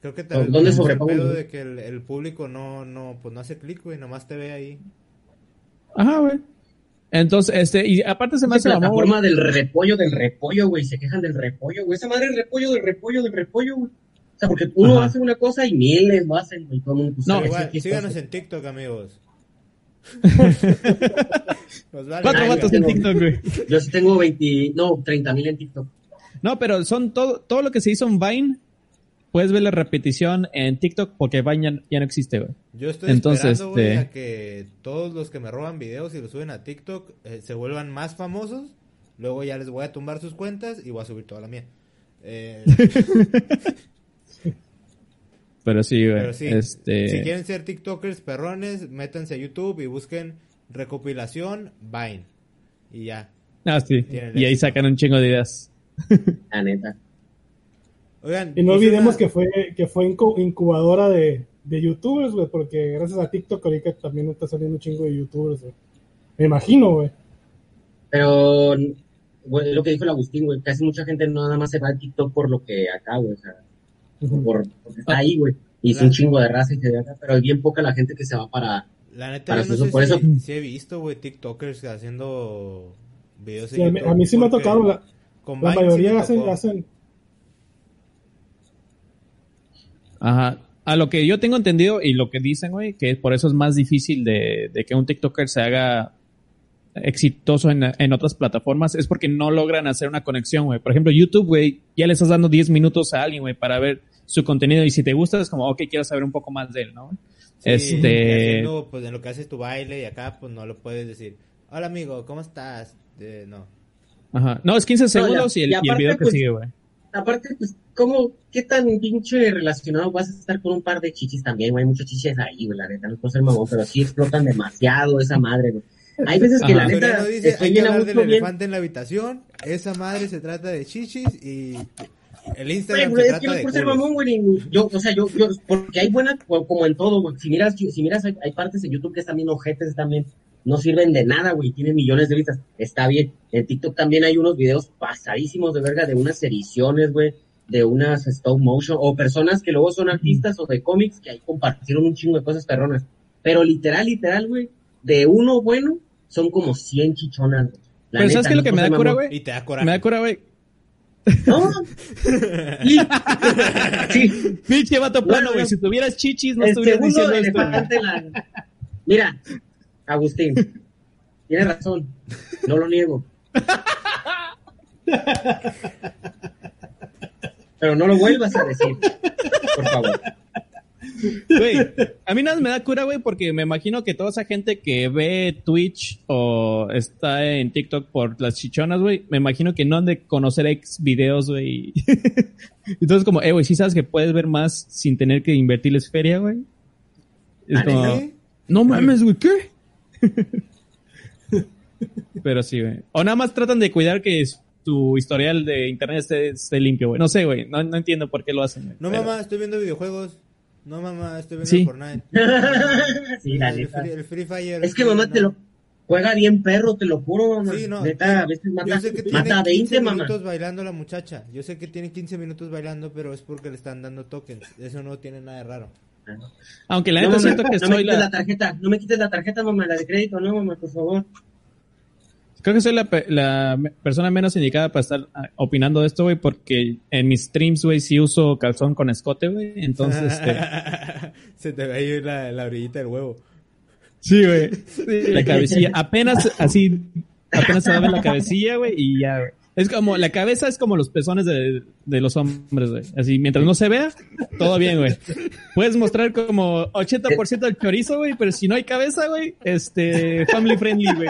Creo 0.00 0.14
que 0.14 0.24
tal 0.24 0.44
vez 0.44 0.52
¿Dónde 0.52 0.72
sobrepongo, 0.72 1.08
pedo 1.12 1.32
de 1.32 1.46
que 1.48 1.60
el, 1.60 1.78
el 1.78 2.02
público 2.02 2.46
no, 2.48 2.84
no, 2.84 3.18
pues 3.22 3.34
no 3.34 3.40
hace 3.40 3.58
clic, 3.58 3.82
güey, 3.82 3.98
nomás 3.98 4.28
te 4.28 4.36
ve 4.36 4.52
ahí. 4.52 4.78
Ajá, 5.96 6.18
güey. 6.18 6.40
Entonces, 7.10 7.54
este, 7.56 7.86
y 7.88 8.02
aparte 8.02 8.38
se 8.38 8.46
me 8.46 8.56
Esa 8.56 8.68
hace 8.68 8.78
güey. 8.78 8.80
plataforma 8.80 9.20
del 9.22 9.36
repollo, 9.36 9.96
del 9.96 10.12
repollo, 10.12 10.68
güey. 10.68 10.84
Se 10.84 10.98
quejan 10.98 11.20
del 11.22 11.34
repollo, 11.34 11.84
güey. 11.86 11.96
Esa 11.96 12.06
madre 12.06 12.26
es 12.26 12.36
repollo, 12.36 12.70
del 12.72 12.82
repollo, 12.82 13.22
del 13.22 13.32
repollo, 13.32 13.76
güey. 13.76 13.90
O 13.90 14.38
sea, 14.38 14.48
porque 14.48 14.70
uno 14.74 14.98
Ajá. 14.98 15.06
hace 15.06 15.18
una 15.18 15.34
cosa 15.34 15.66
y 15.66 15.74
miles 15.74 16.26
lo 16.26 16.36
hacen, 16.36 16.66
güey. 16.68 16.80
Todo 16.80 16.94
el 16.94 16.98
mundo, 16.98 17.14
pues, 17.16 17.26
No, 17.26 17.44
Igual, 17.44 17.70
sí, 17.72 17.80
síganos 17.80 18.12
sí, 18.12 18.18
en 18.20 18.28
TikTok, 18.28 18.64
amigos. 18.66 19.20
Vale 21.92 22.22
Cuatro 22.22 22.48
vatos 22.48 22.72
en. 22.72 22.84
TikTok, 22.84 23.18
güey. 23.18 23.40
Yo 23.68 23.80
sí 23.80 23.90
tengo 23.90 24.16
20, 24.16 24.72
no, 24.74 25.02
30 25.04 25.34
mil 25.34 25.46
en 25.48 25.56
TikTok. 25.56 25.86
No, 26.42 26.58
pero 26.58 26.84
son 26.84 27.12
todo, 27.12 27.40
todo 27.40 27.62
lo 27.62 27.70
que 27.70 27.80
se 27.80 27.90
hizo 27.90 28.06
en 28.06 28.18
Vine, 28.18 28.58
puedes 29.32 29.52
ver 29.52 29.62
la 29.62 29.70
repetición 29.70 30.48
en 30.52 30.78
TikTok 30.78 31.14
porque 31.18 31.42
Vine 31.42 31.70
ya, 31.72 31.82
ya 31.90 31.98
no 32.00 32.04
existe, 32.04 32.38
güey. 32.38 32.50
Yo 32.72 32.90
estoy 32.90 33.10
Entonces, 33.10 33.60
esperando, 33.60 33.78
este- 33.78 33.98
a 33.98 34.10
que 34.10 34.66
todos 34.82 35.14
los 35.14 35.30
que 35.30 35.40
me 35.40 35.50
roban 35.50 35.78
videos 35.78 36.14
y 36.14 36.20
los 36.20 36.30
suben 36.30 36.50
a 36.50 36.64
TikTok 36.64 37.12
eh, 37.24 37.40
se 37.42 37.54
vuelvan 37.54 37.90
más 37.90 38.16
famosos. 38.16 38.74
Luego 39.18 39.42
ya 39.44 39.58
les 39.58 39.68
voy 39.68 39.84
a 39.84 39.92
tumbar 39.92 40.20
sus 40.20 40.34
cuentas 40.34 40.84
y 40.84 40.90
voy 40.90 41.02
a 41.02 41.04
subir 41.04 41.24
toda 41.24 41.40
la 41.40 41.48
mía. 41.48 41.64
Eh, 42.22 42.64
Pero 45.64 45.82
sí, 45.82 46.02
güey. 46.06 46.18
pero 46.20 46.32
sí, 46.32 46.46
Este... 46.46 47.08
si 47.08 47.20
quieren 47.22 47.44
ser 47.44 47.64
TikTokers 47.64 48.20
perrones, 48.22 48.88
métanse 48.88 49.34
a 49.34 49.36
YouTube 49.36 49.80
y 49.80 49.86
busquen 49.86 50.34
recopilación 50.70 51.72
Vine. 51.82 52.24
Y 52.90 53.04
ya. 53.06 53.30
Ah, 53.66 53.80
sí. 53.80 54.06
Y 54.34 54.44
ahí 54.46 54.56
sacan 54.56 54.86
un 54.86 54.96
chingo 54.96 55.18
de 55.18 55.28
ideas. 55.28 55.70
La 56.50 56.62
neta. 56.62 56.96
Oigan, 58.22 58.52
Y 58.56 58.62
no 58.62 58.72
olvidemos 58.74 59.14
una- 59.14 59.16
que 59.16 59.28
fue, 59.28 59.46
que 59.76 59.86
fue 59.86 60.06
incu- 60.06 60.38
incubadora 60.40 61.08
de, 61.08 61.46
de 61.64 61.80
youtubers, 61.80 62.32
güey, 62.32 62.46
porque 62.48 62.92
gracias 62.92 63.18
a 63.18 63.30
TikTok 63.30 63.64
ahorita 63.64 63.92
también 63.94 64.28
está 64.30 64.46
saliendo 64.46 64.74
un 64.74 64.80
chingo 64.80 65.04
de 65.04 65.16
youtubers, 65.16 65.62
güey. 65.62 65.74
Me 66.36 66.46
imagino, 66.46 66.92
güey. 66.94 67.10
Pero, 68.10 68.74
güey, 69.44 69.74
lo 69.74 69.82
que 69.82 69.90
dijo 69.90 70.04
el 70.04 70.10
Agustín, 70.10 70.46
güey, 70.46 70.60
casi 70.60 70.84
mucha 70.84 71.04
gente 71.04 71.26
no 71.28 71.42
nada 71.42 71.58
más 71.58 71.70
se 71.70 71.78
va 71.78 71.88
a 71.90 71.96
TikTok 71.98 72.32
por 72.32 72.50
lo 72.50 72.64
que 72.64 72.86
acá, 72.90 73.16
güey, 73.18 73.32
o 73.32 73.36
sea, 73.36 73.54
Ujú. 74.20 74.42
por, 74.42 74.62
porque 74.82 75.00
está 75.00 75.18
ahí, 75.18 75.36
güey. 75.38 75.54
Y 75.82 75.92
es 75.92 76.02
un 76.02 76.10
chingo 76.10 76.40
de 76.40 76.48
raza 76.48 76.74
y 76.74 76.78
se 76.78 76.90
ve 76.90 76.98
acá, 76.98 77.14
pero 77.20 77.36
es 77.36 77.42
bien 77.42 77.62
poca 77.62 77.82
la 77.82 77.92
gente 77.92 78.14
que 78.14 78.24
se 78.24 78.36
va 78.36 78.48
para, 78.48 78.86
La 79.14 79.30
neta, 79.32 79.52
Para 79.52 79.62
yo 79.62 79.68
no 79.68 79.74
eso- 79.74 79.84
sé 79.86 79.90
por 79.90 80.06
si, 80.06 80.12
eso- 80.12 80.20
si 80.40 80.52
he 80.52 80.60
visto, 80.60 81.00
güey, 81.00 81.16
TikTokers 81.16 81.84
haciendo 81.84 82.94
videos 83.44 83.70
Sí, 83.70 83.80
en 83.80 83.88
a, 83.88 83.90
mí, 83.90 83.98
YouTube, 84.00 84.12
a 84.12 84.14
mí 84.14 84.26
sí 84.26 84.36
me 84.38 84.46
ha 84.46 84.50
tocado, 84.50 84.82
la, 84.84 85.02
con 85.44 85.60
la 85.62 85.72
sí 85.72 85.78
mayoría 85.78 86.18
hacen, 86.20 86.48
hacen, 86.48 86.84
Ajá. 90.20 90.58
a 90.84 90.96
lo 90.96 91.08
que 91.08 91.26
yo 91.26 91.38
tengo 91.38 91.56
entendido 91.56 92.00
y 92.02 92.12
lo 92.12 92.30
que 92.30 92.40
dicen, 92.40 92.72
güey, 92.72 92.94
que 92.94 93.14
por 93.16 93.34
eso 93.34 93.46
es 93.46 93.54
más 93.54 93.74
difícil 93.74 94.24
de, 94.24 94.70
de 94.72 94.84
que 94.84 94.94
un 94.94 95.06
TikToker 95.06 95.48
se 95.48 95.60
haga 95.60 96.12
exitoso 96.94 97.70
en, 97.70 97.84
en, 97.98 98.12
otras 98.12 98.34
plataformas 98.34 98.94
es 98.94 99.06
porque 99.06 99.28
no 99.28 99.50
logran 99.50 99.86
hacer 99.86 100.08
una 100.08 100.24
conexión, 100.24 100.66
güey. 100.66 100.80
Por 100.80 100.92
ejemplo, 100.92 101.12
YouTube, 101.12 101.46
güey, 101.46 101.80
ya 101.96 102.06
le 102.06 102.12
estás 102.12 102.28
dando 102.28 102.48
10 102.48 102.70
minutos 102.70 103.14
a 103.14 103.22
alguien, 103.22 103.42
güey, 103.42 103.54
para 103.54 103.78
ver 103.78 104.02
su 104.26 104.44
contenido 104.44 104.84
y 104.84 104.90
si 104.90 105.02
te 105.02 105.12
gusta 105.12 105.40
es 105.40 105.50
como, 105.50 105.68
ok, 105.68 105.82
quiero 105.88 106.04
saber 106.04 106.24
un 106.24 106.32
poco 106.32 106.50
más 106.50 106.72
de 106.72 106.82
él, 106.82 106.94
¿no? 106.94 107.10
Sí, 107.58 107.70
este... 107.70 108.50
Haciendo, 108.50 108.88
pues 108.90 109.04
en 109.04 109.12
lo 109.12 109.20
que 109.20 109.28
haces 109.28 109.48
tu 109.48 109.58
baile 109.58 110.00
y 110.00 110.04
acá, 110.04 110.38
pues 110.38 110.52
no 110.52 110.66
lo 110.66 110.76
puedes 110.76 111.06
decir, 111.06 111.36
hola 111.70 111.86
amigo, 111.86 112.24
¿cómo 112.26 112.40
estás? 112.40 112.96
Eh, 113.20 113.46
no. 113.48 113.66
Ajá. 114.32 114.60
No, 114.62 114.76
es 114.76 114.84
15 114.84 115.08
segundos 115.08 115.56
no, 115.56 115.60
y, 115.60 115.64
el, 115.64 115.70
y, 115.70 115.74
aparte, 115.74 115.88
y, 115.88 115.90
el, 115.90 115.98
video 115.98 116.12
que 116.12 116.24
pues, 116.24 116.32
sigue, 116.32 116.48
güey. 116.50 116.68
Aparte, 117.12 117.54
pues, 117.58 117.74
¿cómo, 117.94 118.32
qué 118.52 118.62
tan 118.62 118.98
pinche 119.00 119.50
relacionado 119.50 120.10
vas 120.10 120.28
a 120.28 120.32
estar 120.32 120.60
con 120.60 120.74
un 120.74 120.82
par 120.82 121.00
de 121.00 121.12
chichis 121.12 121.42
también, 121.42 121.70
güey? 121.70 121.82
Hay 121.82 121.88
muchos 121.88 122.06
chichis 122.06 122.38
ahí, 122.38 122.66
güey, 122.66 122.78
la 122.78 122.88
neta, 122.88 123.08
no 123.08 123.16
puedo 123.16 123.32
ser 123.32 123.42
mamón, 123.42 123.66
pero 123.68 123.84
sí 123.84 124.02
explotan 124.02 124.44
demasiado 124.44 125.18
esa 125.20 125.38
madre, 125.38 125.70
güey. 125.70 125.82
Hay 126.26 126.40
veces 126.40 126.60
que 126.60 126.72
Ajá. 126.72 126.82
la 126.82 126.88
neta. 126.88 127.18
No 127.18 127.26
dice, 127.26 127.48
estoy 127.50 127.68
hay 127.68 127.74
que 127.74 127.80
hablar 127.80 128.04
del 128.04 128.18
elefante 128.18 128.64
en 128.64 128.72
la 128.72 128.78
habitación. 128.78 129.42
Esa 129.64 129.94
madre 129.94 130.28
se 130.28 130.40
trata 130.40 130.68
de 130.68 130.84
chichis 130.84 131.28
y 131.42 131.76
el 132.56 132.70
Instagram 132.70 133.10
Güey, 133.10 133.22
se 133.22 133.28
es 133.28 133.32
trata 133.32 133.40
que 133.40 133.46
no 133.46 133.54
de 133.54 133.62
por 133.62 133.72
ser 133.72 133.86
mamón, 133.86 134.14
güey. 134.14 134.42
Yo, 134.70 134.90
o 134.92 135.00
sea, 135.00 135.14
yo, 135.14 135.28
yo, 135.28 135.48
porque 135.66 136.00
hay 136.00 136.10
buenas, 136.10 136.36
como 136.46 136.86
en 136.86 136.96
todo, 136.96 137.22
güey. 137.22 137.36
Si 137.38 137.48
miras, 137.50 137.76
si 137.76 138.02
miras, 138.02 138.24
hay, 138.24 138.36
hay 138.42 138.52
partes 138.52 138.82
en 138.84 138.90
YouTube 138.90 139.14
que 139.14 139.20
están 139.20 139.36
bien 139.36 139.48
ojetes, 139.48 139.94
también 139.94 140.26
no 140.68 140.76
sirven 140.76 141.14
de 141.14 141.24
nada, 141.24 141.52
güey. 141.52 141.72
Tienen 141.72 141.94
millones 141.94 142.28
de 142.28 142.36
vistas. 142.36 142.60
Está 142.76 143.08
bien. 143.08 143.32
En 143.52 143.66
TikTok 143.66 143.96
también 143.96 144.24
hay 144.24 144.36
unos 144.36 144.54
videos 144.54 144.90
pasadísimos 144.98 145.72
de 145.72 145.80
verga 145.80 146.04
de 146.04 146.14
unas 146.14 146.42
ediciones, 146.42 147.10
güey. 147.10 147.32
De 147.68 147.84
unas 147.84 148.26
stop 148.26 148.60
motion. 148.60 148.98
O 149.00 149.16
personas 149.16 149.62
que 149.62 149.72
luego 149.72 149.90
son 149.92 150.10
artistas 150.10 150.56
o 150.58 150.66
de 150.66 150.82
cómics 150.82 151.20
que 151.20 151.30
ahí 151.30 151.40
compartieron 151.44 152.04
un 152.04 152.14
chingo 152.14 152.38
de 152.38 152.44
cosas 152.44 152.66
perronas. 152.66 153.06
Pero 153.42 153.64
literal, 153.64 154.04
literal, 154.04 154.46
güey. 154.46 154.68
De 155.02 155.24
uno 155.24 155.62
bueno, 155.62 155.98
son 156.28 156.50
como 156.50 156.74
100 156.74 157.14
chichonas, 157.14 157.70
güey. 157.70 157.80
La 158.10 158.20
Pero 158.20 158.28
neta, 158.28 158.32
¿sabes 158.34 158.46
qué 158.48 158.52
es 158.52 158.56
lo 158.58 158.62
que 158.62 158.72
me 158.72 158.82
da 158.82 158.90
cura, 158.94 159.12
güey? 159.12 159.34
Y 159.34 159.40
te 159.40 159.50
da 159.52 159.64
coraje. 159.64 159.86
Me 159.86 159.92
da 159.92 160.00
cura, 160.02 160.18
güey. 160.18 160.38
No. 161.46 161.70
Sí. 162.84 162.98
Sí. 164.10 164.58
Pinche 164.66 164.98
vato 164.98 165.24
plano, 165.24 165.46
Bueno, 165.46 165.52
güey. 165.54 165.66
Si 165.66 165.78
tuvieras 165.78 166.16
chichis, 166.16 166.56
no 166.58 166.66
estuvieras 166.66 167.00
diciendo 167.00 167.32
esto. 167.32 167.58
la... 168.02 168.24
Mira, 169.06 169.40
Agustín, 170.08 170.54
tienes 171.46 171.68
razón, 171.68 172.08
no 172.66 172.76
lo 172.78 172.88
niego. 172.88 173.22
Pero 177.78 177.94
no 177.94 178.06
lo 178.06 178.16
vuelvas 178.16 178.56
a 178.56 178.64
decir, 178.64 178.96
por 179.76 179.84
favor. 179.84 180.20
Güey, 181.48 181.76
a 182.26 182.34
mí 182.34 182.42
nada 182.42 182.60
me 182.60 182.70
da 182.70 182.82
cura, 182.82 183.04
güey, 183.04 183.18
porque 183.18 183.52
me 183.52 183.62
imagino 183.62 184.04
que 184.04 184.14
toda 184.14 184.30
esa 184.30 184.44
gente 184.44 184.78
que 184.80 185.08
ve 185.08 185.56
Twitch 185.64 186.20
o 186.26 186.88
está 186.92 187.44
en 187.44 187.70
TikTok 187.72 188.06
por 188.08 188.40
las 188.40 188.56
chichonas, 188.56 189.00
güey, 189.00 189.24
me 189.28 189.36
imagino 189.36 189.74
que 189.74 189.84
no 189.84 189.96
han 189.96 190.04
de 190.06 190.20
conocer 190.20 190.66
ex 190.66 191.02
videos, 191.02 191.50
güey. 191.50 191.92
Entonces, 193.00 193.24
como, 193.24 193.42
eh, 193.42 193.52
güey, 193.52 193.64
sí 193.64 193.74
sabes 193.74 193.94
que 193.94 194.02
puedes 194.02 194.32
ver 194.32 194.46
más 194.46 194.86
sin 194.88 195.16
tener 195.16 195.42
que 195.42 195.54
invertirles 195.54 196.10
feria, 196.10 196.38
güey. 196.38 196.58
Es 197.66 197.84
no 198.68 198.84
mames, 198.84 199.22
güey, 199.22 199.36
¿qué? 199.36 199.70
Pero 202.42 202.62
sí, 202.62 202.80
güey. 202.80 203.00
O 203.12 203.24
nada 203.24 203.36
más 203.36 203.54
tratan 203.54 203.78
de 203.80 203.90
cuidar 203.90 204.22
que 204.22 204.44
tu 204.84 205.18
historial 205.18 205.64
de 205.64 205.88
internet 205.88 206.18
esté, 206.20 206.48
esté 206.50 206.80
limpio, 206.80 207.08
güey. 207.08 207.18
No 207.18 207.28
sé, 207.28 207.44
güey. 207.44 207.68
No, 207.68 207.82
no 207.82 207.96
entiendo 207.96 208.28
por 208.30 208.44
qué 208.44 208.52
lo 208.52 208.62
hacen. 208.62 208.96
No, 209.00 209.10
Pero- 209.10 209.24
mamá, 209.24 209.40
estoy 209.40 209.58
viendo 209.58 209.78
videojuegos. 209.78 210.38
No, 210.84 211.02
mamá, 211.02 211.38
estoy 211.38 211.58
viendo 211.58 211.70
Sí. 211.70 211.84
Fortnite. 211.84 212.22
sí, 213.42 213.58
la 213.58 213.70
el. 213.70 213.88
Free, 213.88 214.10
el 214.10 214.24
Free 214.24 214.44
Fire. 214.46 214.84
Es 214.84 214.94
que 214.94 215.04
mamá 215.04 215.28
te 215.30 215.40
lo 215.40 215.54
juega 216.06 216.34
bien 216.34 216.62
perro, 216.62 216.94
te 216.96 217.04
lo 217.04 217.20
juro, 217.20 217.56
mamá. 217.56 217.72
Sí, 217.76 217.86
no. 217.88 218.02
Neta, 218.02 218.40
a 218.42 218.46
veces 218.46 218.72
mata, 218.72 218.88
Yo 218.94 219.00
sé 219.00 219.12
que 219.12 219.22
mata 219.30 219.42
tiene 219.44 219.60
a 219.60 219.62
15 219.64 219.70
20, 219.96 220.00
mamá. 220.00 220.14
minutos 220.14 220.42
bailando 220.44 220.84
la 220.84 220.92
muchacha. 220.92 221.44
Yo 221.52 221.62
sé 221.62 221.76
que 221.76 221.88
tiene 221.88 222.10
15 222.12 222.38
minutos 222.38 222.70
bailando, 222.70 223.12
pero 223.12 223.34
es 223.34 223.42
porque 223.42 223.68
le 223.68 223.74
están 223.74 224.00
dando 224.00 224.24
tokens. 224.24 224.64
Eso 224.78 225.02
no 225.02 225.18
tiene 225.18 225.40
nada 225.42 225.58
de 225.58 225.64
raro. 225.64 225.90
Aunque 226.88 227.12
la 227.12 227.22
neta 227.22 227.38
siento 227.38 227.62
que 227.64 227.78
no 227.78 227.86
soy 227.86 228.04
la... 228.04 228.18
la 228.18 228.30
tarjeta, 228.30 228.76
no 228.80 228.90
me 228.90 228.98
quites 228.98 229.18
la 229.18 229.28
tarjeta, 229.28 229.62
mamá, 229.62 229.86
la 229.86 229.96
de 229.96 230.06
crédito, 230.06 230.40
no, 230.40 230.54
mamá, 230.54 230.76
por 230.76 230.90
favor. 230.90 231.24
Creo 232.60 232.74
que 232.74 232.80
soy 232.80 232.92
la, 232.92 233.78
persona 234.02 234.30
menos 234.30 234.56
indicada 234.56 234.90
para 234.90 235.00
estar 235.00 235.28
ah, 235.32 235.48
opinando 235.56 236.00
de 236.00 236.08
esto, 236.08 236.24
güey, 236.24 236.36
porque 236.36 236.96
en 237.10 237.28
mis 237.28 237.44
streams, 237.44 237.84
güey, 237.84 238.00
sí 238.00 238.18
uso 238.18 238.58
calzón 238.58 238.94
con 238.94 239.10
escote, 239.10 239.48
güey. 239.48 239.72
Entonces, 239.76 240.32
este... 240.32 240.56
Se 241.56 241.72
te 241.72 241.86
ve 241.86 241.94
ahí 241.94 242.20
la, 242.20 242.52
la 242.52 242.64
orillita 242.64 242.98
del 242.98 243.08
huevo. 243.08 243.36
Sí, 244.20 244.44
güey. 244.44 244.70
La 245.32 245.44
cabecilla. 245.44 245.90
Apenas 245.94 246.52
así, 246.58 247.00
apenas 247.52 247.84
se 247.84 247.90
va 247.90 247.96
a 247.96 248.00
ver 248.00 248.10
la 248.10 248.20
cabecilla, 248.20 248.76
güey, 248.76 248.94
y 248.96 249.20
ya, 249.20 249.38
güey. 249.38 249.50
Es 249.78 249.88
como, 249.88 250.16
la 250.16 250.30
cabeza 250.30 250.66
es 250.66 250.76
como 250.76 250.96
los 250.96 251.08
pezones 251.08 251.46
de, 251.46 251.82
de 252.04 252.20
los 252.20 252.36
hombres, 252.36 252.90
güey. 252.90 253.02
Así, 253.16 253.38
mientras 253.38 253.64
no 253.64 253.74
se 253.74 253.88
vea, 253.88 254.10
todo 254.58 254.76
bien, 254.76 254.98
güey. 254.98 255.16
Puedes 255.76 255.96
mostrar 255.96 256.32
como 256.32 256.86
80% 256.92 257.60
del 257.60 257.78
chorizo, 257.78 258.18
güey, 258.18 258.34
pero 258.36 258.50
si 258.50 258.66
no 258.66 258.74
hay 258.74 258.82
cabeza, 258.82 259.28
güey, 259.28 259.54
este, 259.62 260.46
family 260.46 260.76
friendly, 260.76 261.14
güey. 261.14 261.28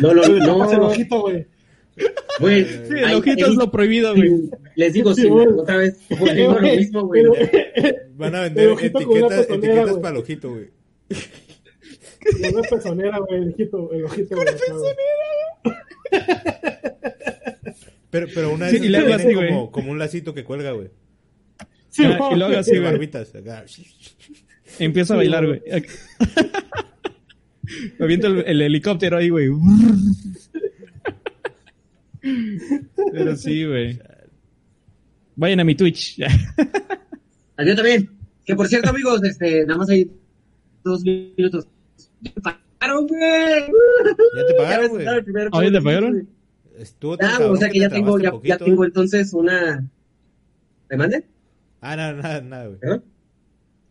No, 0.00 0.14
no, 0.14 0.22
Tapas 0.22 0.72
el 0.72 0.78
no, 0.80 0.86
ojito, 0.88 1.20
güey. 1.20 1.46
güey. 2.40 2.64
Sí, 2.64 2.94
el 2.96 3.14
ojito 3.14 3.46
es 3.46 3.54
lo 3.54 3.70
prohibido, 3.70 4.14
güey. 4.14 4.50
Les 4.76 4.92
digo, 4.92 5.14
Sí, 5.14 5.22
sí, 5.22 5.28
güey. 5.28 5.46
otra 5.46 5.76
vez, 5.76 5.98
lo 6.10 6.60
mismo, 6.60 7.02
güey. 7.06 7.24
Van 8.16 8.34
a 8.34 8.40
vender 8.42 8.70
etiquetas, 8.70 9.46
pezonera, 9.46 9.74
etiquetas 9.82 9.98
para 9.98 10.16
el 10.16 10.22
ojito, 10.22 10.50
güey. 10.50 10.70
Una 12.52 12.62
pezonera, 12.62 13.18
güey, 13.18 13.42
el 13.42 13.48
ojito, 13.50 13.92
el 13.92 14.04
ojito. 14.04 14.36
güey, 14.36 14.46
Pero, 18.10 18.26
pero 18.32 18.52
una 18.54 18.68
Sí, 18.68 18.76
que 18.76 18.88
tiene 18.88 19.12
así, 19.14 19.34
como, 19.72 19.90
un 19.90 19.98
lacito 19.98 20.34
que 20.34 20.44
cuelga, 20.44 20.70
güey. 20.72 20.88
Sí, 21.90 22.04
Ah, 22.04 22.30
y 22.32 22.36
luego 22.38 22.56
así, 22.58 22.72
De 22.72 22.78
güey. 22.80 22.92
barbitas. 22.92 23.34
acá. 23.34 23.64
Empiezo 24.78 25.14
a 25.14 25.16
Sí, 25.16 25.18
bailar, 25.18 25.46
güey. 25.46 25.60
güey. 25.60 25.84
Me 27.98 28.04
aviento 28.04 28.26
el, 28.28 28.44
el 28.46 28.62
helicóptero 28.62 29.16
ahí, 29.16 29.30
güey. 29.30 29.48
Pero 33.12 33.36
sí, 33.36 33.64
güey. 33.64 33.98
Vayan 35.36 35.60
a 35.60 35.64
mi 35.64 35.74
Twitch. 35.74 36.16
Yo 36.18 37.74
también. 37.76 38.10
Que 38.44 38.54
por 38.54 38.68
cierto, 38.68 38.90
amigos, 38.90 39.22
este, 39.24 39.64
nada 39.66 39.78
más 39.78 39.88
hay 39.88 40.10
dos 40.84 41.02
minutos. 41.02 41.66
Pagaron, 42.84 43.06
güey. 43.06 43.60
Ya 44.36 44.46
te 44.46 44.54
pagaron, 44.54 44.88
güey. 44.90 45.06
¿Ah, 45.06 45.64
ya 45.64 45.72
te 45.72 45.82
pagaron? 45.82 46.28
Estuvo 46.78 47.16
tan 47.16 47.28
Ah, 47.28 47.32
cabrón 47.38 47.52
o 47.52 47.56
sea 47.56 47.68
que 47.68 47.78
ya 47.78 47.88
tengo, 47.88 48.18
ya, 48.18 48.30
poquito, 48.32 48.48
ya 48.58 48.58
tengo 48.64 48.84
entonces 48.84 49.32
una. 49.32 49.86
¿Me 50.90 50.96
mande? 50.96 51.24
Ah, 51.80 51.96
nada, 51.96 52.12
nada, 52.14 52.40
nada, 52.40 52.66
güey. 52.66 52.78
¿Perdón? 52.80 53.04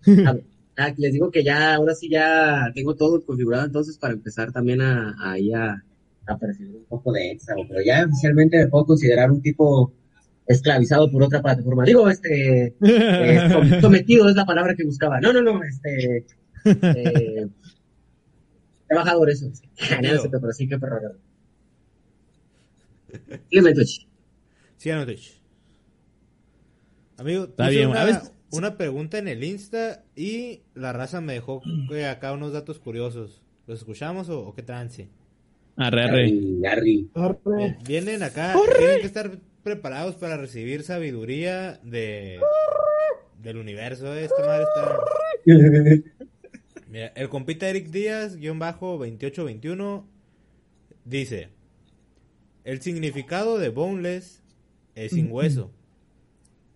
Ah, 0.75 0.85
ah, 0.87 0.93
les 0.97 1.13
digo 1.13 1.31
que 1.31 1.43
ya, 1.43 1.75
ahora 1.75 1.93
sí 1.95 2.09
ya 2.09 2.71
tengo 2.75 2.95
todo 2.95 3.23
configurado 3.23 3.65
entonces 3.65 3.97
para 3.97 4.13
empezar 4.13 4.51
también 4.51 4.81
a, 4.81 5.15
a, 5.17 5.31
ahí 5.33 5.53
a, 5.53 5.81
a 6.25 6.37
percibir 6.37 6.75
un 6.75 6.85
poco 6.85 7.13
de 7.13 7.31
extra, 7.31 7.55
pero 7.69 7.79
ya 7.85 8.03
oficialmente 8.05 8.57
me 8.57 8.67
puedo 8.67 8.85
considerar 8.87 9.31
un 9.31 9.41
tipo 9.41 9.93
esclavizado 10.47 11.09
por 11.09 11.23
otra 11.23 11.41
plataforma. 11.41 11.85
Digo, 11.85 12.09
este, 12.09 12.65
eh, 12.67 12.73
som- 13.49 13.79
sometido 13.81 14.27
es 14.27 14.35
la 14.35 14.45
palabra 14.45 14.75
que 14.75 14.83
buscaba. 14.83 15.21
No, 15.21 15.31
no, 15.31 15.41
no, 15.41 15.61
este, 15.63 16.25
eh, 16.65 17.47
trabajador 18.93 19.29
eso. 19.29 19.45
No, 19.47 20.13
no 20.15 20.21
sé, 20.21 20.29
pero 20.29 20.51
sí 20.53 20.67
que 20.67 20.77
perro. 20.79 20.99
Dígame, 23.49 23.73
Twitch. 23.73 24.07
Síganos, 24.77 25.05
Twitch. 25.05 25.39
Amigo, 27.17 27.43
Está 27.45 27.69
bien, 27.69 27.89
una, 27.89 28.01
a 28.01 28.05
veces- 28.05 28.31
una 28.51 28.77
pregunta 28.77 29.17
en 29.17 29.27
el 29.27 29.43
Insta 29.43 30.03
y 30.15 30.61
la 30.73 30.93
raza 30.93 31.21
me 31.21 31.33
dejó 31.33 31.61
güey, 31.87 32.03
acá 32.05 32.33
unos 32.33 32.53
datos 32.53 32.79
curiosos. 32.79 33.41
¿Los 33.67 33.79
escuchamos 33.79 34.29
o, 34.29 34.39
o 34.47 34.53
qué 34.55 34.63
trance? 34.63 35.07
Arre, 35.75 36.03
arre. 36.03 36.33
Arre. 37.15 37.77
Vienen 37.87 38.21
acá, 38.23 38.55
tienen 38.77 38.99
que 38.99 39.07
estar 39.07 39.37
preparados 39.63 40.15
para 40.15 40.37
recibir 40.37 40.83
sabiduría 40.83 41.79
de 41.83 42.39
del 43.41 43.57
universo. 43.57 44.13
eh, 44.13 44.25
Esta 44.25 44.45
madre 44.45 44.63
está... 44.63 44.99
Mira, 46.93 47.11
el 47.15 47.27
compita 47.27 47.67
Eric 47.67 47.87
Díaz, 47.87 48.35
guion 48.35 48.59
bajo 48.59 48.99
2821, 48.99 50.05
dice, 51.05 51.49
el 52.65 52.83
significado 52.83 53.57
de 53.57 53.69
boneless 53.69 54.43
es 54.93 55.13
sin 55.13 55.31
hueso. 55.31 55.71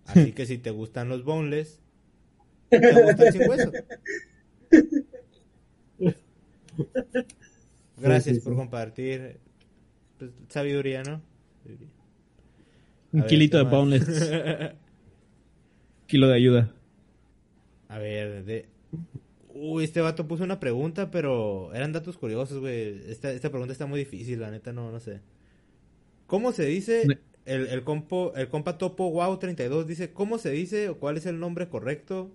Así 0.07 0.31
que 0.31 0.47
si 0.47 0.57
te 0.57 0.71
gustan 0.71 1.07
los 1.07 1.23
boneless, 1.23 1.79
te 2.71 3.03
gustan 3.03 3.31
sin 3.31 3.47
hueso. 3.47 3.71
Gracias 7.97 8.39
por 8.39 8.55
compartir 8.55 9.37
pues, 10.17 10.31
sabiduría, 10.49 11.03
¿no? 11.03 11.21
Un 13.11 13.19
ver, 13.19 13.29
kilito 13.29 13.59
¿qué 13.59 13.63
de 13.63 13.69
boneless. 13.69 14.31
kilo 16.07 16.27
de 16.27 16.33
ayuda. 16.33 16.73
A 17.87 17.99
ver, 17.99 18.43
de... 18.45 18.76
Uy, 19.59 19.83
este 19.83 20.01
vato 20.01 20.27
puso 20.27 20.43
una 20.43 20.59
pregunta, 20.59 21.09
pero 21.11 21.73
eran 21.73 21.91
datos 21.93 22.17
curiosos, 22.17 22.59
güey. 22.59 23.01
Esta, 23.09 23.31
esta 23.31 23.49
pregunta 23.49 23.71
está 23.73 23.85
muy 23.85 23.99
difícil, 23.99 24.39
la 24.41 24.51
neta, 24.51 24.71
no, 24.73 24.91
no 24.91 24.99
sé. 24.99 25.21
¿Cómo 26.27 26.51
se 26.51 26.65
dice, 26.65 27.03
el, 27.45 27.67
el, 27.67 27.83
compo, 27.83 28.33
el 28.35 28.49
compa 28.49 28.77
Topo 28.77 29.09
Wow 29.11 29.37
32 29.39 29.87
dice, 29.87 30.11
¿cómo 30.11 30.37
se 30.37 30.51
dice 30.51 30.89
o 30.89 30.97
cuál 30.99 31.17
es 31.17 31.25
el 31.25 31.39
nombre 31.39 31.69
correcto 31.69 32.29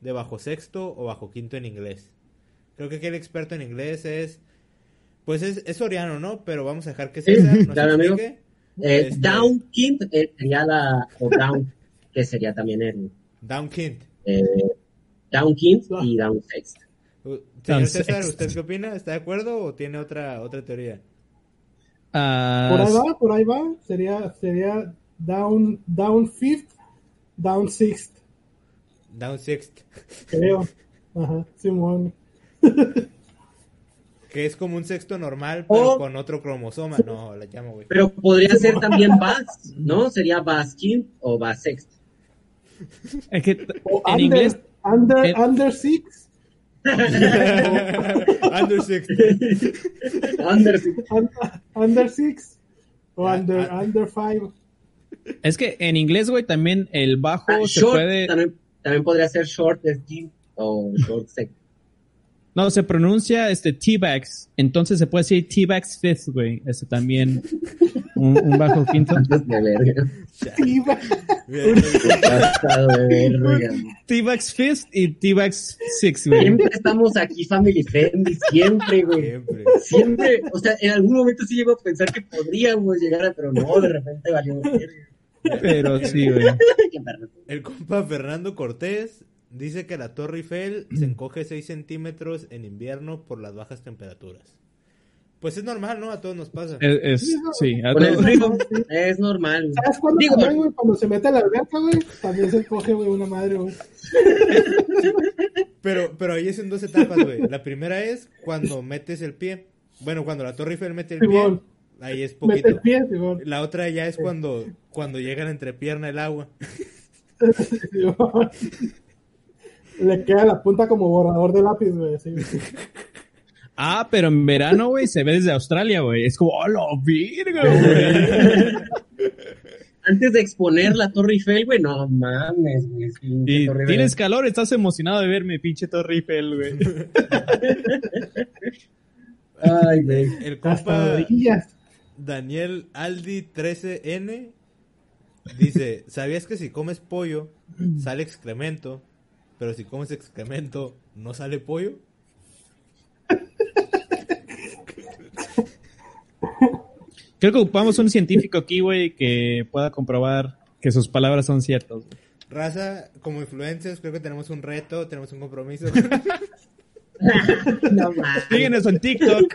de 0.00 0.12
bajo 0.12 0.38
sexto 0.38 0.94
o 0.96 1.04
bajo 1.04 1.30
quinto 1.30 1.56
en 1.56 1.64
inglés? 1.66 2.10
Creo 2.76 2.88
que 2.88 2.96
aquí 2.96 3.06
el 3.06 3.14
experto 3.16 3.54
en 3.54 3.62
inglés 3.62 4.04
es, 4.04 4.40
pues 5.24 5.42
es, 5.42 5.62
es 5.66 5.76
Soriano, 5.76 6.20
¿no? 6.20 6.44
Pero 6.44 6.64
vamos 6.64 6.86
a 6.86 6.90
dejar 6.90 7.12
que 7.12 7.20
César 7.22 7.56
nos 7.56 7.66
claro, 7.66 7.94
amigo. 7.94 8.16
Eh, 8.16 8.38
Este- 8.78 9.16
Down 9.18 9.60
quint 9.70 10.02
eh, 10.12 10.32
sería 10.38 10.64
la, 10.64 11.06
o 11.20 11.28
down, 11.28 11.72
que 12.12 12.24
sería 12.24 12.54
también 12.54 12.80
el, 12.82 13.10
Down 13.40 13.68
Quint. 13.68 14.04
eh, 14.24 14.42
down 15.32 15.54
quint 15.54 15.84
y 16.02 16.16
down 16.16 16.40
sext. 16.42 16.76
Uh, 17.24 17.38
Señor 17.62 17.86
César. 17.86 18.24
¿usted 18.24 18.52
qué 18.52 18.60
opina? 18.60 18.94
¿Está 18.94 19.12
de 19.12 19.18
acuerdo 19.18 19.58
o 19.64 19.74
tiene 19.74 19.98
otra, 19.98 20.40
otra 20.42 20.64
teoría? 20.64 21.00
Ah, 22.12 22.68
Por 22.70 22.80
ahí 22.80 22.92
va, 22.92 23.18
por 23.18 23.32
ahí 23.32 23.44
va. 23.44 23.74
Sería, 23.86 24.32
sería 24.40 24.94
down, 25.18 25.80
down 25.86 26.28
fifth, 26.30 26.70
down 27.36 27.68
sixth, 27.68 28.12
Down 29.16 29.38
Sixth. 29.38 29.80
creo. 30.26 30.66
Ajá, 31.14 31.46
Simón. 31.56 32.14
Que 34.30 34.46
es 34.46 34.56
como 34.56 34.78
un 34.78 34.84
sexto 34.84 35.18
normal, 35.18 35.66
pero 35.68 35.98
con 35.98 36.16
otro 36.16 36.40
cromosoma. 36.40 36.96
No, 37.04 37.36
la 37.36 37.44
llamo, 37.44 37.72
güey. 37.72 37.86
Pero 37.88 38.08
podría 38.10 38.56
ser 38.56 38.80
también 38.80 39.10
Bass, 39.20 39.74
¿no? 39.76 40.08
Sería 40.08 40.40
Bass 40.40 40.74
quint 40.74 41.06
o 41.20 41.38
Bass 41.38 41.62
sext. 41.62 41.90
es 43.30 43.42
que 43.42 43.66
O 43.84 44.02
en 44.06 44.12
under, 44.14 44.20
inglés 44.20 44.56
Under, 44.84 45.24
en- 45.24 45.36
under 45.40 45.70
six, 45.72 46.28
Under 46.84 48.80
Sixth. 48.82 49.10
Under 50.40 50.80
under, 51.10 51.30
under 51.76 52.08
six, 52.08 52.58
o 53.16 53.26
Ah, 53.26 53.34
under, 53.34 53.68
ah. 53.70 53.80
under 53.82 54.06
five. 54.06 54.50
es 55.42 55.56
que 55.56 55.76
en 55.78 55.96
inglés, 55.96 56.28
güey, 56.30 56.42
también 56.44 56.88
el 56.92 57.16
bajo 57.16 57.44
Ah, 57.48 57.58
se 57.66 57.80
short, 57.80 57.92
puede 57.92 58.26
también, 58.26 58.54
también 58.82 59.04
podría 59.04 59.28
ser 59.28 59.46
short 59.46 59.82
quint 60.06 60.32
o 60.56 60.92
short 61.06 61.28
sext. 61.28 61.54
No 62.54 62.70
se 62.70 62.82
pronuncia 62.82 63.50
este 63.50 63.72
T-bags, 63.72 64.50
entonces 64.56 64.98
se 64.98 65.06
puede 65.06 65.22
decir 65.22 65.48
T-bags 65.48 65.98
fifth, 66.00 66.28
güey, 66.28 66.62
ese 66.66 66.86
también 66.86 67.42
un, 68.14 68.38
un 68.38 68.58
bajo 68.58 68.84
quinto. 68.86 69.14
T-bags 74.06 74.54
fifth 74.54 74.86
y 74.92 75.08
T-bags 75.08 75.78
sixth, 76.00 76.26
güey. 76.26 76.40
Siempre 76.42 76.68
estamos 76.72 77.16
aquí 77.16 77.44
family 77.44 77.82
friendly, 77.82 78.38
siempre, 78.50 79.02
güey. 79.02 79.22
Siempre. 79.22 79.64
Siempre, 79.82 80.42
o 80.52 80.58
sea, 80.58 80.76
en 80.80 80.90
algún 80.90 81.16
momento 81.16 81.44
sí 81.46 81.56
llego 81.56 81.72
a 81.72 81.78
pensar 81.78 82.12
que 82.12 82.20
podríamos 82.20 82.98
llegar 82.98 83.24
a, 83.24 83.32
pero 83.32 83.52
no, 83.52 83.80
de 83.80 83.88
repente 83.88 84.30
valió. 84.30 84.60
Pero 85.60 86.04
sí, 86.04 86.30
güey. 86.30 86.46
El 87.48 87.62
compa 87.62 88.04
Fernando 88.04 88.54
Cortés 88.54 89.24
dice 89.52 89.86
que 89.86 89.96
la 89.98 90.14
Torre 90.14 90.38
Eiffel 90.38 90.86
se 90.98 91.04
encoge 91.04 91.44
6 91.44 91.64
centímetros 91.64 92.46
en 92.50 92.64
invierno 92.64 93.24
por 93.24 93.40
las 93.40 93.54
bajas 93.54 93.82
temperaturas. 93.82 94.56
Pues 95.40 95.56
es 95.56 95.64
normal, 95.64 95.98
¿no? 95.98 96.12
A 96.12 96.20
todos 96.20 96.36
nos 96.36 96.50
pasa. 96.50 96.78
Es, 96.80 97.00
es- 97.22 97.38
sí, 97.58 97.80
a 97.84 97.92
todos- 97.94 98.22
frío 98.22 98.56
es 98.90 99.18
normal. 99.18 99.72
¿Sabes 99.74 99.98
cuándo 99.98 100.18
Digo, 100.20 100.36
también, 100.36 100.56
güey? 100.56 100.70
Cuando 100.70 100.94
se 100.94 101.08
mete 101.08 101.26
a 101.28 101.30
la 101.32 101.38
alberca, 101.40 101.78
güey, 101.80 101.98
también 102.20 102.48
se 102.50 102.64
coge, 102.64 102.92
güey, 102.92 103.08
una 103.08 103.26
madre, 103.26 103.56
güey. 103.56 103.74
Pero, 105.80 106.16
pero 106.16 106.34
ahí 106.34 106.46
es 106.46 106.58
en 106.60 106.70
dos 106.70 106.82
etapas, 106.84 107.18
güey. 107.18 107.40
La 107.48 107.64
primera 107.64 108.04
es 108.04 108.30
cuando 108.44 108.82
metes 108.82 109.20
el 109.20 109.34
pie. 109.34 109.66
Bueno, 110.00 110.24
cuando 110.24 110.44
la 110.44 110.54
Torre 110.54 110.72
Eiffel 110.72 110.94
mete 110.94 111.14
el 111.14 111.20
pie, 111.20 111.58
ahí 112.00 112.22
es 112.22 112.36
Mete 112.40 112.68
el 112.68 112.76
poquito. 112.76 112.82
pie. 112.82 113.44
La 113.44 113.62
otra 113.62 113.88
ya 113.88 114.06
es 114.06 114.16
cuando, 114.16 114.64
cuando 114.90 115.18
llega 115.18 115.42
la 115.44 115.50
entrepierna 115.50 116.08
el 116.08 116.20
agua. 116.20 116.48
Le 120.00 120.24
queda 120.24 120.44
la 120.44 120.62
punta 120.62 120.88
como 120.88 121.08
borrador 121.08 121.52
de 121.52 121.62
lápiz, 121.62 121.90
güey. 121.90 122.16
Ah, 123.74 124.06
pero 124.10 124.28
en 124.28 124.44
verano, 124.44 124.88
güey, 124.88 125.06
se 125.06 125.24
ve 125.24 125.32
desde 125.32 125.50
Australia, 125.50 126.02
güey. 126.02 126.26
Es 126.26 126.36
como, 126.36 126.50
¡oh, 126.50 126.68
la 126.68 126.82
virga, 127.02 127.62
güey! 127.62 129.30
Antes 130.04 130.32
de 130.32 130.40
exponer 130.40 130.94
la 130.94 131.10
Torre 131.10 131.34
Eiffel, 131.34 131.64
güey, 131.64 131.78
no 131.78 132.08
mames, 132.08 132.88
güey. 132.88 133.10
tienes 133.86 134.16
calor, 134.16 134.46
estás 134.46 134.72
emocionado 134.72 135.20
de 135.20 135.28
verme, 135.28 135.58
pinche 135.58 135.86
Torre 135.86 136.16
Eiffel, 136.16 136.56
güey. 136.56 136.78
Ay, 139.88 140.02
güey. 140.02 140.26
El 140.44 140.58
compa. 140.58 141.18
Daniel 142.16 142.88
Aldi 142.92 143.48
13N 143.54 144.50
dice, 145.58 146.04
¿sabías 146.08 146.46
que 146.46 146.56
si 146.56 146.70
comes 146.70 147.00
pollo 147.00 147.50
sale 147.98 148.22
excremento? 148.22 149.02
Pero 149.62 149.74
si 149.74 149.84
comes 149.84 150.10
excremento 150.10 150.98
no 151.14 151.34
sale 151.34 151.60
pollo? 151.60 151.92
Creo 157.38 157.52
que 157.52 157.58
ocupamos 157.60 157.96
un 158.00 158.10
científico 158.10 158.58
aquí, 158.58 158.80
güey, 158.80 159.14
que 159.14 159.64
pueda 159.70 159.92
comprobar 159.92 160.58
que 160.80 160.90
sus 160.90 161.06
palabras 161.06 161.46
son 161.46 161.62
ciertas. 161.62 162.02
Raza, 162.50 163.12
como 163.20 163.40
influencers, 163.40 164.00
creo 164.00 164.12
que 164.12 164.18
tenemos 164.18 164.50
un 164.50 164.62
reto, 164.62 165.06
tenemos 165.06 165.32
un 165.32 165.38
compromiso. 165.38 165.86
No. 167.92 168.10
Síguenos 168.50 168.84
en. 168.86 168.98
TikTok. 168.98 169.54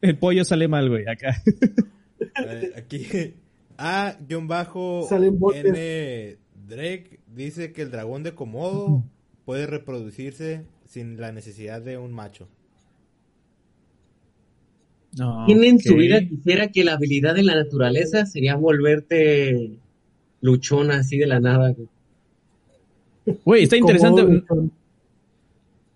El 0.00 0.16
pollo 0.16 0.42
sale 0.46 0.68
mal, 0.68 0.88
güey, 0.88 1.06
acá. 1.06 1.36
Eh, 2.20 2.72
Aquí, 2.76 3.06
A-N 3.76 4.48
Salen 5.08 5.38
botes. 5.38 6.38
Drake 6.66 7.20
dice 7.34 7.72
que 7.72 7.82
el 7.82 7.90
dragón 7.90 8.22
de 8.22 8.34
Komodo 8.34 9.04
puede 9.44 9.66
reproducirse 9.66 10.64
sin 10.86 11.20
la 11.20 11.32
necesidad 11.32 11.82
de 11.82 11.98
un 11.98 12.12
macho. 12.12 12.48
No, 15.18 15.44
¿Quién 15.46 15.62
en 15.62 15.78
su 15.78 15.94
vida 15.94 16.20
quisiera 16.26 16.68
que 16.68 16.82
la 16.82 16.94
habilidad 16.94 17.34
de 17.34 17.44
la 17.44 17.54
naturaleza 17.54 18.26
sería 18.26 18.56
volverte 18.56 19.78
luchona 20.40 20.98
así 20.98 21.18
de 21.18 21.26
la 21.26 21.38
nada? 21.38 21.74
güey? 23.44 23.62
Está 23.62 23.76
interesante. 23.76 24.42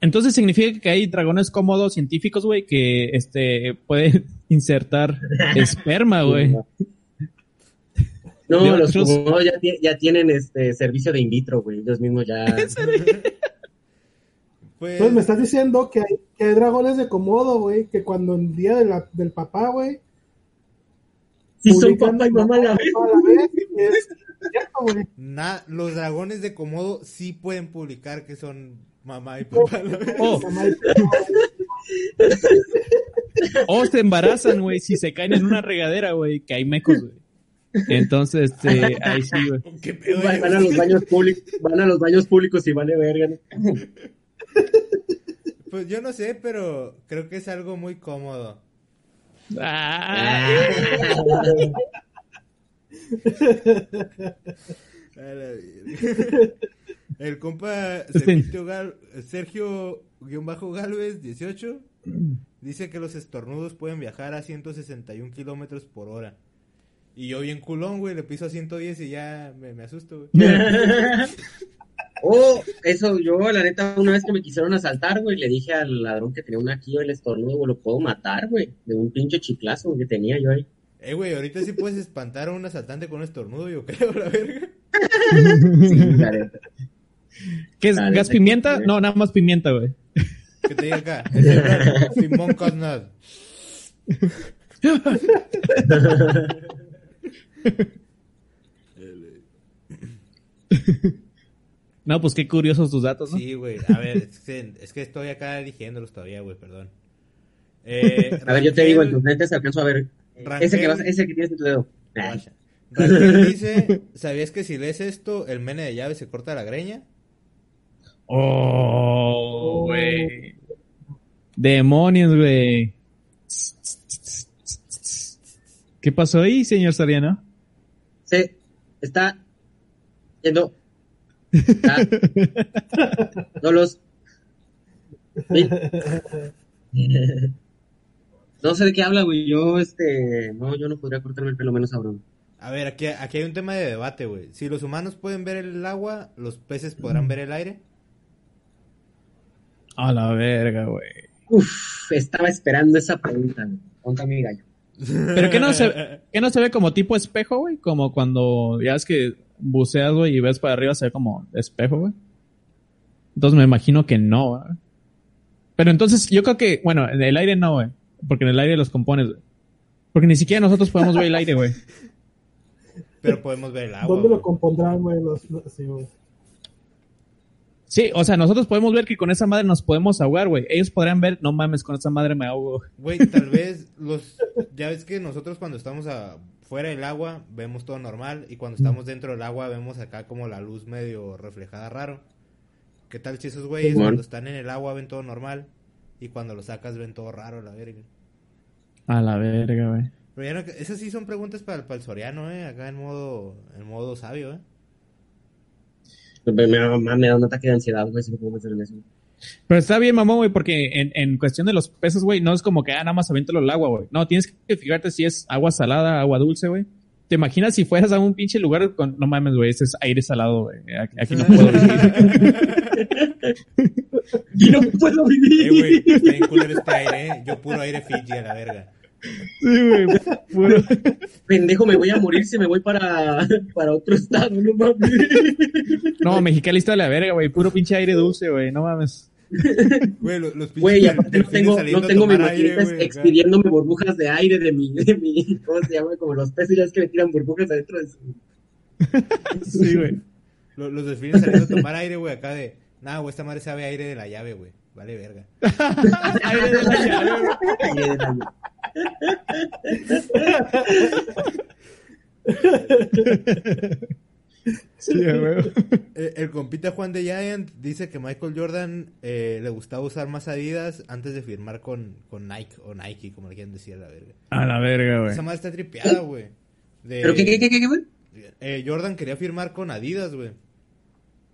Entonces 0.01 0.35
significa 0.35 0.79
que 0.79 0.91
hay 0.91 1.07
dragones 1.07 1.51
cómodos 1.51 1.95
científicos, 1.95 2.45
güey, 2.45 2.64
que 2.64 3.11
este 3.16 3.77
pueden 3.87 4.27
insertar 4.49 5.18
esperma, 5.57 6.22
güey. 6.22 6.57
No, 8.49 8.64
De 8.64 8.78
los 8.78 8.90
otros- 8.90 9.09
Komodo 9.11 9.40
ya, 9.42 9.53
ya 9.82 9.99
tienen 9.99 10.30
este 10.30 10.72
servicio 10.72 11.12
de 11.12 11.20
in 11.20 11.28
vitro, 11.30 11.61
güey. 11.62 11.80
Ellos 11.80 12.01
mismos 12.01 12.24
ya. 12.26 12.44
Pues, 14.78 14.92
Entonces 14.92 15.12
me 15.14 15.20
estás 15.22 15.38
diciendo 15.40 15.90
que 15.90 15.99
hay, 15.99 16.20
que 16.36 16.44
hay 16.44 16.55
dragones 16.55 16.96
de 16.96 17.09
Komodo, 17.09 17.59
güey, 17.59 17.86
que 17.88 18.05
cuando 18.05 18.36
el 18.36 18.55
día 18.55 18.76
de 18.76 18.84
la- 18.84 19.09
del 19.12 19.32
papá, 19.32 19.70
güey, 19.70 19.99
Si 21.59 21.74
son 21.74 21.96
papá 21.99 22.28
y 22.28 22.30
mamá 22.30 22.55
a 22.57 22.61
la 22.62 22.70
vez. 22.76 22.92
a 22.94 23.07
la 23.09 23.20
vez, 23.28 23.51
es 23.76 24.07
cierto, 24.53 24.78
güey. 24.82 25.05
na- 25.16 25.64
los 25.66 25.96
dragones 25.96 26.42
de 26.42 26.55
Komodo 26.55 27.01
sí 27.03 27.32
pueden 27.32 27.72
publicar 27.72 28.24
que 28.24 28.36
son 28.36 28.76
mamá 29.03 29.40
y 29.40 29.44
papá. 29.46 29.78
a 29.78 29.82
la 29.82 29.96
vez. 29.99 30.14
Oh, 30.20 30.40
Mamá 30.42 30.68
y- 30.68 30.74
o 33.66 33.84
se 33.86 34.01
embarazan, 34.01 34.61
güey, 34.61 34.80
si 34.80 34.97
se 34.97 35.12
caen 35.14 35.32
en 35.34 35.45
una 35.47 35.61
regadera, 35.62 36.12
güey, 36.12 36.41
que 36.41 36.55
hay 36.55 36.64
mecos, 36.64 36.99
güey. 37.01 37.12
Entonces, 37.89 38.51
este, 38.53 38.97
ahí 39.03 39.22
sí, 39.22 39.49
güey. 39.49 39.61
¿Qué 39.82 39.95
pedo, 39.95 40.22
Van, 40.22 40.41
van 40.41 40.55
a 40.57 40.61
los 40.61 40.76
baños 40.76 41.05
públicos, 41.05 41.45
van 41.61 41.80
a 41.80 41.86
los 41.86 41.99
baños 41.99 42.26
públicos 42.26 42.66
y 42.66 42.72
vale 42.72 42.97
verga. 42.97 43.28
¿no? 43.59 43.72
Pues 45.70 45.86
yo 45.86 46.01
no 46.01 46.12
sé, 46.14 46.34
pero 46.34 46.97
creo 47.07 47.28
que 47.28 47.36
es 47.36 47.47
algo 47.49 47.76
muy 47.76 47.97
cómodo. 47.97 48.61
Ah, 49.59 50.59
A 55.16 55.20
la 55.22 55.53
virga. 55.53 56.53
El 57.18 57.39
compa 57.39 58.05
Sergio, 58.12 58.64
Gal- 58.64 58.95
Sergio 59.26 60.05
guion 60.20 60.47
bajo 60.47 60.70
Galvez 60.72 61.20
18 61.20 61.80
dice 62.61 62.90
que 62.90 63.01
los 63.01 63.14
estornudos 63.14 63.74
pueden 63.74 64.01
viajar 64.01 64.34
a 64.34 64.42
161 64.42 65.32
kilómetros 65.32 65.84
por 65.84 66.09
hora. 66.09 66.36
Y 67.14 67.28
yo 67.28 67.40
bien 67.40 67.61
culón, 67.61 67.99
güey, 67.99 68.14
le 68.14 68.22
piso 68.22 68.44
a 68.44 68.51
110 68.51 69.01
y 69.01 69.11
ya 69.11 69.53
me, 69.59 69.74
me 69.74 69.82
asusto, 69.82 70.18
güey. 70.18 70.30
Oh, 72.22 72.62
eso, 72.82 73.18
yo, 73.18 73.38
la 73.53 73.62
neta, 73.62 73.94
una 73.96 74.12
vez 74.12 74.24
que 74.24 74.32
me 74.32 74.42
quisieron 74.42 74.72
asaltar, 74.74 75.22
güey, 75.22 75.36
le 75.36 75.49
dije 75.49 75.72
al 75.72 76.03
ladrón 76.03 76.32
que 76.32 76.42
tenía 76.42 76.59
una 76.59 76.74
aquí 76.74 76.96
el 76.96 77.11
estornudo, 77.11 77.57
güey, 77.57 77.68
lo 77.68 77.78
puedo 77.78 78.01
matar, 78.01 78.49
güey, 78.49 78.72
de 78.86 78.94
un 78.94 79.11
pinche 79.11 79.40
chiclazo 79.40 79.96
que 79.96 80.07
tenía 80.07 80.36
yo 80.40 80.51
ahí. 80.51 80.66
Eh, 81.01 81.14
güey, 81.14 81.34
ahorita 81.34 81.62
sí 81.62 81.72
puedes 81.72 81.96
espantar 81.96 82.49
a 82.49 82.53
un 82.53 82.64
asaltante 82.64 83.09
con 83.09 83.18
un 83.18 83.24
estornudo, 83.24 83.68
yo 83.68 83.84
creo, 83.86 84.12
la 84.14 84.28
verga. 84.28 84.68
Sí, 85.88 85.96
la 85.96 86.30
neta. 86.30 86.59
¿Qué 87.78 87.90
es? 87.90 87.96
Dale, 87.96 88.16
¿Gas 88.16 88.28
pimienta? 88.28 88.80
No, 88.80 89.01
nada 89.01 89.14
más 89.14 89.30
pimienta, 89.30 89.70
güey. 89.70 89.92
Que 90.67 90.75
te 90.75 90.83
diga 90.87 90.97
acá. 90.97 91.25
"Ese 91.35 91.63
Simón 92.21 92.55
Cosnas. 92.55 93.03
No, 102.05 102.21
pues 102.21 102.35
qué 102.35 102.49
curiosos 102.49 102.91
tus 102.91 103.03
datos, 103.03 103.33
¿no? 103.33 103.39
Sí, 103.39 103.55
güey. 103.55 103.77
A 103.89 103.99
ver, 103.99 104.17
es 104.31 104.39
que, 104.41 104.73
es 104.81 104.93
que 104.93 105.03
estoy 105.03 105.29
acá 105.29 105.61
eligiéndolos 105.61 106.13
todavía, 106.13 106.41
güey, 106.41 106.57
perdón. 106.57 106.89
Eh, 107.85 108.39
A 108.47 108.55
ver, 108.55 108.63
yo 108.63 108.73
te 108.75 108.85
digo, 108.85 109.03
en 109.03 109.11
tus 109.11 109.23
lentes 109.23 109.53
alcanzo 109.53 109.81
a 109.81 109.85
ver. 109.85 110.07
Rangel- 110.37 110.63
Ese 110.63 110.81
que, 110.81 110.89
vas, 110.89 111.01
ese 111.01 111.27
que 111.27 111.35
tienes 111.35 111.51
en 111.53 111.59
tu 111.59 111.65
dedo. 111.65 111.89
Rangel 112.15 112.53
dice, 113.47 114.03
¿sabías 114.15 114.51
que 114.51 114.65
si 114.65 114.79
lees 114.79 115.01
esto, 115.03 115.47
el 115.47 115.61
mene 115.61 115.83
de 115.83 115.95
llave 115.95 116.15
se 116.15 116.29
corta 116.29 116.55
la 116.55 116.65
greña? 116.65 117.03
Oh, 118.31 119.85
güey. 119.87 120.55
Demonios, 121.57 122.37
güey. 122.37 122.93
¿Qué 126.01 126.12
pasó 126.12 126.43
ahí, 126.43 126.64
señor 126.64 126.93
Soriano? 126.93 127.43
Se 128.24 128.55
está 129.01 129.39
yendo. 130.43 130.74
Está. 131.51 131.97
No 133.62 133.72
los. 133.72 133.99
Sí. 135.51 135.68
No 138.62 138.74
sé 138.74 138.85
de 138.85 138.93
qué 138.93 139.03
habla, 139.03 139.22
güey. 139.22 139.49
Yo, 139.49 139.79
este. 139.79 140.53
No, 140.53 140.76
yo 140.76 140.89
no 140.89 140.99
podría 140.99 141.22
cortarme 141.22 141.51
el 141.51 141.57
pelo 141.57 141.72
menos 141.72 141.91
cabrón. 141.91 142.22
A 142.59 142.70
ver, 142.70 142.87
aquí, 142.87 143.07
aquí 143.07 143.39
hay 143.39 143.45
un 143.45 143.53
tema 143.55 143.74
de 143.74 143.87
debate, 143.87 144.26
güey. 144.26 144.49
Si 144.53 144.68
los 144.68 144.83
humanos 144.83 145.14
pueden 145.14 145.45
ver 145.45 145.57
el 145.57 145.87
agua, 145.87 146.31
¿los 146.37 146.59
peces 146.59 146.95
podrán 146.95 147.29
ver 147.29 147.39
el 147.39 147.53
aire? 147.53 147.81
A 150.01 150.12
la 150.12 150.32
verga, 150.32 150.84
güey. 150.84 151.09
Uf, 151.51 152.12
estaba 152.12 152.49
esperando 152.49 152.99
esa 152.99 153.16
pregunta, 153.16 153.64
güey. 153.64 153.78
Ponte 154.03 154.24
mi 154.26 154.42
gallo. 154.42 154.62
Pero 155.34 155.51
que 155.51 155.59
no 155.61 155.72
se, 155.72 156.20
que 156.32 156.40
no 156.40 156.51
se 156.51 156.61
ve 156.61 156.70
como 156.70 156.92
tipo 156.92 157.16
espejo, 157.16 157.59
güey, 157.59 157.76
como 157.78 158.12
cuando 158.12 158.80
ya 158.80 158.94
es 158.94 159.05
que 159.05 159.34
buceas, 159.59 160.12
güey, 160.12 160.36
y 160.36 160.40
ves 160.40 160.59
para 160.61 160.74
arriba 160.74 160.94
se 160.94 161.07
ve 161.07 161.11
como 161.11 161.46
espejo, 161.53 161.99
güey. 161.99 162.12
Entonces 163.34 163.57
me 163.59 163.64
imagino 163.64 164.07
que 164.07 164.18
no, 164.18 164.51
güey. 164.51 164.62
Pero 165.76 165.90
entonces 165.90 166.28
yo 166.30 166.42
creo 166.42 166.57
que, 166.57 166.80
bueno, 166.84 167.09
en 167.09 167.20
el 167.22 167.36
aire 167.36 167.57
no, 167.57 167.74
güey, 167.74 167.88
porque 168.28 168.44
en 168.44 168.51
el 168.51 168.59
aire 168.61 168.76
los 168.76 168.90
compones, 168.90 169.26
güey. 169.26 169.38
Porque 170.12 170.26
ni 170.28 170.36
siquiera 170.36 170.61
nosotros 170.61 170.90
podemos 170.90 171.14
ver 171.16 171.26
el 171.26 171.34
aire, 171.34 171.55
güey. 171.55 171.72
Pero 173.20 173.42
podemos 173.42 173.72
ver 173.72 173.84
el 173.88 173.94
agua. 173.96 174.14
¿Dónde 174.14 174.28
lo 174.28 174.40
compondrán, 174.42 174.99
güey? 175.01 175.20
Los, 175.20 175.49
los- 175.51 175.72
sí, 175.72 175.84
güey. 175.84 176.07
Sí, 177.89 178.11
o 178.14 178.22
sea, 178.22 178.36
nosotros 178.36 178.66
podemos 178.66 178.93
ver 178.93 179.07
que 179.07 179.16
con 179.16 179.30
esa 179.30 179.47
madre 179.47 179.64
nos 179.64 179.82
podemos 179.82 180.20
ahogar, 180.20 180.47
güey. 180.47 180.66
Ellos 180.68 180.91
podrían 180.91 181.20
ver, 181.22 181.39
no 181.41 181.53
mames, 181.53 181.82
con 181.82 181.97
esa 181.97 182.11
madre 182.11 182.34
me 182.34 182.47
ahogo. 182.47 182.82
Güey, 182.99 183.18
tal 183.18 183.49
vez 183.49 183.89
los... 183.99 184.36
Ya 184.76 184.89
ves 184.91 185.05
que 185.07 185.20
nosotros 185.20 185.59
cuando 185.59 185.76
estamos 185.78 186.07
a- 186.07 186.36
fuera 186.62 186.91
del 186.91 187.03
agua 187.03 187.43
vemos 187.51 187.86
todo 187.86 187.99
normal 187.99 188.45
y 188.51 188.57
cuando 188.57 188.76
estamos 188.76 189.07
dentro 189.07 189.32
del 189.32 189.41
agua 189.41 189.68
vemos 189.68 189.99
acá 189.99 190.26
como 190.26 190.49
la 190.49 190.61
luz 190.61 190.86
medio 190.86 191.39
reflejada 191.39 191.89
raro. 191.89 192.20
¿Qué 193.09 193.18
tal 193.18 193.39
si 193.39 193.49
esos 193.49 193.64
güeyes 193.66 193.95
cuando 193.95 194.20
están 194.20 194.47
en 194.49 194.55
el 194.55 194.68
agua 194.68 194.93
ven 194.93 195.09
todo 195.09 195.22
normal 195.22 195.66
y 196.20 196.28
cuando 196.28 196.55
lo 196.55 196.62
sacas 196.62 196.99
ven 196.99 197.14
todo 197.14 197.32
raro, 197.32 197.62
la 197.62 197.70
verga? 197.72 198.03
A 199.07 199.22
la 199.22 199.39
verga, 199.39 199.89
güey. 199.89 200.11
Pero 200.34 200.47
ya 200.47 200.53
no, 200.53 200.61
esas 200.61 200.99
sí 200.99 201.11
son 201.11 201.24
preguntas 201.24 201.62
para, 201.62 201.86
para 201.89 201.97
el 201.97 202.03
Soriano, 202.03 202.51
¿eh? 202.51 202.66
Acá 202.66 202.86
en 202.89 202.97
modo, 202.97 203.57
en 203.78 203.86
modo 203.89 204.14
sabio, 204.14 204.53
¿eh? 204.53 204.59
Me, 206.53 206.66
me, 206.66 207.16
me 207.16 207.26
da 207.28 207.36
un 207.36 207.44
ataque 207.44 207.68
de 207.68 207.74
ansiedad, 207.74 208.07
güey, 208.09 208.22
si 208.22 208.32
me 208.32 208.38
puedo 208.38 208.53
meter 208.55 208.72
en 208.72 208.82
eso. 208.82 208.94
Pero 209.66 209.78
está 209.78 209.99
bien, 209.99 210.14
mamón, 210.16 210.38
güey, 210.38 210.51
porque 210.51 210.90
en, 211.01 211.12
en 211.14 211.38
cuestión 211.38 211.66
de 211.66 211.72
los 211.72 211.88
peces, 211.88 212.22
güey, 212.24 212.40
no 212.40 212.53
es 212.53 212.62
como 212.62 212.82
que, 212.82 212.92
ah, 212.92 212.99
nada 213.05 213.12
más 213.12 213.30
aviéntalo 213.30 213.61
al 213.61 213.70
agua, 213.70 213.88
güey. 213.88 214.05
No, 214.11 214.26
tienes 214.26 214.53
que 214.66 214.76
fijarte 214.76 215.11
si 215.11 215.24
es 215.24 215.46
agua 215.49 215.70
salada, 215.70 216.20
agua 216.20 216.38
dulce, 216.38 216.68
güey. 216.68 216.86
¿Te 217.28 217.34
imaginas 217.34 217.74
si 217.74 217.84
fueras 217.84 218.11
a 218.12 218.18
un 218.18 218.32
pinche 218.34 218.59
lugar 218.59 218.94
con, 218.94 219.16
no 219.18 219.26
mames, 219.26 219.55
güey, 219.55 219.70
ese 219.70 219.84
es 219.84 219.92
aire 220.01 220.22
salado, 220.22 220.64
güey. 220.64 220.78
Aquí, 220.99 221.16
aquí 221.20 221.36
no 221.36 221.44
puedo 221.44 221.68
vivir. 221.70 222.57
Y 224.55 224.70
no 224.70 224.80
puedo 224.99 225.24
Eh, 225.24 225.28
vivir. 225.40 225.70
güey, 225.70 226.03
está 226.07 226.30
bien 226.32 226.46
culero 226.49 226.78
este 226.78 226.94
aire, 226.94 227.26
¿eh? 227.28 227.42
Yo 227.46 227.59
puro 227.61 227.80
aire 227.80 228.03
Fiji 228.03 228.32
a 228.32 228.42
la 228.42 228.55
verga. 228.55 228.92
Sí, 229.21 229.89
güey. 229.89 230.07
puro- 230.53 230.83
Pendejo, 231.47 231.87
me 231.87 231.97
voy 231.97 232.11
a 232.11 232.16
morir 232.16 232.45
si 232.45 232.59
me 232.59 232.66
voy 232.66 232.81
para, 232.81 233.47
para 233.75 233.93
otro 233.95 234.14
estado, 234.14 234.51
no 234.51 234.75
mames. 234.75 235.11
No, 236.21 236.41
Mexicali 236.41 236.79
está 236.79 236.93
de 236.93 236.99
la 236.99 237.09
verga, 237.09 237.33
güey. 237.33 237.49
Puro 237.49 237.71
pinche 237.71 237.97
aire 237.97 238.12
dulce, 238.14 238.49
güey. 238.49 238.71
No 238.73 238.83
mames. 238.83 239.31
Güey, 240.21 240.39
los, 240.41 240.55
los 240.55 240.66
pinches 240.69 240.83
Güey, 240.83 241.07
aparte 241.07 241.39
no 241.39 241.49
tengo, 241.49 241.83
no 241.83 242.01
tengo 242.03 242.27
mi 242.27 242.37
maquinita 242.37 242.83
expidiéndome 243.03 243.71
burbujas 243.71 244.16
de 244.19 244.29
aire 244.29 244.59
de 244.59 244.73
mi, 244.73 244.93
de 244.93 245.16
mi, 245.16 245.59
¿cómo 245.64 245.81
se 245.83 245.95
llama? 245.95 246.16
Como 246.19 246.35
los 246.35 246.53
peces 246.53 246.77
ya 246.77 246.85
es 246.85 246.93
que 246.93 247.01
le 247.01 247.09
tiran 247.09 247.31
burbujas 247.31 247.71
adentro 247.71 247.99
de 247.99 248.09
su... 248.09 248.19
Sí, 249.64 249.97
güey. 249.97 250.16
Los, 250.77 250.93
los 250.93 251.07
delfines 251.07 251.41
saliendo 251.41 251.64
a 251.64 251.69
tomar 251.69 251.95
aire, 251.95 252.16
güey, 252.16 252.35
acá 252.35 252.51
de... 252.55 252.75
Nah, 253.01 253.21
güey, 253.21 253.31
esta 253.31 253.43
madre 253.45 253.61
sabe 253.61 253.85
aire 253.85 254.05
de 254.05 254.14
la 254.16 254.29
llave, 254.29 254.53
güey. 254.55 254.71
Vale, 254.99 255.16
verga. 255.16 255.46
Aire 256.44 256.70
de 256.70 256.82
la 256.82 257.07
llave, 257.07 257.30
güey. 257.40 257.53
Aire 257.80 258.09
de 258.09 258.16
la- 258.16 258.38
Sí, 264.99 265.14
güey. 265.14 265.72
Eh, 266.14 266.34
el 266.36 266.51
compita 266.51 266.90
Juan 266.90 267.12
de 267.12 267.22
Giant 267.22 267.70
dice 267.80 268.11
que 268.11 268.18
Michael 268.18 268.53
Jordan 268.55 269.12
eh, 269.22 269.61
le 269.62 269.68
gustaba 269.70 270.03
usar 270.03 270.28
más 270.28 270.46
Adidas 270.49 271.05
antes 271.09 271.32
de 271.34 271.40
firmar 271.42 271.80
con, 271.80 272.16
con 272.28 272.49
Nike 272.49 272.76
o 272.84 272.92
Nike, 272.94 273.32
como 273.32 273.49
le 273.49 273.55
quieran 273.55 273.72
decir 273.72 273.94
a 273.94 273.99
la 273.99 274.09
verga. 274.09 274.34
A 274.51 274.66
la 274.66 274.78
verga, 274.80 275.20
güey. 275.20 275.32
Esa 275.32 275.42
madre 275.42 275.57
está 275.57 275.70
tripeada, 275.72 276.18
güey. 276.20 276.49
De- 277.05 277.22
¿Pero 277.22 277.34
qué, 277.34 277.44
qué, 277.46 277.59
qué, 277.59 277.70
qué, 277.70 277.86
güey? 277.86 278.01
eh, 278.61 278.84
Jordan 278.86 279.16
quería 279.16 279.36
firmar 279.36 279.72
con 279.72 279.90
Adidas, 279.90 280.34
güey. 280.34 280.51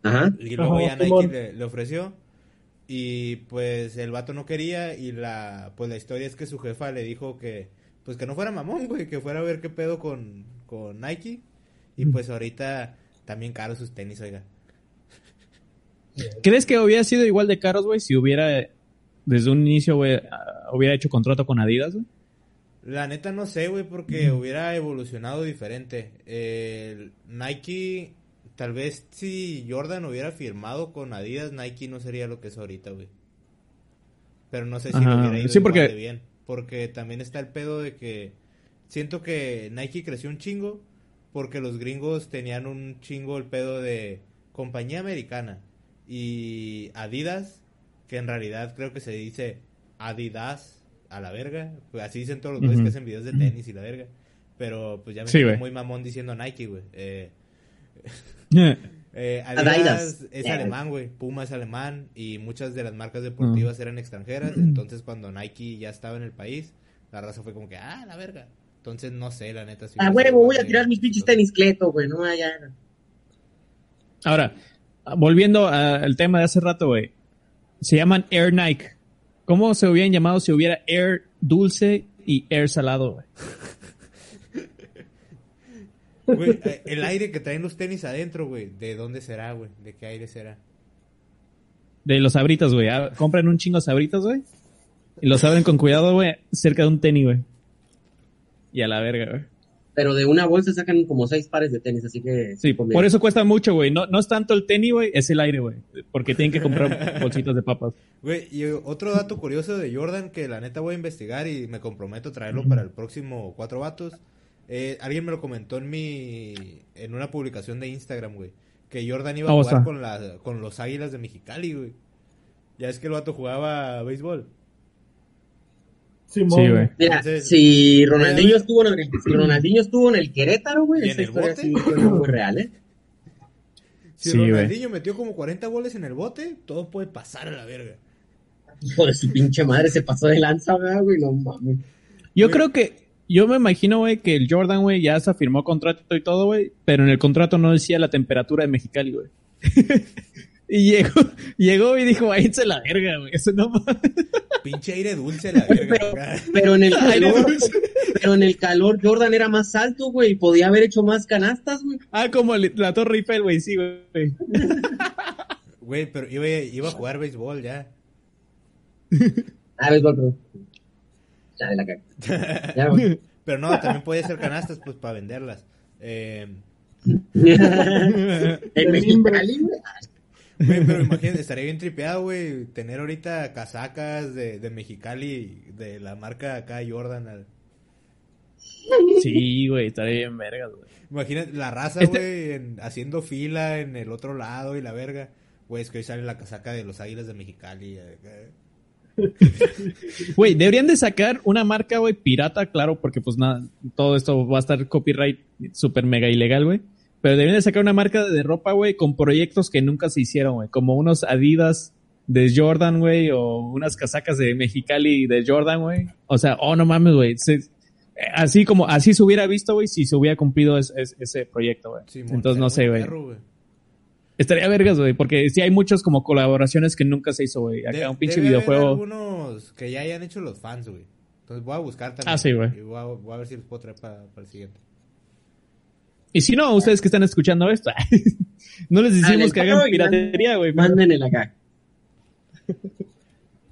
Ajá. 0.02 0.32
Y 0.38 0.56
luego 0.56 0.78
Ajá, 0.78 0.96
ya 0.96 1.04
Nike 1.04 1.52
le 1.52 1.64
ofreció. 1.64 2.14
Y 2.86 3.36
pues 3.48 3.96
el 3.96 4.10
vato 4.10 4.34
no 4.34 4.46
quería. 4.46 4.94
Y 4.94 5.12
la 5.12 5.72
pues 5.76 5.90
la 5.90 5.96
historia 5.96 6.26
es 6.26 6.36
que 6.36 6.46
su 6.46 6.58
jefa 6.58 6.92
le 6.92 7.02
dijo 7.02 7.38
que 7.38 7.68
pues 8.04 8.16
que 8.16 8.26
no 8.26 8.34
fuera 8.34 8.50
mamón, 8.50 8.86
güey, 8.88 9.08
que 9.08 9.20
fuera 9.20 9.40
a 9.40 9.44
ver 9.44 9.60
qué 9.60 9.70
pedo 9.70 9.98
con, 9.98 10.44
con 10.66 11.00
Nike. 11.00 11.40
Y 11.96 12.06
pues 12.06 12.28
ahorita 12.28 12.96
también 13.24 13.52
caros 13.52 13.78
sus 13.78 13.94
tenis, 13.94 14.20
oiga. 14.20 14.42
¿Crees 16.42 16.66
que 16.66 16.78
hubiera 16.78 17.04
sido 17.04 17.24
igual 17.24 17.46
de 17.46 17.58
caros, 17.58 17.84
güey, 17.84 18.00
si 18.00 18.16
hubiera 18.16 18.68
desde 19.26 19.50
un 19.50 19.66
inicio, 19.66 19.96
güey, 19.96 20.20
hubiera 20.72 20.94
hecho 20.94 21.08
contrato 21.08 21.46
con 21.46 21.60
Adidas, 21.60 21.94
güey? 21.94 22.04
La 22.84 23.06
neta 23.08 23.32
no 23.32 23.46
sé, 23.46 23.68
güey, 23.68 23.84
porque 23.84 24.30
hubiera 24.30 24.76
evolucionado 24.76 25.42
diferente. 25.42 26.10
El 26.26 27.12
Nike, 27.26 28.12
tal 28.56 28.72
vez 28.72 29.06
si 29.10 29.66
Jordan 29.68 30.04
hubiera 30.04 30.32
firmado 30.32 30.92
con 30.92 31.12
Adidas, 31.12 31.52
Nike 31.52 31.88
no 31.88 32.00
sería 32.00 32.26
lo 32.26 32.40
que 32.40 32.48
es 32.48 32.58
ahorita, 32.58 32.90
güey. 32.90 33.08
Pero 34.50 34.66
no 34.66 34.78
sé 34.80 34.90
si 34.90 34.96
Ajá, 34.98 35.18
hubiera 35.20 35.38
ido 35.38 35.48
sí, 35.48 35.60
porque- 35.60 35.88
bien. 35.88 36.22
Porque 36.46 36.88
también 36.88 37.20
está 37.22 37.40
el 37.40 37.48
pedo 37.48 37.80
de 37.80 37.96
que 37.96 38.32
siento 38.88 39.22
que 39.22 39.70
Nike 39.72 40.04
creció 40.04 40.28
un 40.28 40.36
chingo 40.38 40.82
porque 41.32 41.60
los 41.60 41.78
gringos 41.78 42.28
tenían 42.28 42.66
un 42.66 43.00
chingo 43.00 43.38
el 43.38 43.44
pedo 43.44 43.80
de 43.80 44.20
compañía 44.52 45.00
americana 45.00 45.60
y 46.06 46.90
Adidas, 46.94 47.62
que 48.08 48.18
en 48.18 48.26
realidad 48.26 48.74
creo 48.76 48.92
que 48.92 49.00
se 49.00 49.12
dice 49.12 49.58
Adidas 49.98 50.84
a 51.08 51.20
la 51.20 51.32
verga, 51.32 51.72
pues 51.90 52.04
así 52.04 52.18
dicen 52.20 52.40
todos 52.42 52.56
los 52.56 52.62
güeyes 52.62 52.82
que 52.82 52.88
hacen 52.88 53.04
videos 53.06 53.24
de 53.24 53.32
tenis 53.32 53.66
y 53.66 53.72
la 53.72 53.80
verga. 53.80 54.06
Pero 54.58 55.00
pues 55.02 55.16
ya 55.16 55.22
me 55.24 55.28
Sí, 55.28 55.42
muy 55.58 55.70
mamón 55.70 56.02
diciendo 56.04 56.34
Nike, 56.34 56.66
güey. 56.66 56.82
Eh, 56.92 57.30
Eh, 58.56 58.78
eh, 59.14 59.42
Adidas, 59.46 59.66
Adidas. 59.76 60.26
es 60.30 60.44
Eh. 60.46 60.50
alemán, 60.50 60.90
güey. 60.90 61.08
Puma 61.08 61.44
es 61.44 61.52
alemán 61.52 62.08
y 62.14 62.38
muchas 62.38 62.74
de 62.74 62.82
las 62.84 62.94
marcas 62.94 63.22
deportivas 63.22 63.78
eran 63.80 63.98
extranjeras. 63.98 64.52
Entonces, 64.56 65.02
cuando 65.02 65.30
Nike 65.32 65.78
ya 65.78 65.90
estaba 65.90 66.16
en 66.16 66.22
el 66.24 66.32
país, 66.32 66.72
la 67.12 67.20
raza 67.20 67.42
fue 67.42 67.52
como 67.54 67.68
que, 67.68 67.76
ah, 67.76 68.04
la 68.06 68.16
verga. 68.16 68.48
Entonces, 68.78 69.12
no 69.12 69.30
sé, 69.30 69.52
la 69.52 69.64
neta. 69.64 69.88
si 69.88 69.94
A 69.98 70.10
hubiera 70.10 70.30
sido 70.30 70.36
huevo, 70.40 70.46
voy 70.46 70.56
a 70.58 70.64
tirar 70.66 70.86
mis 70.88 70.98
pinches 71.00 71.24
tenis 71.24 71.52
cleto, 71.52 71.90
güey, 71.90 72.06
no 72.08 72.18
vaya. 72.18 72.52
Ahora, 74.24 74.54
volviendo 75.16 75.68
al 75.68 76.16
tema 76.16 76.38
de 76.38 76.44
hace 76.44 76.60
rato, 76.60 76.88
güey. 76.88 77.12
Se 77.80 77.96
llaman 77.96 78.26
Air 78.30 78.52
Nike. 78.52 78.90
¿Cómo 79.44 79.74
se 79.74 79.86
hubieran 79.88 80.12
llamado 80.12 80.40
si 80.40 80.52
hubiera 80.52 80.80
Air 80.86 81.24
dulce 81.40 82.06
y 82.26 82.46
Air 82.50 82.68
salado, 82.68 83.12
güey? 83.12 83.26
Güey, 86.26 86.58
eh, 86.64 86.82
el 86.86 87.04
aire 87.04 87.30
que 87.30 87.40
traen 87.40 87.62
los 87.62 87.76
tenis 87.76 88.04
adentro, 88.04 88.46
güey, 88.46 88.70
¿de 88.78 88.96
dónde 88.96 89.20
será, 89.20 89.52
güey? 89.52 89.70
¿De 89.82 89.94
qué 89.94 90.06
aire 90.06 90.26
será? 90.26 90.58
De 92.04 92.20
los 92.20 92.32
sabritas, 92.32 92.72
güey. 92.72 92.88
Ah, 92.88 93.12
Compran 93.16 93.48
un 93.48 93.58
chingo 93.58 93.78
de 93.78 93.82
sabritas, 93.82 94.22
güey. 94.22 94.42
Y 95.20 95.28
los 95.28 95.44
abren 95.44 95.62
con 95.62 95.78
cuidado, 95.78 96.14
güey, 96.14 96.36
cerca 96.52 96.82
de 96.82 96.88
un 96.88 97.00
tenis, 97.00 97.24
güey. 97.24 97.38
Y 98.72 98.82
a 98.82 98.88
la 98.88 99.00
verga, 99.00 99.30
güey. 99.30 99.42
Pero 99.94 100.12
de 100.14 100.26
una 100.26 100.44
bolsa 100.46 100.72
sacan 100.72 101.04
como 101.04 101.28
seis 101.28 101.46
pares 101.46 101.70
de 101.70 101.78
tenis, 101.78 102.04
así 102.04 102.20
que... 102.20 102.56
Sí, 102.56 102.74
por 102.74 103.04
eso 103.04 103.20
cuesta 103.20 103.44
mucho, 103.44 103.74
güey. 103.74 103.92
No, 103.92 104.06
no 104.06 104.18
es 104.18 104.26
tanto 104.26 104.52
el 104.52 104.66
tenis, 104.66 104.92
güey, 104.92 105.10
es 105.14 105.30
el 105.30 105.38
aire, 105.38 105.60
güey. 105.60 105.76
Porque 106.10 106.34
tienen 106.34 106.50
que 106.50 106.60
comprar 106.60 107.20
bolsitas 107.22 107.54
de 107.54 107.62
papas. 107.62 107.94
Güey, 108.20 108.48
y 108.50 108.64
otro 108.64 109.12
dato 109.12 109.38
curioso 109.38 109.78
de 109.78 109.94
Jordan 109.94 110.30
que 110.30 110.48
la 110.48 110.60
neta 110.60 110.80
voy 110.80 110.94
a 110.94 110.96
investigar 110.96 111.46
y 111.46 111.68
me 111.68 111.78
comprometo 111.78 112.30
a 112.30 112.32
traerlo 112.32 112.64
para 112.64 112.82
el 112.82 112.90
próximo 112.90 113.54
Cuatro 113.56 113.78
Vatos. 113.78 114.14
Eh, 114.68 114.98
alguien 115.00 115.24
me 115.24 115.30
lo 115.30 115.40
comentó 115.40 115.76
en 115.76 115.90
mi... 115.90 116.54
en 116.94 117.14
una 117.14 117.30
publicación 117.30 117.80
de 117.80 117.88
Instagram, 117.88 118.34
güey. 118.34 118.52
Que 118.88 119.08
Jordan 119.08 119.36
iba 119.36 119.50
a 119.50 119.52
jugar 119.52 119.84
con, 119.84 120.00
la, 120.00 120.38
con 120.42 120.60
los 120.60 120.80
Águilas 120.80 121.12
de 121.12 121.18
Mexicali, 121.18 121.74
güey. 121.74 121.92
Ya 122.78 122.88
es 122.88 122.98
que 122.98 123.06
el 123.06 123.12
vato 123.12 123.32
jugaba 123.32 124.02
béisbol. 124.02 124.46
Sí, 126.26 126.42
güey. 126.42 126.90
Mira, 126.98 127.22
si 127.22 128.04
Ronaldinho 128.06 128.56
estuvo 128.56 128.84
en 128.84 128.98
el, 128.98 129.10
si 129.24 129.32
Ronaldinho 129.32 129.80
estuvo 129.82 130.08
en 130.08 130.16
el 130.16 130.32
Querétaro, 130.32 130.84
güey, 130.84 131.08
esa 131.08 131.22
historia 131.22 131.54
sí 131.54 131.72
es 131.72 131.96
muy 131.96 132.26
real, 132.26 132.58
¿eh? 132.58 132.70
Si 134.16 134.32
Ronaldinho 134.32 134.90
metió 134.90 135.14
como 135.14 135.32
40 135.34 135.66
goles 135.68 135.94
en 135.94 136.04
el 136.04 136.14
bote, 136.14 136.56
todo 136.64 136.90
puede 136.90 137.06
pasar 137.06 137.46
a 137.46 137.52
la 137.52 137.64
verga. 137.64 137.96
Hijo 138.80 139.06
de 139.06 139.14
su 139.14 139.30
pinche 139.30 139.64
madre, 139.64 139.90
se 139.90 140.02
pasó 140.02 140.26
de 140.26 140.40
lanza, 140.40 140.74
güey, 140.74 141.18
no 141.20 141.30
mames. 141.32 141.78
Yo 142.34 142.50
creo 142.50 142.72
que, 142.72 142.96
yo 143.28 143.46
me 143.46 143.56
imagino, 143.56 143.98
güey, 143.98 144.18
que 144.18 144.36
el 144.36 144.46
Jordan, 144.50 144.82
güey, 144.82 145.02
ya 145.02 145.18
se 145.20 145.34
firmó 145.34 145.64
contrato 145.64 146.14
y 146.14 146.22
todo, 146.22 146.46
güey, 146.46 146.72
pero 146.84 147.04
en 147.04 147.10
el 147.10 147.18
contrato 147.18 147.58
no 147.58 147.72
decía 147.72 147.98
la 147.98 148.10
temperatura 148.10 148.64
de 148.64 148.68
Mexicali, 148.68 149.12
güey. 149.12 149.26
Y 150.68 150.90
llegó, 150.90 151.20
llegó 151.56 151.98
y 151.98 152.04
dijo, 152.04 152.28
váyanse 152.28 152.64
la 152.64 152.80
verga, 152.80 153.18
güey. 153.18 153.32
Eso 153.34 153.52
no 153.52 153.70
Pinche 154.62 154.94
aire 154.94 155.14
dulce 155.14 155.52
la 155.52 155.66
verga. 155.66 156.40
Pero, 156.52 156.74
en 156.74 156.84
el 156.84 156.94
calor, 156.98 157.46
pero 158.14 158.34
en 158.34 158.42
el 158.42 158.56
calor 158.56 158.98
Jordan 159.02 159.34
era 159.34 159.48
más 159.48 159.74
alto, 159.74 160.10
güey. 160.10 160.36
Podía 160.36 160.68
haber 160.68 160.84
hecho 160.84 161.02
más 161.02 161.26
canastas, 161.26 161.84
güey. 161.84 161.98
Ah, 162.10 162.30
como 162.30 162.56
la 162.56 162.94
Torre 162.94 163.18
Eiffel, 163.18 163.42
güey, 163.42 163.60
sí, 163.60 163.76
güey. 163.76 164.34
Güey, 165.80 166.10
pero 166.10 166.30
iba, 166.30 166.48
iba 166.48 166.88
a 166.88 166.92
jugar 166.92 167.18
béisbol 167.18 167.62
ya. 167.62 167.90
Ah, 169.76 169.90
béisbol, 169.90 170.16
pero... 170.16 170.63
Ya 171.58 171.68
de 171.68 171.76
la 171.76 171.86
caca. 171.86 172.72
Ya, 172.76 172.90
Pero 173.44 173.58
no, 173.58 173.78
también 173.80 174.02
puede 174.02 174.22
ser 174.22 174.38
canastas, 174.38 174.80
pues, 174.84 174.96
para 174.96 175.14
venderlas. 175.14 175.64
Eh... 176.00 176.48
en 177.34 178.90
Mexicali, 178.90 179.60
pero 180.58 181.02
imagínate, 181.02 181.40
estaría 181.40 181.64
bien 181.64 181.78
tripeado, 181.78 182.22
güey, 182.22 182.66
tener 182.66 183.00
ahorita 183.00 183.52
casacas 183.52 184.34
de, 184.34 184.58
de 184.58 184.70
Mexicali, 184.70 185.64
de 185.76 186.00
la 186.00 186.14
marca 186.14 186.54
acá 186.56 186.80
Jordan. 186.88 187.46
Sí, 189.22 189.68
güey, 189.68 189.88
estaría 189.88 190.14
bien 190.14 190.38
verga, 190.38 190.66
güey. 190.66 190.90
Imagínate 191.10 191.52
la 191.52 191.70
raza, 191.70 192.00
este 192.02 192.58
güey, 192.58 192.76
haciendo 192.80 193.22
fila 193.22 193.80
en 193.80 193.96
el 193.96 194.10
otro 194.12 194.34
lado 194.34 194.76
y 194.76 194.82
la 194.82 194.92
verga. 194.92 195.30
Güey, 195.68 195.82
es 195.82 195.90
que 195.90 195.98
hoy 195.98 196.04
sale 196.04 196.22
la 196.22 196.38
casaca 196.38 196.72
de 196.72 196.84
los 196.84 197.00
Águilas 197.00 197.26
de 197.26 197.34
Mexicali. 197.34 197.98
Güey, 200.36 200.54
deberían 200.54 200.86
de 200.86 200.96
sacar 200.96 201.40
una 201.44 201.64
marca, 201.64 201.98
güey, 201.98 202.14
pirata, 202.14 202.66
claro, 202.66 203.00
porque 203.00 203.20
pues 203.20 203.38
nada, 203.38 203.62
todo 203.94 204.16
esto 204.16 204.46
va 204.46 204.58
a 204.58 204.60
estar 204.60 204.88
copyright 204.88 205.40
super 205.72 206.04
mega 206.04 206.28
ilegal, 206.28 206.64
güey. 206.64 206.80
Pero 207.20 207.36
deben 207.36 207.54
de 207.54 207.62
sacar 207.62 207.82
una 207.82 207.92
marca 207.92 208.28
de 208.28 208.42
ropa, 208.42 208.72
güey, 208.72 208.96
con 208.96 209.16
proyectos 209.16 209.70
que 209.70 209.80
nunca 209.80 210.10
se 210.10 210.20
hicieron, 210.20 210.54
güey. 210.56 210.68
Como 210.68 210.94
unos 210.94 211.24
Adidas 211.24 211.94
de 212.26 212.52
Jordan, 212.54 213.00
güey, 213.00 213.30
o 213.30 213.60
unas 213.60 213.96
casacas 213.96 214.36
de 214.36 214.54
Mexicali 214.54 215.26
de 215.26 215.42
Jordan, 215.46 215.80
güey. 215.80 216.06
O 216.26 216.36
sea, 216.36 216.56
oh, 216.60 216.76
no 216.76 216.84
mames, 216.84 217.14
güey. 217.14 217.36
Así 218.34 218.64
como, 218.64 218.86
así 218.86 219.14
se 219.14 219.22
hubiera 219.22 219.46
visto, 219.46 219.74
güey, 219.74 219.88
si 219.88 220.04
se 220.04 220.16
hubiera 220.16 220.36
cumplido 220.36 220.76
ese 220.78 221.46
proyecto, 221.46 221.92
güey. 221.92 222.04
Entonces, 222.30 222.60
no 222.60 222.68
sé, 222.68 222.88
güey. 222.88 223.04
Estaría 224.36 224.66
vergas, 224.68 224.98
güey, 224.98 225.12
porque 225.12 225.48
sí 225.50 225.60
hay 225.60 225.70
muchos 225.70 226.02
como 226.02 226.24
colaboraciones 226.24 226.96
que 226.96 227.04
nunca 227.04 227.32
se 227.32 227.44
hizo, 227.44 227.60
güey. 227.60 227.86
Acá 227.86 228.10
un 228.10 228.16
pinche 228.16 228.40
videojuego. 228.40 228.82
Hay 228.82 228.90
algunos 228.90 229.72
que 229.74 229.90
ya 229.90 230.00
hayan 230.00 230.22
hecho 230.22 230.40
los 230.40 230.58
fans, 230.58 230.88
güey. 230.88 231.04
Entonces 231.42 231.64
voy 231.64 231.74
a 231.74 231.78
buscar 231.78 232.14
también. 232.14 232.34
Ah, 232.34 232.38
sí, 232.38 232.52
güey. 232.52 232.76
Y 232.76 232.80
voy 232.80 233.32
a, 233.32 233.36
ver 233.36 233.46
si 233.46 233.56
los 233.56 233.64
puedo 233.64 233.82
traer 233.82 233.96
para 233.96 234.24
el 234.36 234.46
siguiente. 234.46 234.80
Y 236.32 236.40
si 236.40 236.56
no, 236.56 236.74
ustedes 236.74 237.00
que 237.00 237.06
están 237.06 237.22
escuchando 237.22 237.70
esto, 237.70 237.92
no 238.88 239.02
les 239.02 239.14
decimos 239.14 239.52
que 239.52 239.60
hagan 239.60 239.88
piratería, 239.88 240.56
güey. 240.56 240.74
el 240.76 241.22
acá. 241.22 241.54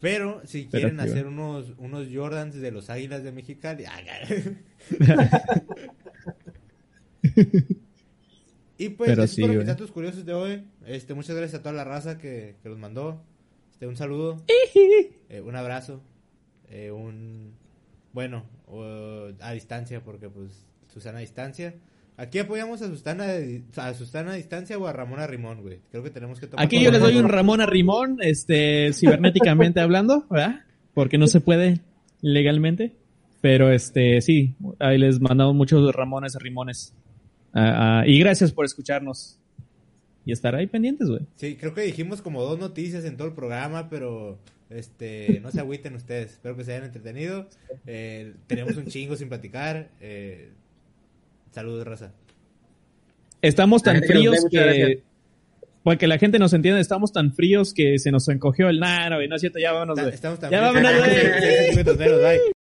Pero 0.01 0.43
si 0.45 0.67
quieren 0.67 1.01
hacer 1.01 1.27
unos, 1.27 1.73
unos 1.79 2.07
Jordans 2.13 2.55
de 2.55 2.71
los 2.71 2.91
Águilas 2.91 3.25
de 3.25 3.33
Mexicali. 3.33 3.85
y 8.85 8.89
pues, 8.91 9.11
Pero 9.11 9.27
sí, 9.27 9.47
mis 9.47 9.67
datos 9.67 9.91
curiosos 9.91 10.25
de 10.25 10.35
hoy. 10.35 10.65
Este, 10.87 11.15
muchas 11.15 11.37
gracias 11.37 11.61
a 11.61 11.63
toda 11.63 11.75
la 11.75 11.85
raza 11.85 12.19
que, 12.19 12.57
que 12.63 12.69
los 12.69 12.79
mandó. 12.79 13.23
Este, 13.73 13.87
un 13.87 13.97
saludo. 13.97 14.43
Eh, 15.29 15.41
un 15.41 15.57
abrazo. 15.57 16.03
Eh, 16.69 16.91
un. 16.91 17.55
Bueno, 18.13 18.45
a 19.41 19.53
distancia, 19.53 20.05
porque 20.05 20.29
pues 20.29 20.67
Susana 20.93 21.19
a 21.19 21.21
distancia. 21.23 21.75
Aquí 22.19 22.39
apoyamos 22.39 22.83
a 22.83 22.89
Susana, 22.89 23.25
a 23.77 23.95
Susana 23.95 24.33
a 24.33 24.35
distancia 24.35 24.77
o 24.77 24.87
a 24.87 24.93
Ramón 24.93 25.21
Arrimón, 25.21 25.63
güey. 25.63 25.81
Creo 25.91 26.03
que 26.03 26.11
tenemos 26.11 26.39
que 26.39 26.49
tomar. 26.49 26.67
Aquí 26.67 26.83
yo 26.83 26.91
les 26.91 27.01
doy 27.01 27.17
un 27.17 27.31
Ramón 27.31 27.63
Arrimón, 27.63 28.19
este, 28.21 28.93
cibernéticamente 28.93 29.81
hablando, 29.81 30.27
¿verdad? 30.29 30.61
Porque 30.93 31.17
no 31.17 31.27
se 31.27 31.41
puede 31.41 31.81
legalmente. 32.21 32.95
Pero 33.41 33.73
este, 33.73 34.21
sí, 34.21 34.55
ahí 34.79 34.99
les 34.99 35.21
mandamos 35.21 35.55
muchos 35.55 35.95
Ramones 35.95 36.35
Rimones. 36.37 36.95
Ah, 37.55 38.01
ah, 38.01 38.05
y 38.07 38.19
gracias 38.19 38.53
por 38.53 38.65
escucharnos. 38.65 39.39
Y 40.25 40.31
estar 40.31 40.55
ahí 40.55 40.69
pendientes, 40.69 41.09
güey. 41.09 41.23
Sí, 41.35 41.57
creo 41.57 41.75
que 41.75 41.81
dijimos 41.81 42.23
como 42.23 42.43
dos 42.43 42.59
noticias 42.59 43.05
en 43.05 43.17
todo 43.17 43.27
el 43.27 43.35
programa, 43.35 43.91
pero 43.91 44.39
este, 44.71 45.41
no 45.43 45.51
se 45.51 45.59
agüiten 45.59 45.97
ustedes. 45.97 46.33
Espero 46.33 46.57
que 46.57 46.63
se 46.63 46.73
hayan 46.73 46.85
entretenido. 46.85 47.49
Eh, 47.87 48.35
tenemos 48.47 48.77
un 48.77 48.87
chingo 48.87 49.17
sin 49.17 49.29
platicar. 49.29 49.89
Eh, 50.01 50.51
Saludos, 51.53 51.87
raza. 51.87 52.13
Estamos 53.43 53.83
tan 53.83 54.03
fríos 54.03 54.47
que... 54.51 55.03
Para 55.83 55.99
que 55.99 56.07
la 56.07 56.17
gente 56.17 56.39
nos 56.39 56.53
entienda, 56.53 56.81
estamos 56.81 57.13
tan 57.13 57.35
fríos 57.35 57.75
que 57.75 57.99
se 57.99 58.13
nos 58.13 58.29
encogió 58.29 58.69
el... 58.69 58.79
nano, 58.79 59.19
no, 59.21 59.27
no 59.27 59.35
es 59.35 59.41
cierto, 59.41 59.59
ya 59.59 59.73
vámonos, 59.73 59.99
Estamos 59.99 60.39
tan 60.39 60.49
ya 60.49 60.61
vámonos, 60.61 60.93
güey. 60.97 62.39